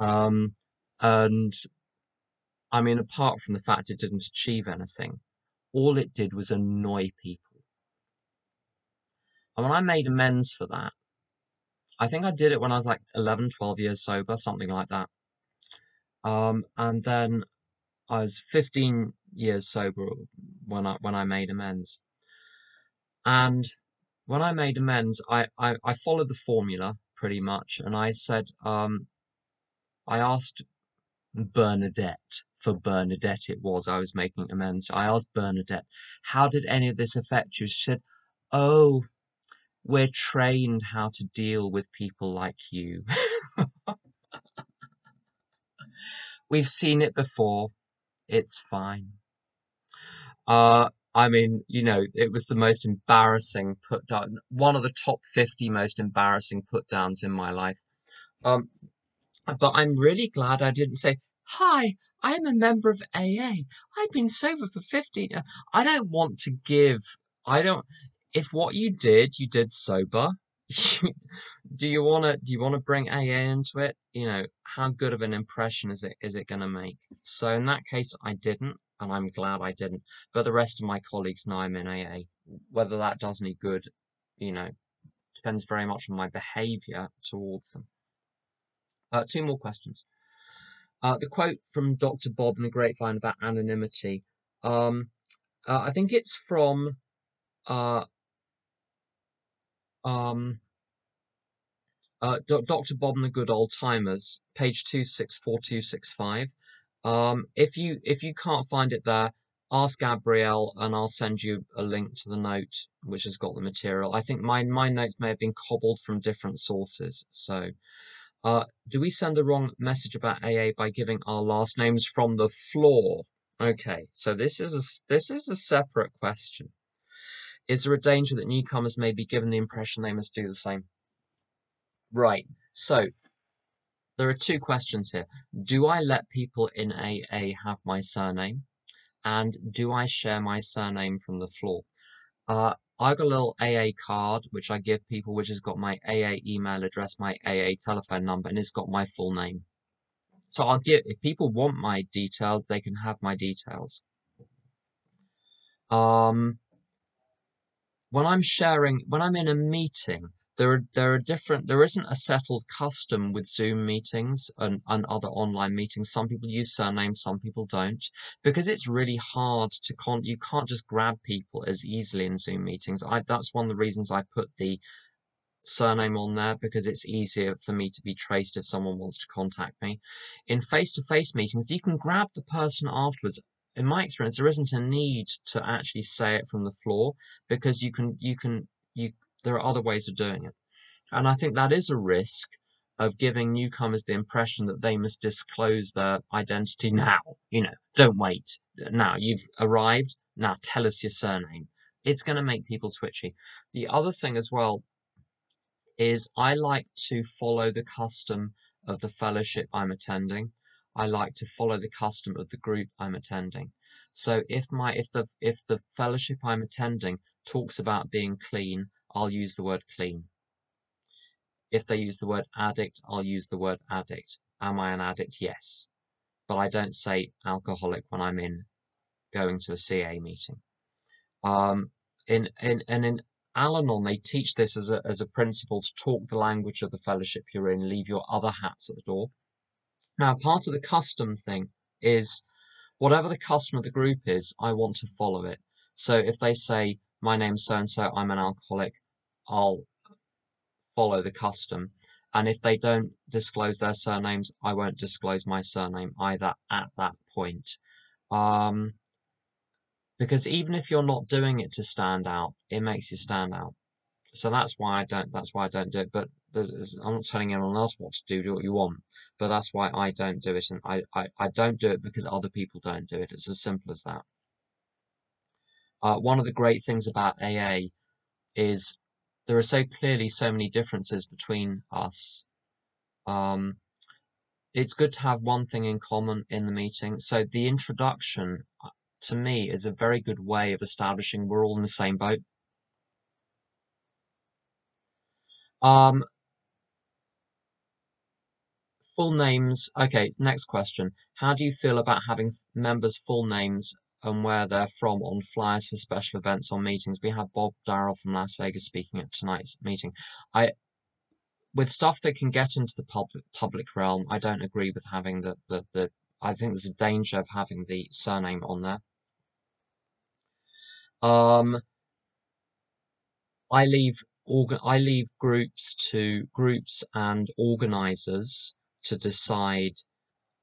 Um, 0.00 0.54
and 1.00 1.52
I 2.72 2.80
mean, 2.80 2.98
apart 2.98 3.40
from 3.40 3.54
the 3.54 3.60
fact 3.60 3.90
it 3.90 3.98
didn't 3.98 4.26
achieve 4.26 4.66
anything, 4.66 5.20
all 5.72 5.98
it 5.98 6.12
did 6.12 6.32
was 6.32 6.50
annoy 6.50 7.12
people. 7.22 7.62
And 9.56 9.64
when 9.64 9.72
I 9.72 9.80
made 9.80 10.06
amends 10.06 10.52
for 10.52 10.66
that, 10.68 10.92
I 11.98 12.08
think 12.08 12.24
I 12.24 12.30
did 12.30 12.52
it 12.52 12.60
when 12.60 12.72
I 12.72 12.76
was 12.76 12.86
like 12.86 13.02
11, 13.14 13.50
12 13.50 13.80
years 13.80 14.02
sober, 14.02 14.36
something 14.36 14.68
like 14.68 14.88
that. 14.88 15.08
Um, 16.24 16.64
and 16.76 17.02
then 17.02 17.44
I 18.08 18.20
was 18.20 18.42
15 18.50 19.12
years 19.34 19.68
sober 19.68 20.08
when 20.66 20.86
I 20.86 20.96
when 21.00 21.14
I 21.14 21.24
made 21.24 21.50
amends. 21.50 22.00
And 23.24 23.64
when 24.26 24.42
I 24.42 24.52
made 24.52 24.78
amends, 24.78 25.22
I, 25.28 25.48
I, 25.58 25.76
I 25.84 25.94
followed 25.94 26.28
the 26.28 26.34
formula 26.46 26.96
pretty 27.16 27.40
much, 27.40 27.80
and 27.84 27.94
I 27.96 28.10
said, 28.10 28.46
um, 28.64 29.06
I 30.06 30.18
asked 30.18 30.62
Bernadette, 31.34 32.44
for 32.56 32.74
Bernadette 32.74 33.48
it 33.48 33.60
was, 33.62 33.88
I 33.88 33.98
was 33.98 34.14
making 34.14 34.50
amends. 34.50 34.90
I 34.90 35.06
asked 35.06 35.32
Bernadette, 35.34 35.86
how 36.22 36.48
did 36.48 36.64
any 36.66 36.88
of 36.88 36.96
this 36.96 37.16
affect 37.16 37.58
you? 37.58 37.66
She 37.66 37.82
said, 37.84 38.02
oh, 38.52 39.04
we're 39.84 40.08
trained 40.12 40.82
how 40.82 41.10
to 41.12 41.24
deal 41.34 41.70
with 41.70 41.92
people 41.92 42.32
like 42.32 42.72
you. 42.72 43.04
We've 46.50 46.68
seen 46.68 47.02
it 47.02 47.14
before. 47.14 47.70
It's 48.28 48.60
fine. 48.70 49.12
Uh, 50.46 50.90
I 51.14 51.28
mean, 51.28 51.64
you 51.68 51.82
know, 51.82 52.04
it 52.14 52.32
was 52.32 52.46
the 52.46 52.54
most 52.54 52.86
embarrassing 52.86 53.76
put 53.88 54.06
down, 54.06 54.38
one 54.50 54.74
of 54.74 54.82
the 54.82 54.92
top 55.04 55.20
50 55.32 55.70
most 55.70 55.98
embarrassing 55.98 56.62
put 56.70 56.88
downs 56.88 57.22
in 57.22 57.30
my 57.30 57.50
life. 57.50 57.78
Um, 58.44 58.68
but 59.46 59.72
I'm 59.74 59.96
really 59.96 60.28
glad 60.28 60.62
I 60.62 60.70
didn't 60.70 60.96
say, 60.96 61.18
Hi, 61.46 61.96
I'm 62.22 62.46
a 62.46 62.54
member 62.54 62.88
of 62.88 63.02
AA. 63.14 63.52
I've 63.98 64.10
been 64.12 64.28
sober 64.28 64.66
for 64.72 64.80
15. 64.80 65.30
I 65.72 65.84
don't 65.84 66.08
want 66.08 66.38
to 66.38 66.50
give, 66.50 67.00
I 67.46 67.62
don't, 67.62 67.84
if 68.34 68.48
what 68.52 68.74
you 68.74 68.90
did, 68.90 69.38
you 69.38 69.46
did 69.48 69.70
sober, 69.70 70.30
do 71.76 71.88
you 71.88 72.02
want 72.02 72.24
to 72.24 72.36
do 72.36 72.52
you 72.52 72.60
want 72.60 72.74
to 72.74 72.80
bring 72.80 73.08
AA 73.08 73.50
into 73.52 73.78
it? 73.78 73.96
You 74.12 74.26
know, 74.26 74.44
how 74.64 74.90
good 74.90 75.12
of 75.12 75.22
an 75.22 75.32
impression 75.32 75.90
is 75.90 76.02
it 76.04 76.16
is 76.20 76.34
it 76.36 76.48
going 76.48 76.62
to 76.62 76.68
make? 76.68 76.98
So 77.20 77.50
in 77.50 77.66
that 77.66 77.84
case, 77.84 78.16
I 78.22 78.34
didn't, 78.34 78.76
and 79.00 79.12
I'm 79.12 79.28
glad 79.28 79.60
I 79.60 79.72
didn't. 79.72 80.02
But 80.32 80.44
the 80.44 80.52
rest 80.52 80.82
of 80.82 80.86
my 80.86 81.00
colleagues 81.10 81.46
know 81.46 81.56
I'm 81.56 81.76
in 81.76 81.86
AA. 81.86 82.20
Whether 82.70 82.98
that 82.98 83.20
does 83.20 83.40
any 83.40 83.54
good, 83.54 83.84
you 84.38 84.52
know, 84.52 84.68
depends 85.36 85.64
very 85.64 85.86
much 85.86 86.10
on 86.10 86.16
my 86.16 86.28
behaviour 86.28 87.08
towards 87.22 87.72
them. 87.72 87.86
Uh, 89.12 89.24
two 89.30 89.44
more 89.44 89.58
questions. 89.58 90.04
Uh, 91.02 91.18
the 91.18 91.28
quote 91.28 91.58
from 91.70 91.96
Dr. 91.96 92.30
Bob 92.30 92.56
in 92.56 92.62
the 92.62 92.70
Grapevine 92.70 93.18
about 93.18 93.36
anonymity. 93.42 94.24
Um, 94.62 95.10
uh, 95.68 95.80
I 95.82 95.92
think 95.92 96.12
it's 96.12 96.40
from 96.48 96.96
uh, 97.66 98.04
um, 100.04 100.60
uh, 102.20 102.40
Dr. 102.46 102.96
Bob 102.96 103.16
and 103.16 103.24
the 103.24 103.30
Good 103.30 103.50
Old 103.50 103.70
Timers, 103.72 104.40
page 104.54 104.84
two 104.84 105.04
six 105.04 105.36
four 105.36 105.58
two 105.60 105.82
six 105.82 106.12
five. 106.12 106.48
Um, 107.04 107.46
if 107.54 107.76
you 107.76 108.00
if 108.02 108.22
you 108.22 108.32
can't 108.32 108.66
find 108.66 108.92
it 108.92 109.04
there, 109.04 109.30
ask 109.70 109.98
Gabrielle 109.98 110.72
and 110.76 110.94
I'll 110.94 111.08
send 111.08 111.42
you 111.42 111.66
a 111.76 111.82
link 111.82 112.14
to 112.14 112.30
the 112.30 112.36
note 112.36 112.86
which 113.02 113.24
has 113.24 113.36
got 113.36 113.54
the 113.54 113.60
material. 113.60 114.14
I 114.14 114.22
think 114.22 114.40
my 114.40 114.62
my 114.64 114.88
notes 114.88 115.20
may 115.20 115.28
have 115.28 115.38
been 115.38 115.54
cobbled 115.68 116.00
from 116.00 116.20
different 116.20 116.58
sources. 116.58 117.26
So, 117.28 117.70
uh, 118.42 118.64
do 118.88 119.00
we 119.00 119.10
send 119.10 119.36
a 119.36 119.44
wrong 119.44 119.72
message 119.78 120.14
about 120.14 120.44
AA 120.44 120.70
by 120.76 120.90
giving 120.90 121.20
our 121.26 121.42
last 121.42 121.76
names 121.76 122.06
from 122.06 122.36
the 122.36 122.48
floor? 122.48 123.24
Okay, 123.60 124.06
so 124.12 124.34
this 124.34 124.60
is 124.60 124.74
a 124.74 125.12
this 125.12 125.30
is 125.30 125.48
a 125.48 125.56
separate 125.56 126.12
question. 126.20 126.72
Is 127.66 127.84
there 127.84 127.94
a 127.94 128.00
danger 128.00 128.36
that 128.36 128.46
newcomers 128.46 128.98
may 128.98 129.12
be 129.12 129.24
given 129.24 129.50
the 129.50 129.56
impression 129.56 130.02
they 130.02 130.12
must 130.12 130.34
do 130.34 130.46
the 130.46 130.54
same? 130.54 130.84
Right, 132.12 132.46
so 132.72 133.06
there 134.16 134.28
are 134.28 134.34
two 134.34 134.60
questions 134.60 135.10
here. 135.10 135.26
Do 135.60 135.86
I 135.86 136.00
let 136.00 136.28
people 136.28 136.68
in 136.68 136.92
AA 136.92 137.52
have 137.64 137.78
my 137.84 138.00
surname? 138.00 138.64
And 139.24 139.52
do 139.70 139.90
I 139.90 140.06
share 140.06 140.40
my 140.40 140.60
surname 140.60 141.18
from 141.18 141.38
the 141.38 141.48
floor? 141.48 141.84
Uh, 142.46 142.74
I 143.00 143.14
got 143.14 143.24
a 143.24 143.28
little 143.28 143.56
AA 143.58 143.90
card 144.06 144.44
which 144.50 144.70
I 144.70 144.78
give 144.78 145.08
people, 145.08 145.34
which 145.34 145.48
has 145.48 145.60
got 145.60 145.78
my 145.78 145.98
AA 146.06 146.36
email 146.46 146.84
address, 146.84 147.18
my 147.18 147.34
AA 147.44 147.74
telephone 147.82 148.24
number, 148.24 148.50
and 148.50 148.58
it's 148.58 148.70
got 148.70 148.88
my 148.88 149.06
full 149.06 149.32
name. 149.32 149.64
So 150.48 150.64
I'll 150.66 150.78
give, 150.78 151.02
if 151.06 151.20
people 151.20 151.50
want 151.50 151.76
my 151.76 152.02
details, 152.12 152.66
they 152.66 152.80
can 152.80 152.94
have 152.96 153.16
my 153.22 153.34
details. 153.34 154.02
Um, 155.90 156.60
when 158.14 158.26
I'm 158.26 158.42
sharing, 158.42 159.00
when 159.08 159.20
I'm 159.20 159.34
in 159.34 159.48
a 159.48 159.56
meeting, 159.56 160.28
there 160.56 160.70
are 160.70 160.82
there 160.94 161.14
are 161.14 161.18
different 161.18 161.66
there 161.66 161.82
isn't 161.82 162.06
a 162.06 162.14
settled 162.14 162.64
custom 162.68 163.32
with 163.32 163.44
Zoom 163.44 163.84
meetings 163.84 164.52
and, 164.56 164.80
and 164.86 165.04
other 165.06 165.26
online 165.26 165.74
meetings. 165.74 166.12
Some 166.12 166.28
people 166.28 166.48
use 166.48 166.76
surnames, 166.76 167.22
some 167.22 167.40
people 167.40 167.66
don't, 167.66 168.04
because 168.44 168.68
it's 168.68 168.86
really 168.86 169.16
hard 169.16 169.72
to 169.86 169.96
con 169.96 170.22
you 170.22 170.38
can't 170.38 170.68
just 170.68 170.86
grab 170.86 171.20
people 171.24 171.64
as 171.66 171.84
easily 171.84 172.26
in 172.26 172.36
Zoom 172.36 172.62
meetings. 172.62 173.02
I 173.02 173.22
that's 173.26 173.52
one 173.52 173.64
of 173.64 173.70
the 173.70 173.84
reasons 173.84 174.12
I 174.12 174.22
put 174.32 174.48
the 174.58 174.78
surname 175.62 176.16
on 176.16 176.36
there 176.36 176.54
because 176.60 176.86
it's 176.86 177.06
easier 177.06 177.56
for 177.56 177.72
me 177.72 177.90
to 177.90 178.02
be 178.02 178.14
traced 178.14 178.56
if 178.56 178.64
someone 178.64 178.98
wants 178.98 179.18
to 179.22 179.26
contact 179.34 179.74
me. 179.82 179.98
In 180.46 180.60
face-to-face 180.60 181.34
meetings, 181.34 181.68
you 181.68 181.80
can 181.80 181.96
grab 181.96 182.28
the 182.32 182.42
person 182.42 182.88
afterwards 182.88 183.42
in 183.76 183.86
my 183.86 184.04
experience, 184.04 184.36
there 184.36 184.46
isn't 184.46 184.72
a 184.72 184.80
need 184.80 185.26
to 185.46 185.68
actually 185.68 186.02
say 186.02 186.36
it 186.36 186.48
from 186.48 186.64
the 186.64 186.70
floor 186.82 187.14
because 187.48 187.82
you 187.82 187.92
can 187.92 188.16
you 188.20 188.36
can 188.36 188.68
you 188.94 189.12
There 189.42 189.54
are 189.54 189.64
other 189.64 189.82
ways 189.82 190.08
of 190.08 190.16
doing 190.16 190.44
it. 190.44 190.54
And 191.12 191.26
I 191.28 191.34
think 191.34 191.54
that 191.54 191.72
is 191.72 191.90
a 191.90 191.96
risk 191.96 192.50
of 192.98 193.18
giving 193.18 193.52
newcomers 193.52 194.04
the 194.04 194.12
impression 194.12 194.66
that 194.66 194.80
they 194.80 194.96
must 194.96 195.20
disclose 195.20 195.92
their 195.92 196.20
identity 196.32 196.90
now. 196.92 197.18
You 197.50 197.62
know, 197.62 197.74
don't 197.94 198.16
wait. 198.16 198.58
Now 198.76 199.16
you've 199.18 199.46
arrived. 199.58 200.16
Now 200.36 200.56
tell 200.62 200.86
us 200.86 201.02
your 201.02 201.10
surname. 201.10 201.68
It's 202.04 202.22
going 202.22 202.36
to 202.36 202.42
make 202.42 202.66
people 202.66 202.90
twitchy. 202.90 203.34
The 203.72 203.88
other 203.88 204.12
thing 204.12 204.36
as 204.36 204.50
well 204.52 204.82
is 205.98 206.28
I 206.36 206.54
like 206.54 206.86
to 207.08 207.24
follow 207.40 207.70
the 207.70 207.84
custom 207.84 208.54
of 208.86 209.00
the 209.00 209.08
fellowship 209.08 209.68
I'm 209.72 209.90
attending. 209.90 210.52
I 210.96 211.06
like 211.06 211.32
to 211.34 211.46
follow 211.46 211.76
the 211.76 211.90
custom 211.90 212.36
of 212.36 212.48
the 212.50 212.56
group 212.56 212.88
I'm 212.98 213.14
attending. 213.14 213.72
So 214.12 214.42
if 214.48 214.70
my 214.70 214.94
if 214.94 215.10
the 215.10 215.28
if 215.40 215.64
the 215.66 215.78
fellowship 215.96 216.38
I'm 216.44 216.62
attending 216.62 217.18
talks 217.44 217.78
about 217.80 218.10
being 218.10 218.36
clean, 218.36 218.90
I'll 219.14 219.30
use 219.30 219.56
the 219.56 219.64
word 219.64 219.82
clean. 219.96 220.28
If 221.70 221.86
they 221.86 221.96
use 221.96 222.18
the 222.18 222.28
word 222.28 222.46
addict, 222.56 223.00
I'll 223.08 223.24
use 223.24 223.48
the 223.48 223.58
word 223.58 223.80
addict. 223.90 224.38
Am 224.60 224.78
I 224.78 224.92
an 224.92 225.00
addict? 225.00 225.40
Yes. 225.40 225.86
But 226.46 226.58
I 226.58 226.68
don't 226.68 226.94
say 226.94 227.32
alcoholic 227.44 228.04
when 228.10 228.20
I'm 228.20 228.38
in 228.38 228.64
going 229.32 229.58
to 229.58 229.72
a 229.72 229.76
CA 229.76 230.20
meeting. 230.20 230.60
Um, 231.42 231.90
in, 232.28 232.48
in, 232.62 232.84
and 232.86 233.04
in 233.04 233.22
Al 233.56 233.76
Anon, 233.76 234.04
they 234.04 234.16
teach 234.16 234.54
this 234.54 234.76
as 234.76 234.90
a, 234.90 235.02
as 235.04 235.20
a 235.20 235.26
principle 235.26 235.82
to 235.82 235.94
talk 235.94 236.28
the 236.28 236.38
language 236.38 236.82
of 236.82 236.90
the 236.92 236.98
fellowship 236.98 237.44
you're 237.52 237.70
in, 237.70 237.88
leave 237.88 238.08
your 238.08 238.24
other 238.28 238.50
hats 238.50 238.88
at 238.90 238.96
the 238.96 239.02
door. 239.02 239.30
Now, 240.18 240.36
part 240.36 240.66
of 240.66 240.72
the 240.72 240.80
custom 240.80 241.36
thing 241.36 241.68
is 242.00 242.42
whatever 242.98 243.28
the 243.28 243.38
custom 243.38 243.78
of 243.78 243.84
the 243.84 243.90
group 243.90 244.20
is, 244.26 244.54
I 244.60 244.72
want 244.72 244.96
to 244.96 245.08
follow 245.18 245.44
it. 245.44 245.58
So 245.94 246.16
if 246.18 246.38
they 246.38 246.52
say, 246.52 246.98
my 247.20 247.36
name's 247.36 247.64
so 247.64 247.76
and 247.76 247.88
so, 247.88 248.10
I'm 248.14 248.30
an 248.30 248.38
alcoholic, 248.38 248.94
I'll 249.48 249.82
follow 250.94 251.22
the 251.22 251.32
custom. 251.32 251.90
And 252.32 252.48
if 252.48 252.60
they 252.60 252.76
don't 252.76 253.12
disclose 253.30 253.78
their 253.78 253.92
surnames, 253.92 254.52
I 254.62 254.74
won't 254.74 254.98
disclose 254.98 255.46
my 255.46 255.60
surname 255.60 256.14
either 256.18 256.54
at 256.70 256.90
that 256.96 257.14
point. 257.34 257.78
Um, 258.30 258.94
because 260.18 260.48
even 260.48 260.74
if 260.74 260.90
you're 260.90 261.02
not 261.02 261.26
doing 261.26 261.60
it 261.60 261.72
to 261.72 261.82
stand 261.82 262.26
out, 262.26 262.54
it 262.70 262.80
makes 262.80 263.10
you 263.10 263.16
stand 263.16 263.54
out. 263.54 263.74
So 264.24 264.50
that's 264.50 264.74
why 264.78 265.00
I 265.00 265.04
don't. 265.04 265.32
That's 265.32 265.54
why 265.54 265.66
I 265.66 265.68
don't 265.68 265.92
do 265.92 266.00
it. 266.00 266.12
But 266.12 266.28
I'm 266.56 267.14
not 267.14 267.24
telling 267.24 267.52
anyone 267.52 267.76
else 267.76 267.94
what 267.98 268.12
to 268.12 268.24
do. 268.28 268.42
Do 268.42 268.54
what 268.54 268.64
you 268.64 268.72
want. 268.72 269.02
But 269.38 269.48
that's 269.48 269.74
why 269.74 269.90
I 269.92 270.10
don't 270.12 270.42
do 270.42 270.54
it, 270.54 270.70
and 270.70 270.80
I, 270.84 271.02
I, 271.14 271.28
I 271.38 271.48
don't 271.50 271.78
do 271.80 271.90
it 271.90 272.02
because 272.02 272.26
other 272.26 272.48
people 272.48 272.80
don't 272.82 273.08
do 273.08 273.16
it. 273.16 273.32
It's 273.32 273.48
as 273.48 273.60
simple 273.60 273.90
as 273.92 274.02
that. 274.04 274.22
Uh, 276.02 276.18
one 276.18 276.38
of 276.38 276.44
the 276.44 276.52
great 276.52 276.84
things 276.84 277.08
about 277.08 277.42
AA 277.42 277.88
is 278.54 278.96
there 279.46 279.56
are 279.56 279.62
so 279.62 279.84
clearly 279.84 280.28
so 280.28 280.52
many 280.52 280.68
differences 280.68 281.26
between 281.26 281.82
us. 281.90 282.44
Um, 283.26 283.76
it's 284.74 284.94
good 284.94 285.12
to 285.12 285.20
have 285.22 285.42
one 285.42 285.66
thing 285.66 285.84
in 285.84 285.98
common 285.98 286.44
in 286.50 286.66
the 286.66 286.72
meeting. 286.72 287.16
So 287.16 287.44
the 287.44 287.66
introduction, 287.68 288.64
uh, 288.84 288.90
to 289.22 289.36
me, 289.36 289.70
is 289.70 289.86
a 289.86 289.92
very 289.92 290.20
good 290.20 290.40
way 290.40 290.72
of 290.72 290.82
establishing 290.82 291.48
we're 291.48 291.64
all 291.64 291.76
in 291.76 291.82
the 291.82 291.88
same 291.88 292.16
boat. 292.16 292.40
Um, 295.80 296.24
full 299.16 299.32
names. 299.32 299.90
Okay, 299.98 300.30
next 300.38 300.64
question. 300.66 301.12
How 301.34 301.54
do 301.54 301.64
you 301.64 301.72
feel 301.72 301.98
about 301.98 302.22
having 302.26 302.52
members' 302.74 303.18
full 303.18 303.46
names 303.46 303.94
and 304.24 304.42
where 304.42 304.66
they're 304.66 304.86
from 304.86 305.22
on 305.22 305.40
flyers 305.42 305.88
for 305.88 305.96
special 305.96 306.38
events 306.40 306.72
or 306.72 306.80
meetings. 306.80 307.20
We 307.22 307.30
had 307.30 307.52
Bob 307.52 307.74
Darrell 307.84 308.14
from 308.14 308.32
Las 308.32 308.56
Vegas 308.56 308.86
speaking 308.86 309.20
at 309.20 309.30
tonight's 309.30 309.78
meeting. 309.82 310.12
I, 310.54 310.72
with 311.74 311.90
stuff 311.90 312.20
that 312.22 312.36
can 312.36 312.50
get 312.50 312.76
into 312.76 312.94
the 312.96 313.04
public 313.04 313.44
public 313.52 313.86
realm, 313.94 314.24
I 314.30 314.38
don't 314.38 314.62
agree 314.62 314.92
with 314.92 315.04
having 315.10 315.42
the 315.42 315.56
the, 315.68 315.84
the 315.92 316.10
I 316.40 316.54
think 316.54 316.72
there's 316.72 316.86
a 316.86 316.94
danger 316.94 317.38
of 317.38 317.48
having 317.52 317.84
the 317.86 318.08
surname 318.10 318.64
on 318.64 318.80
there. 318.80 319.00
Um, 321.22 321.80
I 323.70 323.84
leave 323.84 324.16
organ 324.46 324.78
I 324.82 324.98
leave 324.98 325.28
groups 325.38 325.96
to 326.10 326.46
groups 326.54 327.04
and 327.14 327.48
organizers 327.58 328.74
to 329.04 329.16
decide 329.16 329.94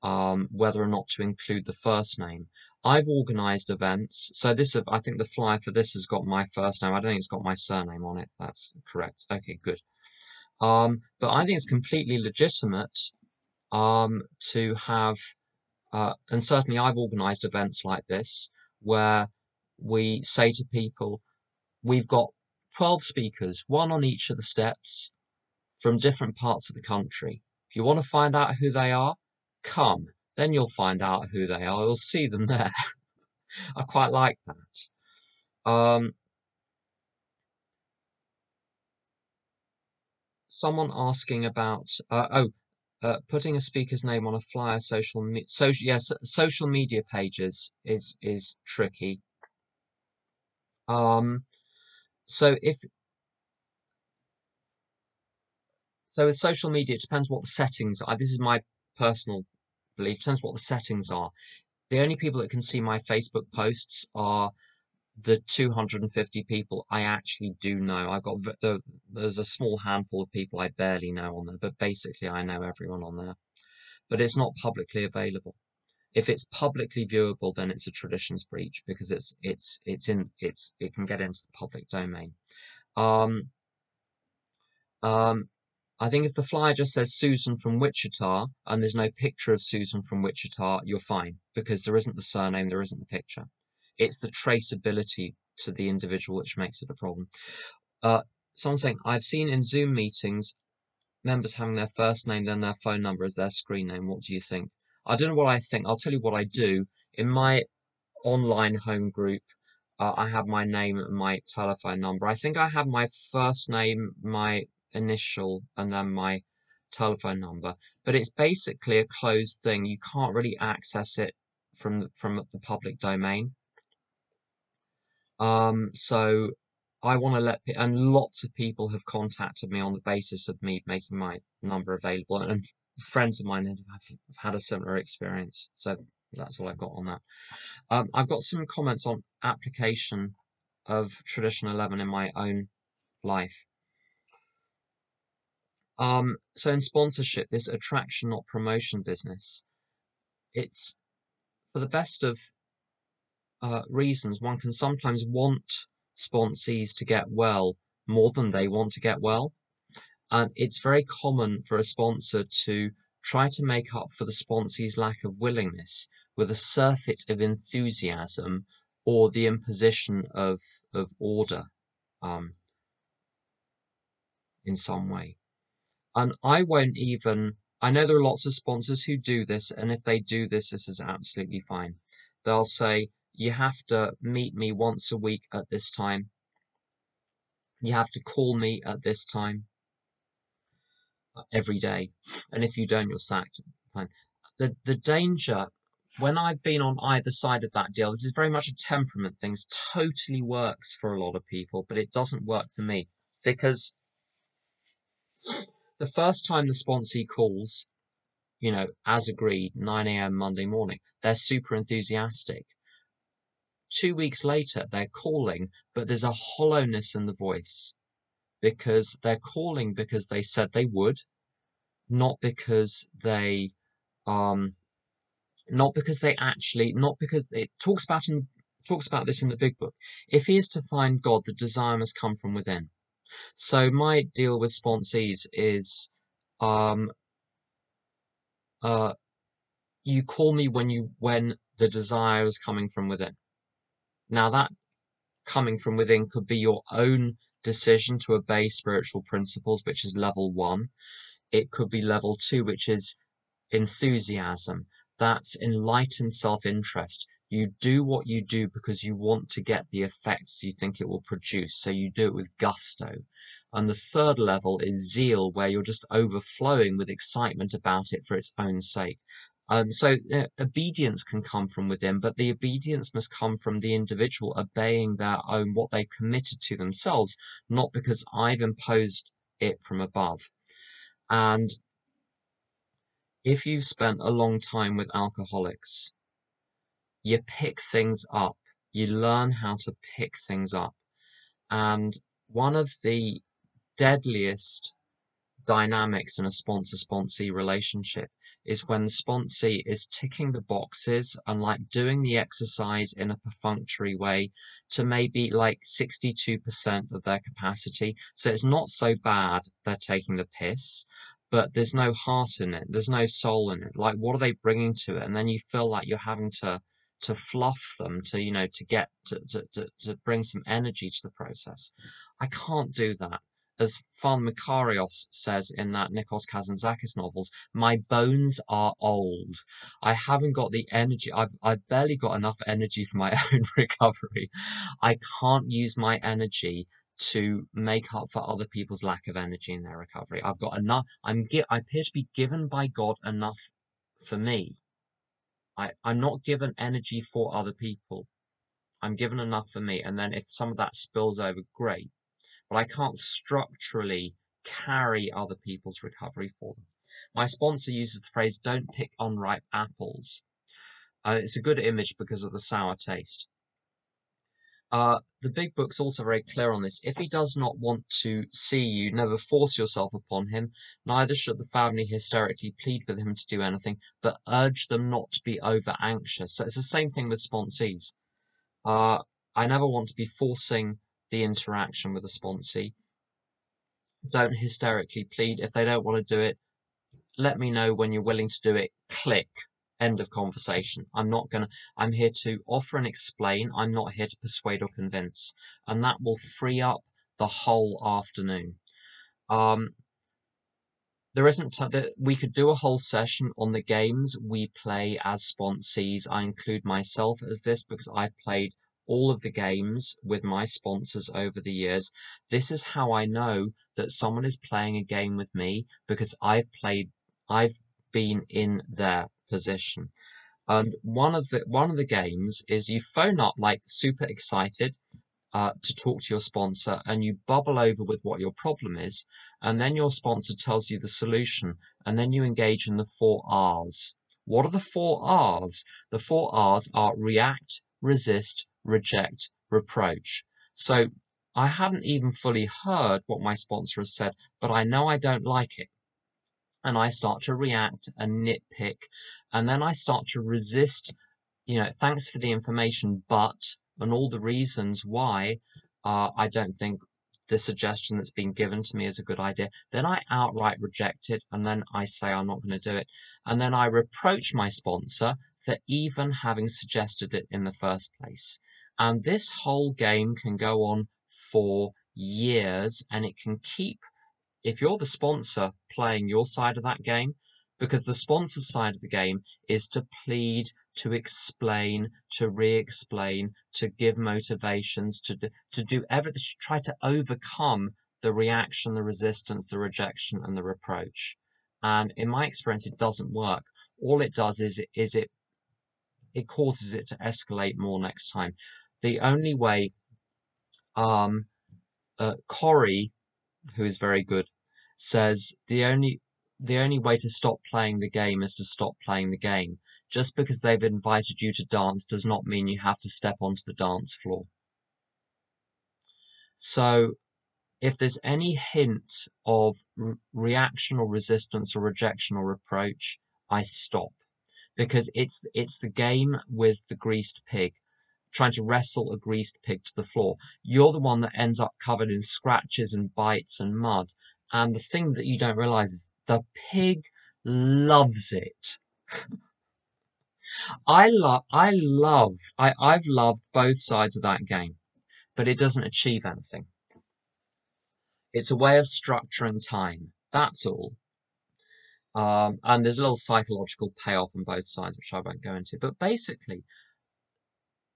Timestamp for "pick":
287.43-287.81, 290.15-290.33, 358.93-359.11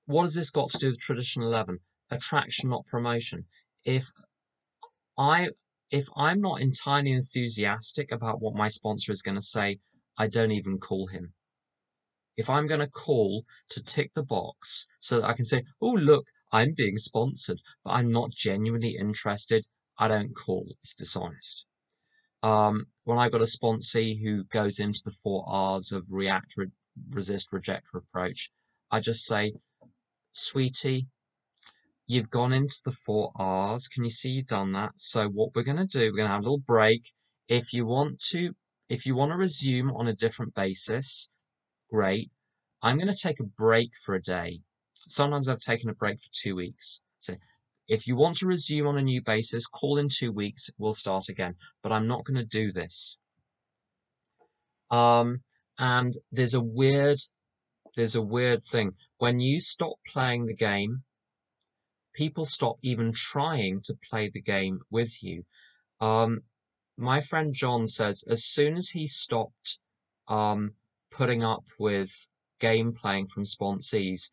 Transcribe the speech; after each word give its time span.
what 0.05 0.23
has 0.23 0.35
this 0.35 0.51
got 0.51 0.69
to 0.71 0.77
do 0.77 0.89
with 0.89 0.99
tradition 0.99 1.43
11? 1.43 1.79
Attraction, 2.09 2.69
not 2.69 2.85
promotion. 2.85 3.45
If 3.83 4.11
I 5.17 5.49
if 5.91 6.07
I'm 6.15 6.41
not 6.41 6.61
entirely 6.61 7.11
enthusiastic 7.11 8.11
about 8.11 8.41
what 8.41 8.55
my 8.55 8.69
sponsor 8.69 9.11
is 9.11 9.21
going 9.21 9.37
to 9.37 9.41
say, 9.41 9.79
I 10.17 10.27
don't 10.27 10.51
even 10.51 10.79
call 10.79 11.07
him. 11.07 11.33
If 12.37 12.49
I'm 12.49 12.67
going 12.67 12.79
to 12.81 12.89
call 12.89 13.45
to 13.69 13.83
tick 13.83 14.13
the 14.13 14.23
box 14.23 14.87
so 14.99 15.21
that 15.21 15.27
I 15.27 15.33
can 15.33 15.45
say, 15.45 15.63
oh, 15.81 15.93
look, 15.93 16.27
I'm 16.51 16.73
being 16.73 16.97
sponsored, 16.97 17.61
but 17.83 17.91
I'm 17.91 18.11
not 18.11 18.31
genuinely 18.31 18.97
interested, 18.97 19.65
I 19.97 20.07
don't 20.07 20.33
call. 20.33 20.65
It's 20.79 20.95
dishonest. 20.95 21.65
Um, 22.43 22.87
when 23.03 23.17
I 23.17 23.29
got 23.29 23.41
a 23.41 23.45
sponsee 23.45 24.21
who 24.21 24.43
goes 24.45 24.79
into 24.79 25.01
the 25.05 25.15
four 25.23 25.43
R's 25.47 25.91
of 25.91 26.05
react, 26.09 26.57
re- 26.57 26.71
resist, 27.09 27.51
reject, 27.51 27.93
reproach, 27.93 28.51
I 28.91 28.99
just 28.99 29.25
say, 29.25 29.53
sweetie, 30.29 31.07
You've 32.07 32.29
gone 32.29 32.53
into 32.53 32.81
the 32.85 32.91
four 32.91 33.31
R's. 33.35 33.87
Can 33.87 34.03
you 34.03 34.11
see 34.11 34.29
you've 34.29 34.45
done 34.45 34.73
that? 34.73 34.91
So 34.95 35.27
what 35.27 35.55
we're 35.55 35.63
going 35.63 35.77
to 35.77 35.85
do, 35.85 36.11
we're 36.11 36.17
going 36.17 36.27
to 36.27 36.33
have 36.33 36.41
a 36.41 36.43
little 36.43 36.59
break. 36.59 37.03
If 37.47 37.73
you 37.73 37.85
want 37.85 38.19
to, 38.31 38.53
if 38.89 39.05
you 39.05 39.15
want 39.15 39.31
to 39.31 39.37
resume 39.37 39.91
on 39.91 40.07
a 40.07 40.13
different 40.13 40.53
basis, 40.53 41.29
great. 41.89 42.31
I'm 42.81 42.97
going 42.97 43.11
to 43.11 43.19
take 43.19 43.39
a 43.39 43.43
break 43.43 43.91
for 44.03 44.13
a 44.13 44.21
day. 44.21 44.59
Sometimes 44.93 45.49
I've 45.49 45.59
taken 45.59 45.89
a 45.89 45.95
break 45.95 46.19
for 46.19 46.29
two 46.31 46.55
weeks. 46.55 47.01
So 47.17 47.33
if 47.87 48.05
you 48.05 48.15
want 48.15 48.37
to 48.37 48.47
resume 48.47 48.87
on 48.87 48.97
a 48.97 49.01
new 49.01 49.23
basis, 49.23 49.65
call 49.65 49.97
in 49.97 50.07
two 50.07 50.31
weeks. 50.31 50.69
We'll 50.77 50.93
start 50.93 51.29
again. 51.29 51.55
But 51.81 51.91
I'm 51.91 52.07
not 52.07 52.23
going 52.23 52.37
to 52.37 52.45
do 52.45 52.71
this. 52.71 53.17
Um, 54.91 55.41
and 55.79 56.13
there's 56.31 56.53
a 56.53 56.61
weird, 56.61 57.17
there's 57.95 58.15
a 58.15 58.21
weird 58.21 58.61
thing. 58.63 58.93
When 59.17 59.39
you 59.39 59.59
stop 59.59 59.95
playing 60.13 60.45
the 60.45 60.55
game, 60.55 61.03
people 62.15 62.45
stop 62.45 62.77
even 62.81 63.11
trying 63.13 63.81
to 63.81 63.93
play 64.09 64.29
the 64.29 64.41
game 64.41 64.79
with 64.89 65.21
you. 65.21 65.43
Um, 65.99 66.41
my 66.97 67.19
friend 67.21 67.53
John 67.53 67.85
says 67.85 68.23
as 68.27 68.45
soon 68.45 68.77
as 68.77 68.89
he 68.89 69.05
stopped 69.05 69.79
um, 70.27 70.71
putting 71.11 71.43
up 71.43 71.65
with 71.77 72.09
game 72.59 72.93
playing 72.93 73.27
from 73.27 73.43
sponsees, 73.43 74.31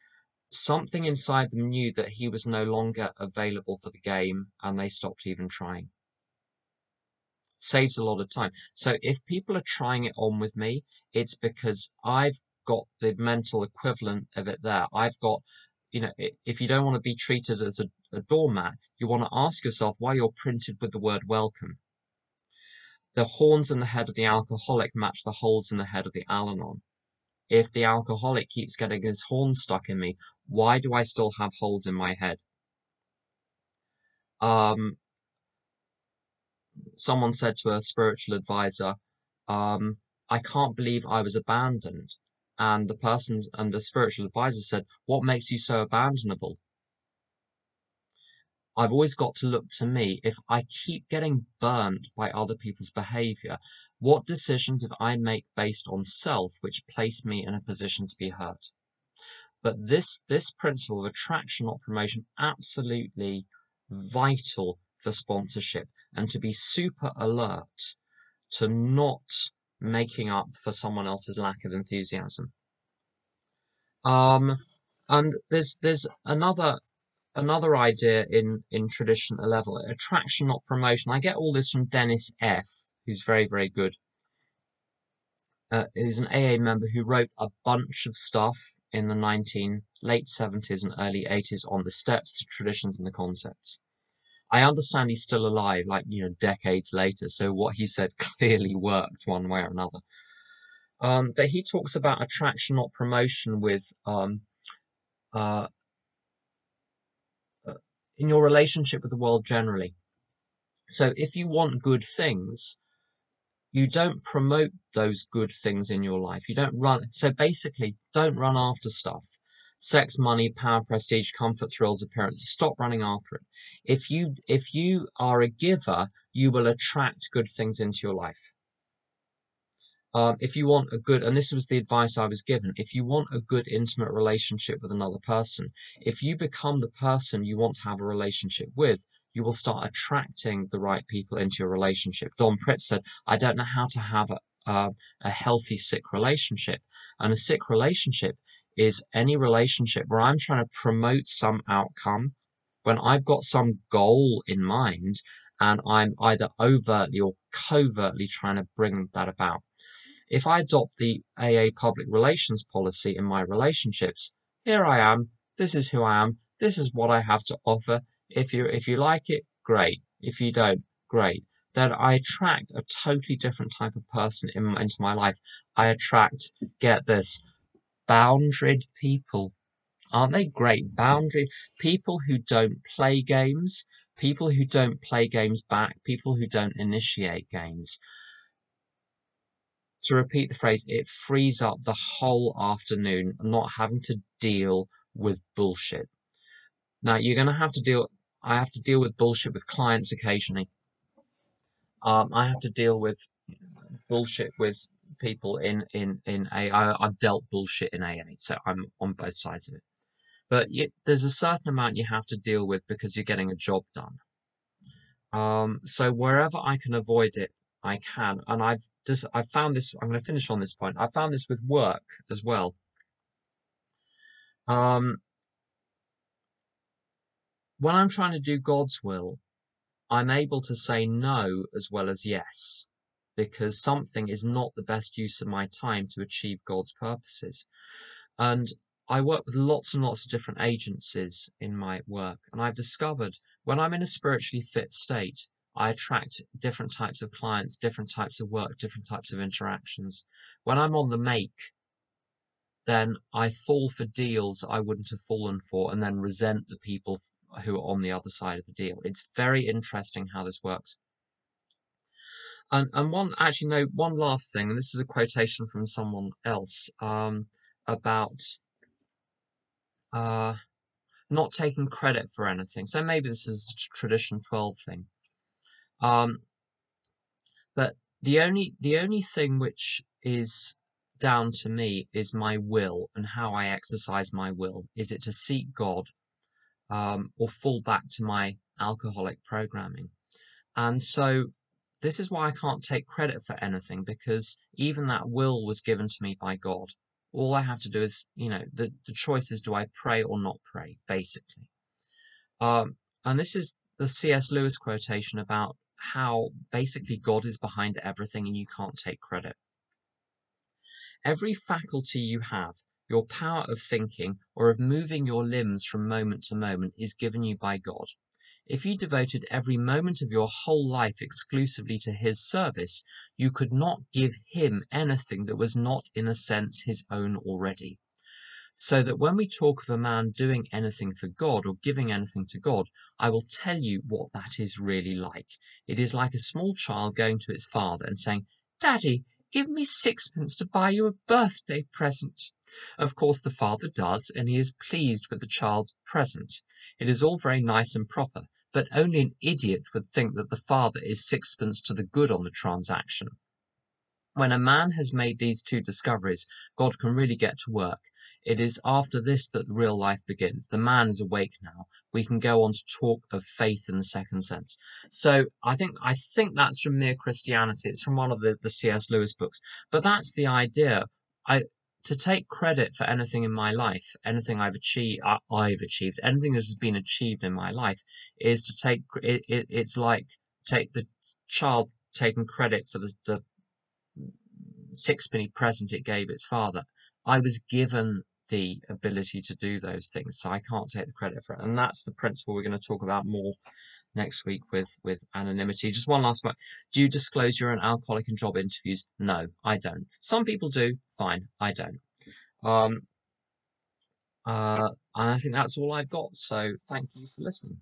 something 0.48 1.04
inside 1.04 1.50
them 1.50 1.70
knew 1.70 1.92
that 1.94 2.08
he 2.08 2.28
was 2.28 2.46
no 2.46 2.62
longer 2.62 3.12
available 3.18 3.78
for 3.78 3.90
the 3.90 4.00
game 4.00 4.46
and 4.62 4.78
they 4.78 4.88
stopped 4.88 5.26
even 5.26 5.48
trying. 5.48 5.90
Saves 7.56 7.98
a 7.98 8.04
lot 8.04 8.20
of 8.20 8.32
time. 8.32 8.52
So 8.72 8.94
if 9.02 9.24
people 9.26 9.56
are 9.56 9.64
trying 9.66 10.04
it 10.04 10.14
on 10.16 10.38
with 10.38 10.56
me, 10.56 10.84
it's 11.12 11.36
because 11.36 11.90
I've 12.04 12.40
got 12.64 12.86
the 13.00 13.14
mental 13.16 13.64
equivalent 13.64 14.28
of 14.36 14.46
it 14.46 14.62
there. 14.62 14.86
I've 14.94 15.18
got 15.18 15.42
you 15.92 16.00
know, 16.00 16.12
if 16.46 16.60
you 16.60 16.68
don't 16.68 16.86
want 16.86 16.94
to 16.94 17.00
be 17.00 17.14
treated 17.14 17.60
as 17.60 17.78
a, 17.78 18.16
a 18.16 18.22
doormat, 18.22 18.72
you 18.98 19.06
want 19.06 19.22
to 19.24 19.28
ask 19.30 19.62
yourself 19.62 19.96
why 19.98 20.14
you're 20.14 20.32
printed 20.34 20.78
with 20.80 20.90
the 20.90 20.98
word 20.98 21.22
welcome. 21.28 21.78
The 23.14 23.24
horns 23.24 23.70
in 23.70 23.78
the 23.78 23.86
head 23.86 24.08
of 24.08 24.14
the 24.14 24.24
alcoholic 24.24 24.92
match 24.94 25.22
the 25.22 25.32
holes 25.32 25.70
in 25.70 25.76
the 25.76 25.84
head 25.84 26.06
of 26.06 26.12
the 26.14 26.24
Al 26.30 26.48
Anon. 26.48 26.80
If 27.50 27.70
the 27.72 27.84
alcoholic 27.84 28.48
keeps 28.48 28.76
getting 28.76 29.02
his 29.02 29.22
horns 29.28 29.60
stuck 29.62 29.90
in 29.90 30.00
me, 30.00 30.16
why 30.48 30.78
do 30.78 30.94
I 30.94 31.02
still 31.02 31.30
have 31.38 31.52
holes 31.60 31.86
in 31.86 31.94
my 31.94 32.14
head? 32.14 32.38
Um, 34.40 34.96
someone 36.96 37.32
said 37.32 37.56
to 37.56 37.74
a 37.74 37.80
spiritual 37.82 38.34
advisor, 38.34 38.94
um, 39.46 39.98
I 40.30 40.38
can't 40.38 40.74
believe 40.74 41.04
I 41.06 41.20
was 41.20 41.36
abandoned. 41.36 42.16
And 42.58 42.86
the 42.86 42.96
person 42.96 43.38
and 43.54 43.72
the 43.72 43.80
spiritual 43.80 44.26
advisor 44.26 44.60
said, 44.60 44.86
What 45.06 45.24
makes 45.24 45.50
you 45.50 45.58
so 45.58 45.82
abandonable? 45.82 46.58
I've 48.76 48.92
always 48.92 49.14
got 49.14 49.34
to 49.36 49.48
look 49.48 49.68
to 49.76 49.86
me. 49.86 50.20
If 50.24 50.36
I 50.48 50.62
keep 50.62 51.08
getting 51.08 51.46
burnt 51.60 52.10
by 52.16 52.30
other 52.30 52.56
people's 52.56 52.90
behavior, 52.90 53.58
what 53.98 54.24
decision 54.24 54.78
did 54.78 54.92
I 54.98 55.16
make 55.16 55.44
based 55.54 55.88
on 55.88 56.04
self 56.04 56.52
which 56.60 56.86
placed 56.86 57.26
me 57.26 57.44
in 57.44 57.52
a 57.52 57.60
position 57.60 58.06
to 58.06 58.16
be 58.16 58.30
hurt? 58.30 58.70
But 59.62 59.86
this, 59.86 60.22
this 60.26 60.52
principle 60.52 61.04
of 61.04 61.10
attraction, 61.10 61.66
not 61.66 61.82
promotion, 61.82 62.26
absolutely 62.38 63.46
vital 63.90 64.78
for 64.96 65.12
sponsorship 65.12 65.88
and 66.14 66.28
to 66.30 66.38
be 66.38 66.52
super 66.52 67.12
alert 67.16 67.96
to 68.52 68.68
not 68.68 69.22
making 69.82 70.30
up 70.30 70.46
for 70.54 70.70
someone 70.70 71.06
else's 71.06 71.36
lack 71.36 71.64
of 71.64 71.72
enthusiasm. 71.72 72.52
Um, 74.04 74.56
and 75.08 75.34
there's 75.50 75.76
there's 75.82 76.06
another 76.24 76.78
another 77.34 77.76
idea 77.76 78.24
in 78.30 78.64
in 78.70 78.88
tradition 78.88 79.36
level 79.36 79.78
attraction 79.78 80.48
not 80.48 80.64
promotion. 80.66 81.12
I 81.12 81.20
get 81.20 81.36
all 81.36 81.52
this 81.52 81.70
from 81.70 81.86
Dennis 81.86 82.32
F, 82.40 82.68
who's 83.06 83.24
very 83.24 83.48
very 83.48 83.68
good. 83.68 83.94
Uh, 85.70 85.86
who's 85.94 86.18
an 86.18 86.28
AA 86.28 86.62
member 86.62 86.86
who 86.88 87.04
wrote 87.04 87.30
a 87.38 87.48
bunch 87.64 88.06
of 88.06 88.14
stuff 88.16 88.58
in 88.92 89.08
the 89.08 89.14
19 89.14 89.82
late 90.02 90.24
70s 90.24 90.84
and 90.84 90.92
early 90.98 91.26
80s 91.28 91.64
on 91.66 91.82
the 91.82 91.90
steps, 91.90 92.40
the 92.40 92.46
traditions, 92.50 92.98
and 92.98 93.06
the 93.06 93.12
concepts. 93.12 93.80
I 94.52 94.64
understand 94.64 95.08
he's 95.08 95.22
still 95.22 95.46
alive, 95.46 95.86
like, 95.88 96.04
you 96.08 96.24
know, 96.24 96.34
decades 96.38 96.92
later, 96.92 97.26
so 97.28 97.52
what 97.52 97.74
he 97.74 97.86
said 97.86 98.12
clearly 98.38 98.74
worked 98.76 99.22
one 99.26 99.48
way 99.48 99.60
or 99.62 99.68
another. 99.70 99.98
Um, 101.00 101.32
but 101.34 101.46
he 101.48 101.64
talks 101.64 101.96
about 101.96 102.22
attraction, 102.22 102.76
not 102.76 102.92
promotion, 102.92 103.60
with 103.60 103.84
um, 104.06 104.42
uh, 105.34 105.68
uh, 107.66 107.74
in 108.18 108.28
your 108.28 108.42
relationship 108.42 109.02
with 109.02 109.10
the 109.10 109.16
world 109.16 109.44
generally. 109.46 109.94
So 110.88 111.12
if 111.16 111.34
you 111.34 111.48
want 111.48 111.82
good 111.82 112.04
things, 112.04 112.76
you 113.72 113.86
don't 113.88 114.22
promote 114.22 114.70
those 114.94 115.26
good 115.32 115.50
things 115.50 115.90
in 115.90 116.02
your 116.02 116.20
life. 116.20 116.48
You 116.48 116.54
don't 116.54 116.78
run. 116.78 117.10
So 117.10 117.32
basically, 117.32 117.96
don't 118.12 118.36
run 118.36 118.56
after 118.56 118.90
stuff. 118.90 119.24
Sex, 119.84 120.16
money, 120.16 120.48
power, 120.48 120.80
prestige, 120.84 121.32
comfort, 121.32 121.68
thrills, 121.72 122.04
appearance. 122.04 122.48
Stop 122.50 122.78
running 122.78 123.02
after 123.02 123.34
it. 123.34 123.42
If 123.84 124.10
you 124.10 124.36
if 124.46 124.72
you 124.74 125.08
are 125.16 125.42
a 125.42 125.48
giver, 125.48 126.08
you 126.32 126.52
will 126.52 126.68
attract 126.68 127.32
good 127.32 127.48
things 127.48 127.80
into 127.80 127.98
your 128.04 128.14
life. 128.14 128.52
Um, 130.14 130.36
if 130.38 130.54
you 130.54 130.68
want 130.68 130.92
a 130.92 130.98
good, 130.98 131.24
and 131.24 131.36
this 131.36 131.50
was 131.52 131.66
the 131.66 131.78
advice 131.78 132.16
I 132.16 132.26
was 132.26 132.44
given, 132.44 132.72
if 132.76 132.94
you 132.94 133.04
want 133.04 133.28
a 133.32 133.40
good 133.40 133.66
intimate 133.66 134.12
relationship 134.12 134.78
with 134.82 134.92
another 134.92 135.18
person, 135.18 135.72
if 136.00 136.22
you 136.22 136.36
become 136.36 136.78
the 136.78 136.90
person 136.90 137.44
you 137.44 137.58
want 137.58 137.74
to 137.76 137.88
have 137.88 138.00
a 138.00 138.04
relationship 138.04 138.68
with, 138.76 139.04
you 139.32 139.42
will 139.42 139.54
start 139.54 139.88
attracting 139.88 140.68
the 140.70 140.78
right 140.78 141.04
people 141.08 141.38
into 141.38 141.56
your 141.58 141.70
relationship. 141.70 142.30
Don 142.38 142.56
Pritz 142.56 142.82
said, 142.82 143.02
I 143.26 143.36
don't 143.36 143.56
know 143.56 143.64
how 143.64 143.86
to 143.94 144.00
have 144.00 144.30
a, 144.30 144.38
a, 144.66 144.90
a 145.22 145.30
healthy 145.30 145.76
sick 145.76 146.12
relationship. 146.12 146.80
And 147.18 147.32
a 147.32 147.36
sick 147.36 147.68
relationship 147.68 148.36
is 148.76 149.02
any 149.14 149.36
relationship 149.36 150.04
where 150.08 150.20
I'm 150.20 150.38
trying 150.38 150.64
to 150.64 150.70
promote 150.72 151.26
some 151.26 151.62
outcome 151.68 152.34
when 152.82 152.98
I've 152.98 153.24
got 153.24 153.42
some 153.42 153.80
goal 153.90 154.42
in 154.46 154.62
mind 154.62 155.16
and 155.60 155.80
I'm 155.86 156.14
either 156.20 156.48
overtly 156.58 157.20
or 157.20 157.34
covertly 157.52 158.26
trying 158.26 158.56
to 158.56 158.66
bring 158.76 159.08
that 159.14 159.28
about. 159.28 159.62
If 160.28 160.46
I 160.46 160.60
adopt 160.60 160.96
the 160.96 161.22
AA 161.36 161.68
public 161.76 162.06
relations 162.08 162.64
policy 162.72 163.16
in 163.16 163.24
my 163.24 163.42
relationships, 163.42 164.32
here 164.64 164.84
I 164.84 164.98
am, 164.98 165.30
this 165.58 165.74
is 165.74 165.90
who 165.90 166.02
I 166.02 166.22
am, 166.22 166.38
this 166.58 166.78
is 166.78 166.92
what 166.92 167.10
I 167.10 167.20
have 167.20 167.44
to 167.44 167.58
offer. 167.64 168.00
If 168.28 168.54
you 168.54 168.64
if 168.66 168.88
you 168.88 168.96
like 168.96 169.28
it, 169.28 169.44
great. 169.62 170.02
If 170.20 170.40
you 170.40 170.52
don't, 170.52 170.84
great. 171.08 171.44
Then 171.74 171.92
I 171.92 172.14
attract 172.14 172.70
a 172.70 172.82
totally 172.82 173.36
different 173.36 173.72
type 173.78 173.96
of 173.96 174.08
person 174.08 174.50
in, 174.54 174.76
into 174.76 174.96
my 175.00 175.14
life. 175.14 175.38
I 175.76 175.88
attract, 175.88 176.50
get 176.80 177.06
this, 177.06 177.40
boundaried 178.12 178.82
people. 179.00 179.52
Aren't 180.12 180.34
they 180.34 180.46
great? 180.46 180.94
Boundary 180.94 181.48
people 181.78 182.18
who 182.26 182.36
don't 182.38 182.78
play 182.94 183.22
games, 183.22 183.86
people 184.18 184.50
who 184.50 184.66
don't 184.66 185.00
play 185.00 185.28
games 185.28 185.62
back, 185.62 185.96
people 186.04 186.36
who 186.36 186.46
don't 186.46 186.74
initiate 186.76 187.48
games 187.50 188.00
to 190.04 190.16
repeat 190.16 190.48
the 190.48 190.54
phrase, 190.54 190.84
it 190.88 191.06
frees 191.06 191.62
up 191.62 191.78
the 191.82 191.96
whole 192.18 192.56
afternoon 192.60 193.34
not 193.40 193.70
having 193.76 194.00
to 194.00 194.20
deal 194.40 194.88
with 195.14 195.40
bullshit. 195.54 196.08
Now 197.02 197.16
you're 197.16 197.36
going 197.36 197.46
to 197.46 197.52
have 197.52 197.72
to 197.72 197.82
deal, 197.82 198.10
I 198.42 198.58
have 198.58 198.70
to 198.72 198.80
deal 198.80 199.00
with 199.00 199.16
bullshit 199.16 199.52
with 199.52 199.66
clients 199.66 200.12
occasionally. 200.12 200.68
Um, 202.02 202.30
I 202.32 202.48
have 202.48 202.58
to 202.60 202.70
deal 202.70 202.98
with 202.98 203.18
bullshit 204.08 204.50
with 204.58 204.76
people 205.18 205.58
in, 205.58 205.84
in, 205.92 206.20
in 206.26 206.48
A. 206.52 206.70
I, 206.70 206.94
I've 207.04 207.18
dealt 207.18 207.44
bullshit 207.50 207.90
in 207.92 208.02
AA, 208.02 208.34
so 208.36 208.56
I'm 208.66 208.84
on 209.00 209.12
both 209.12 209.36
sides 209.36 209.68
of 209.68 209.76
it. 209.76 209.82
But 210.50 210.68
there's 211.06 211.24
a 211.24 211.30
certain 211.30 211.68
amount 211.68 211.96
you 211.96 212.04
have 212.10 212.26
to 212.26 212.36
deal 212.36 212.66
with 212.66 212.82
because 212.86 213.16
you're 213.16 213.24
getting 213.24 213.50
a 213.50 213.56
job 213.56 213.84
done. 213.94 214.18
Um, 215.32 215.80
so 215.82 216.12
wherever 216.12 216.58
I 216.58 216.76
can 216.76 216.94
avoid 216.94 217.36
it, 217.36 217.50
I 217.82 217.98
can. 217.98 218.40
And 218.46 218.62
I've 218.62 218.82
just, 219.06 219.24
I 219.32 219.42
found 219.42 219.74
this, 219.74 219.94
I'm 220.00 220.08
going 220.08 220.20
to 220.20 220.24
finish 220.24 220.50
on 220.50 220.60
this 220.60 220.74
point. 220.74 220.96
I 220.98 221.08
found 221.08 221.32
this 221.32 221.46
with 221.48 221.60
work 221.66 222.04
as 222.30 222.44
well. 222.44 222.74
Um, 224.68 225.16
when 227.78 227.94
I'm 227.94 228.08
trying 228.08 228.32
to 228.32 228.38
do 228.38 228.58
God's 228.58 229.00
will, 229.02 229.38
I'm 230.10 230.30
able 230.30 230.60
to 230.60 230.74
say 230.74 231.06
no 231.06 231.64
as 231.74 231.88
well 231.90 232.10
as 232.10 232.26
yes, 232.26 232.84
because 233.36 233.82
something 233.82 234.28
is 234.28 234.44
not 234.44 234.74
the 234.74 234.82
best 234.82 235.16
use 235.16 235.40
of 235.40 235.48
my 235.48 235.66
time 235.68 236.06
to 236.08 236.22
achieve 236.22 236.64
God's 236.64 236.92
purposes. 236.92 237.66
And 238.38 238.68
I 239.08 239.20
work 239.20 239.44
with 239.46 239.54
lots 239.54 239.94
and 239.94 240.04
lots 240.04 240.24
of 240.24 240.30
different 240.30 240.60
agencies 240.60 241.50
in 241.60 241.76
my 241.76 242.02
work, 242.06 242.40
and 242.52 242.62
I've 242.62 242.74
discovered 242.74 243.36
when 243.64 243.78
I'm 243.78 243.94
in 243.94 244.02
a 244.02 244.06
spiritually 244.06 244.62
fit 244.62 244.90
state, 244.90 245.48
I 245.74 245.90
attract 245.90 246.42
different 246.58 246.92
types 246.92 247.22
of 247.22 247.30
clients, 247.30 247.76
different 247.76 248.10
types 248.10 248.40
of 248.40 248.50
work, 248.50 248.78
different 248.78 249.06
types 249.06 249.32
of 249.32 249.40
interactions. 249.40 250.26
When 250.64 250.78
I'm 250.78 250.94
on 250.94 251.08
the 251.08 251.18
make, 251.18 251.56
then 252.84 253.16
I 253.32 253.50
fall 253.50 253.88
for 253.88 254.04
deals 254.04 254.64
I 254.68 254.80
wouldn't 254.80 255.10
have 255.10 255.20
fallen 255.22 255.60
for 255.60 255.92
and 255.92 256.02
then 256.02 256.20
resent 256.20 256.68
the 256.68 256.78
people 256.78 257.20
who 257.64 257.76
are 257.76 257.90
on 257.90 258.02
the 258.02 258.12
other 258.12 258.30
side 258.30 258.58
of 258.58 258.66
the 258.66 258.72
deal. 258.72 259.00
It's 259.04 259.32
very 259.36 259.66
interesting 259.66 260.26
how 260.28 260.44
this 260.44 260.62
works. 260.62 260.98
And, 262.72 262.88
and 262.94 263.12
one, 263.12 263.34
actually, 263.38 263.68
no, 263.68 263.84
one 263.94 264.16
last 264.16 264.50
thing, 264.54 264.70
and 264.70 264.78
this 264.78 264.94
is 264.94 265.00
a 265.00 265.04
quotation 265.04 265.66
from 265.66 265.84
someone 265.84 266.30
else 266.42 266.88
um, 267.00 267.44
about 267.86 268.40
uh, 270.14 270.54
not 271.28 271.50
taking 271.52 271.86
credit 271.88 272.32
for 272.34 272.48
anything. 272.48 272.86
So 272.86 273.04
maybe 273.04 273.28
this 273.28 273.46
is 273.46 273.74
a 273.76 273.94
tradition 273.94 274.40
12 274.48 274.76
thing. 274.86 275.06
Um, 276.00 276.38
but 277.74 277.92
the 278.22 278.40
only 278.40 278.74
the 278.80 278.98
only 278.98 279.22
thing 279.22 279.58
which 279.58 280.02
is 280.22 280.74
down 281.18 281.50
to 281.52 281.68
me 281.68 282.08
is 282.14 282.32
my 282.32 282.56
will 282.56 283.10
and 283.14 283.26
how 283.26 283.52
I 283.52 283.66
exercise 283.68 284.32
my 284.32 284.50
will. 284.50 284.84
Is 284.96 285.12
it 285.12 285.22
to 285.24 285.32
seek 285.32 285.74
God 285.74 286.06
um, 286.88 287.32
or 287.36 287.48
fall 287.48 287.82
back 287.82 288.04
to 288.16 288.24
my 288.24 288.56
alcoholic 288.80 289.44
programming? 289.44 290.08
And 290.74 291.00
so 291.02 291.52
this 292.02 292.18
is 292.18 292.30
why 292.30 292.48
I 292.48 292.50
can't 292.50 292.82
take 292.82 293.06
credit 293.06 293.42
for 293.42 293.56
anything 293.62 294.02
because 294.02 294.58
even 294.74 295.06
that 295.06 295.28
will 295.28 295.64
was 295.64 295.82
given 295.82 296.08
to 296.08 296.22
me 296.22 296.36
by 296.40 296.56
God. 296.56 296.90
All 297.32 297.54
I 297.54 297.62
have 297.62 297.80
to 297.82 297.90
do 297.90 298.02
is, 298.02 298.26
you 298.34 298.50
know, 298.50 298.62
the, 298.72 298.92
the 299.06 299.14
choice 299.14 299.52
is 299.52 299.62
do 299.62 299.74
I 299.74 299.86
pray 299.94 300.24
or 300.24 300.38
not 300.40 300.58
pray, 300.64 300.98
basically. 301.06 301.64
Um, 302.60 302.96
and 303.24 303.38
this 303.38 303.54
is 303.54 303.76
the 303.98 304.06
C.S. 304.06 304.50
Lewis 304.50 304.78
quotation 304.78 305.38
about 305.38 305.76
how 305.94 306.50
basically 306.72 307.18
God 307.18 307.44
is 307.46 307.58
behind 307.58 307.96
everything 307.98 308.48
and 308.48 308.56
you 308.56 308.66
can't 308.66 308.98
take 308.98 309.20
credit. 309.20 309.56
Every 311.24 311.54
faculty 311.54 312.20
you 312.20 312.40
have, 312.40 312.74
your 313.08 313.24
power 313.26 313.64
of 313.68 313.80
thinking 313.80 314.40
or 314.56 314.70
of 314.70 314.80
moving 314.80 315.24
your 315.24 315.44
limbs 315.44 315.84
from 315.84 316.08
moment 316.08 316.42
to 316.44 316.56
moment 316.56 316.94
is 316.98 317.14
given 317.14 317.44
you 317.44 317.56
by 317.56 317.78
God. 317.78 318.06
If 318.68 318.86
you 318.86 318.96
devoted 318.96 319.44
every 319.50 319.76
moment 319.76 320.22
of 320.22 320.30
your 320.30 320.48
whole 320.48 320.88
life 320.88 321.20
exclusively 321.20 321.98
to 321.98 322.12
His 322.12 322.46
service, 322.46 323.02
you 323.36 323.50
could 323.50 323.72
not 323.72 324.00
give 324.12 324.36
Him 324.46 324.84
anything 324.92 325.46
that 325.46 325.56
was 325.56 325.74
not 325.74 326.04
in 326.14 326.28
a 326.28 326.34
sense 326.34 326.80
His 326.80 327.04
own 327.10 327.34
already. 327.38 327.98
So 328.74 329.02
that 329.02 329.18
when 329.18 329.34
we 329.34 329.48
talk 329.48 329.82
of 329.82 329.90
a 329.90 329.98
man 329.98 330.30
doing 330.30 330.68
anything 330.70 331.12
for 331.12 331.26
God 331.26 331.66
or 331.66 331.74
giving 331.82 332.12
anything 332.12 332.46
to 332.50 332.60
God, 332.60 332.88
I 333.18 333.30
will 333.30 333.42
tell 333.42 333.78
you 333.78 334.00
what 334.06 334.32
that 334.32 334.60
is 334.60 334.78
really 334.78 335.16
like. 335.16 335.58
It 335.88 335.98
is 335.98 336.14
like 336.14 336.32
a 336.32 336.38
small 336.38 336.76
child 336.76 337.16
going 337.16 337.40
to 337.40 337.52
its 337.52 337.66
father 337.66 338.04
and 338.04 338.16
saying, 338.16 338.46
Daddy, 338.78 339.24
give 339.50 339.68
me 339.68 339.84
sixpence 339.84 340.54
to 340.58 340.66
buy 340.66 340.90
you 340.90 341.08
a 341.08 341.12
birthday 341.26 341.82
present. 341.92 342.40
Of 342.96 343.14
course, 343.14 343.40
the 343.40 343.50
father 343.50 343.88
does, 343.88 344.30
and 344.34 344.48
he 344.48 344.56
is 344.56 344.72
pleased 344.88 345.26
with 345.30 345.40
the 345.40 345.46
child's 345.46 345.94
present. 346.06 346.62
It 346.98 347.08
is 347.08 347.22
all 347.22 347.36
very 347.36 347.60
nice 347.60 347.94
and 347.94 348.08
proper, 348.08 348.46
but 348.72 348.88
only 348.92 349.20
an 349.20 349.34
idiot 349.42 349.82
would 349.92 350.06
think 350.06 350.34
that 350.36 350.48
the 350.48 350.56
father 350.56 351.00
is 351.02 351.28
sixpence 351.28 351.80
to 351.82 351.94
the 351.94 352.04
good 352.04 352.30
on 352.30 352.44
the 352.44 352.50
transaction. 352.50 353.28
When 354.34 354.52
a 354.52 354.58
man 354.58 354.92
has 354.92 355.12
made 355.12 355.38
these 355.38 355.62
two 355.62 355.82
discoveries, 355.82 356.48
God 356.76 356.98
can 356.98 357.14
really 357.14 357.36
get 357.36 357.58
to 357.58 357.70
work. 357.70 358.00
It 358.44 358.58
is 358.58 358.80
after 358.84 359.20
this 359.20 359.48
that 359.50 359.68
real 359.68 359.96
life 359.96 360.24
begins. 360.26 360.66
The 360.66 360.78
man 360.78 361.08
is 361.08 361.20
awake 361.20 361.52
now. 361.62 361.86
We 362.12 362.24
can 362.24 362.40
go 362.40 362.64
on 362.64 362.72
to 362.72 362.84
talk 362.98 363.22
of 363.30 363.44
faith 363.44 363.88
in 363.88 363.98
the 363.98 364.04
second 364.04 364.40
sense. 364.40 364.78
So 365.10 365.44
I 365.62 365.76
think 365.76 365.96
I 366.02 366.14
think 366.14 366.56
that's 366.56 366.80
from 366.80 366.98
Mere 366.98 367.14
Christianity. 367.14 367.88
It's 367.88 368.02
from 368.02 368.16
one 368.16 368.32
of 368.32 368.40
the, 368.40 368.56
the 368.60 368.70
C.S. 368.70 369.10
Lewis 369.10 369.34
books. 369.34 369.60
But 369.90 370.02
that's 370.02 370.32
the 370.32 370.46
idea. 370.46 371.04
I 371.46 371.64
to 372.04 372.16
take 372.16 372.48
credit 372.48 372.94
for 372.94 373.04
anything 373.04 373.44
in 373.44 373.52
my 373.52 373.70
life, 373.70 374.04
anything 374.24 374.60
I've 374.60 374.74
achieved, 374.74 375.22
I've 375.50 375.80
achieved, 375.82 376.18
anything 376.22 376.52
that 376.52 376.58
has 376.58 376.76
been 376.76 376.96
achieved 376.96 377.44
in 377.44 377.52
my 377.52 377.70
life, 377.70 378.00
is 378.40 378.64
to 378.64 378.88
take. 378.88 379.02
It, 379.22 379.42
it, 379.48 379.66
it's 379.68 379.96
like 379.96 380.26
take 380.64 380.92
the 380.92 381.06
child 381.48 381.90
taking 382.12 382.46
credit 382.46 382.86
for 382.88 382.98
the, 382.98 383.12
the 383.26 383.42
sixpenny 384.92 385.48
present 385.54 385.92
it 385.92 386.04
gave 386.04 386.28
its 386.28 386.46
father. 386.46 386.84
I 387.24 387.38
was 387.40 387.62
given 387.70 388.22
the 388.48 388.80
ability 388.88 389.40
to 389.40 389.54
do 389.54 389.80
those 389.80 390.10
things. 390.10 390.38
So 390.38 390.50
I 390.50 390.60
can't 390.60 390.90
take 390.90 391.06
the 391.06 391.12
credit 391.12 391.42
for 391.44 391.54
it. 391.54 391.62
And 391.62 391.78
that's 391.78 392.04
the 392.04 392.12
principle 392.12 392.54
we're 392.54 392.62
going 392.62 392.78
to 392.78 392.86
talk 392.86 393.02
about 393.02 393.24
more 393.24 393.54
next 394.14 394.44
week 394.44 394.62
with, 394.72 394.88
with 395.04 395.22
anonymity. 395.34 395.90
Just 395.90 396.08
one 396.08 396.22
last 396.22 396.44
one. 396.44 396.54
Do 396.92 397.00
you 397.00 397.08
disclose 397.08 397.58
you're 397.58 397.72
an 397.72 397.80
alcoholic 397.80 398.28
in 398.28 398.36
job 398.36 398.56
interviews? 398.56 399.06
No, 399.18 399.46
I 399.64 399.78
don't. 399.78 400.06
Some 400.18 400.44
people 400.44 400.68
do. 400.68 400.96
Fine. 401.18 401.48
I 401.60 401.72
don't. 401.72 402.00
Um, 402.62 403.00
uh, 404.46 404.90
and 405.14 405.30
I 405.30 405.38
think 405.38 405.54
that's 405.54 405.78
all 405.78 405.92
I've 405.92 406.08
got. 406.08 406.34
So 406.34 406.72
thank 406.88 407.08
you 407.14 407.26
for 407.34 407.42
listening. 407.42 407.78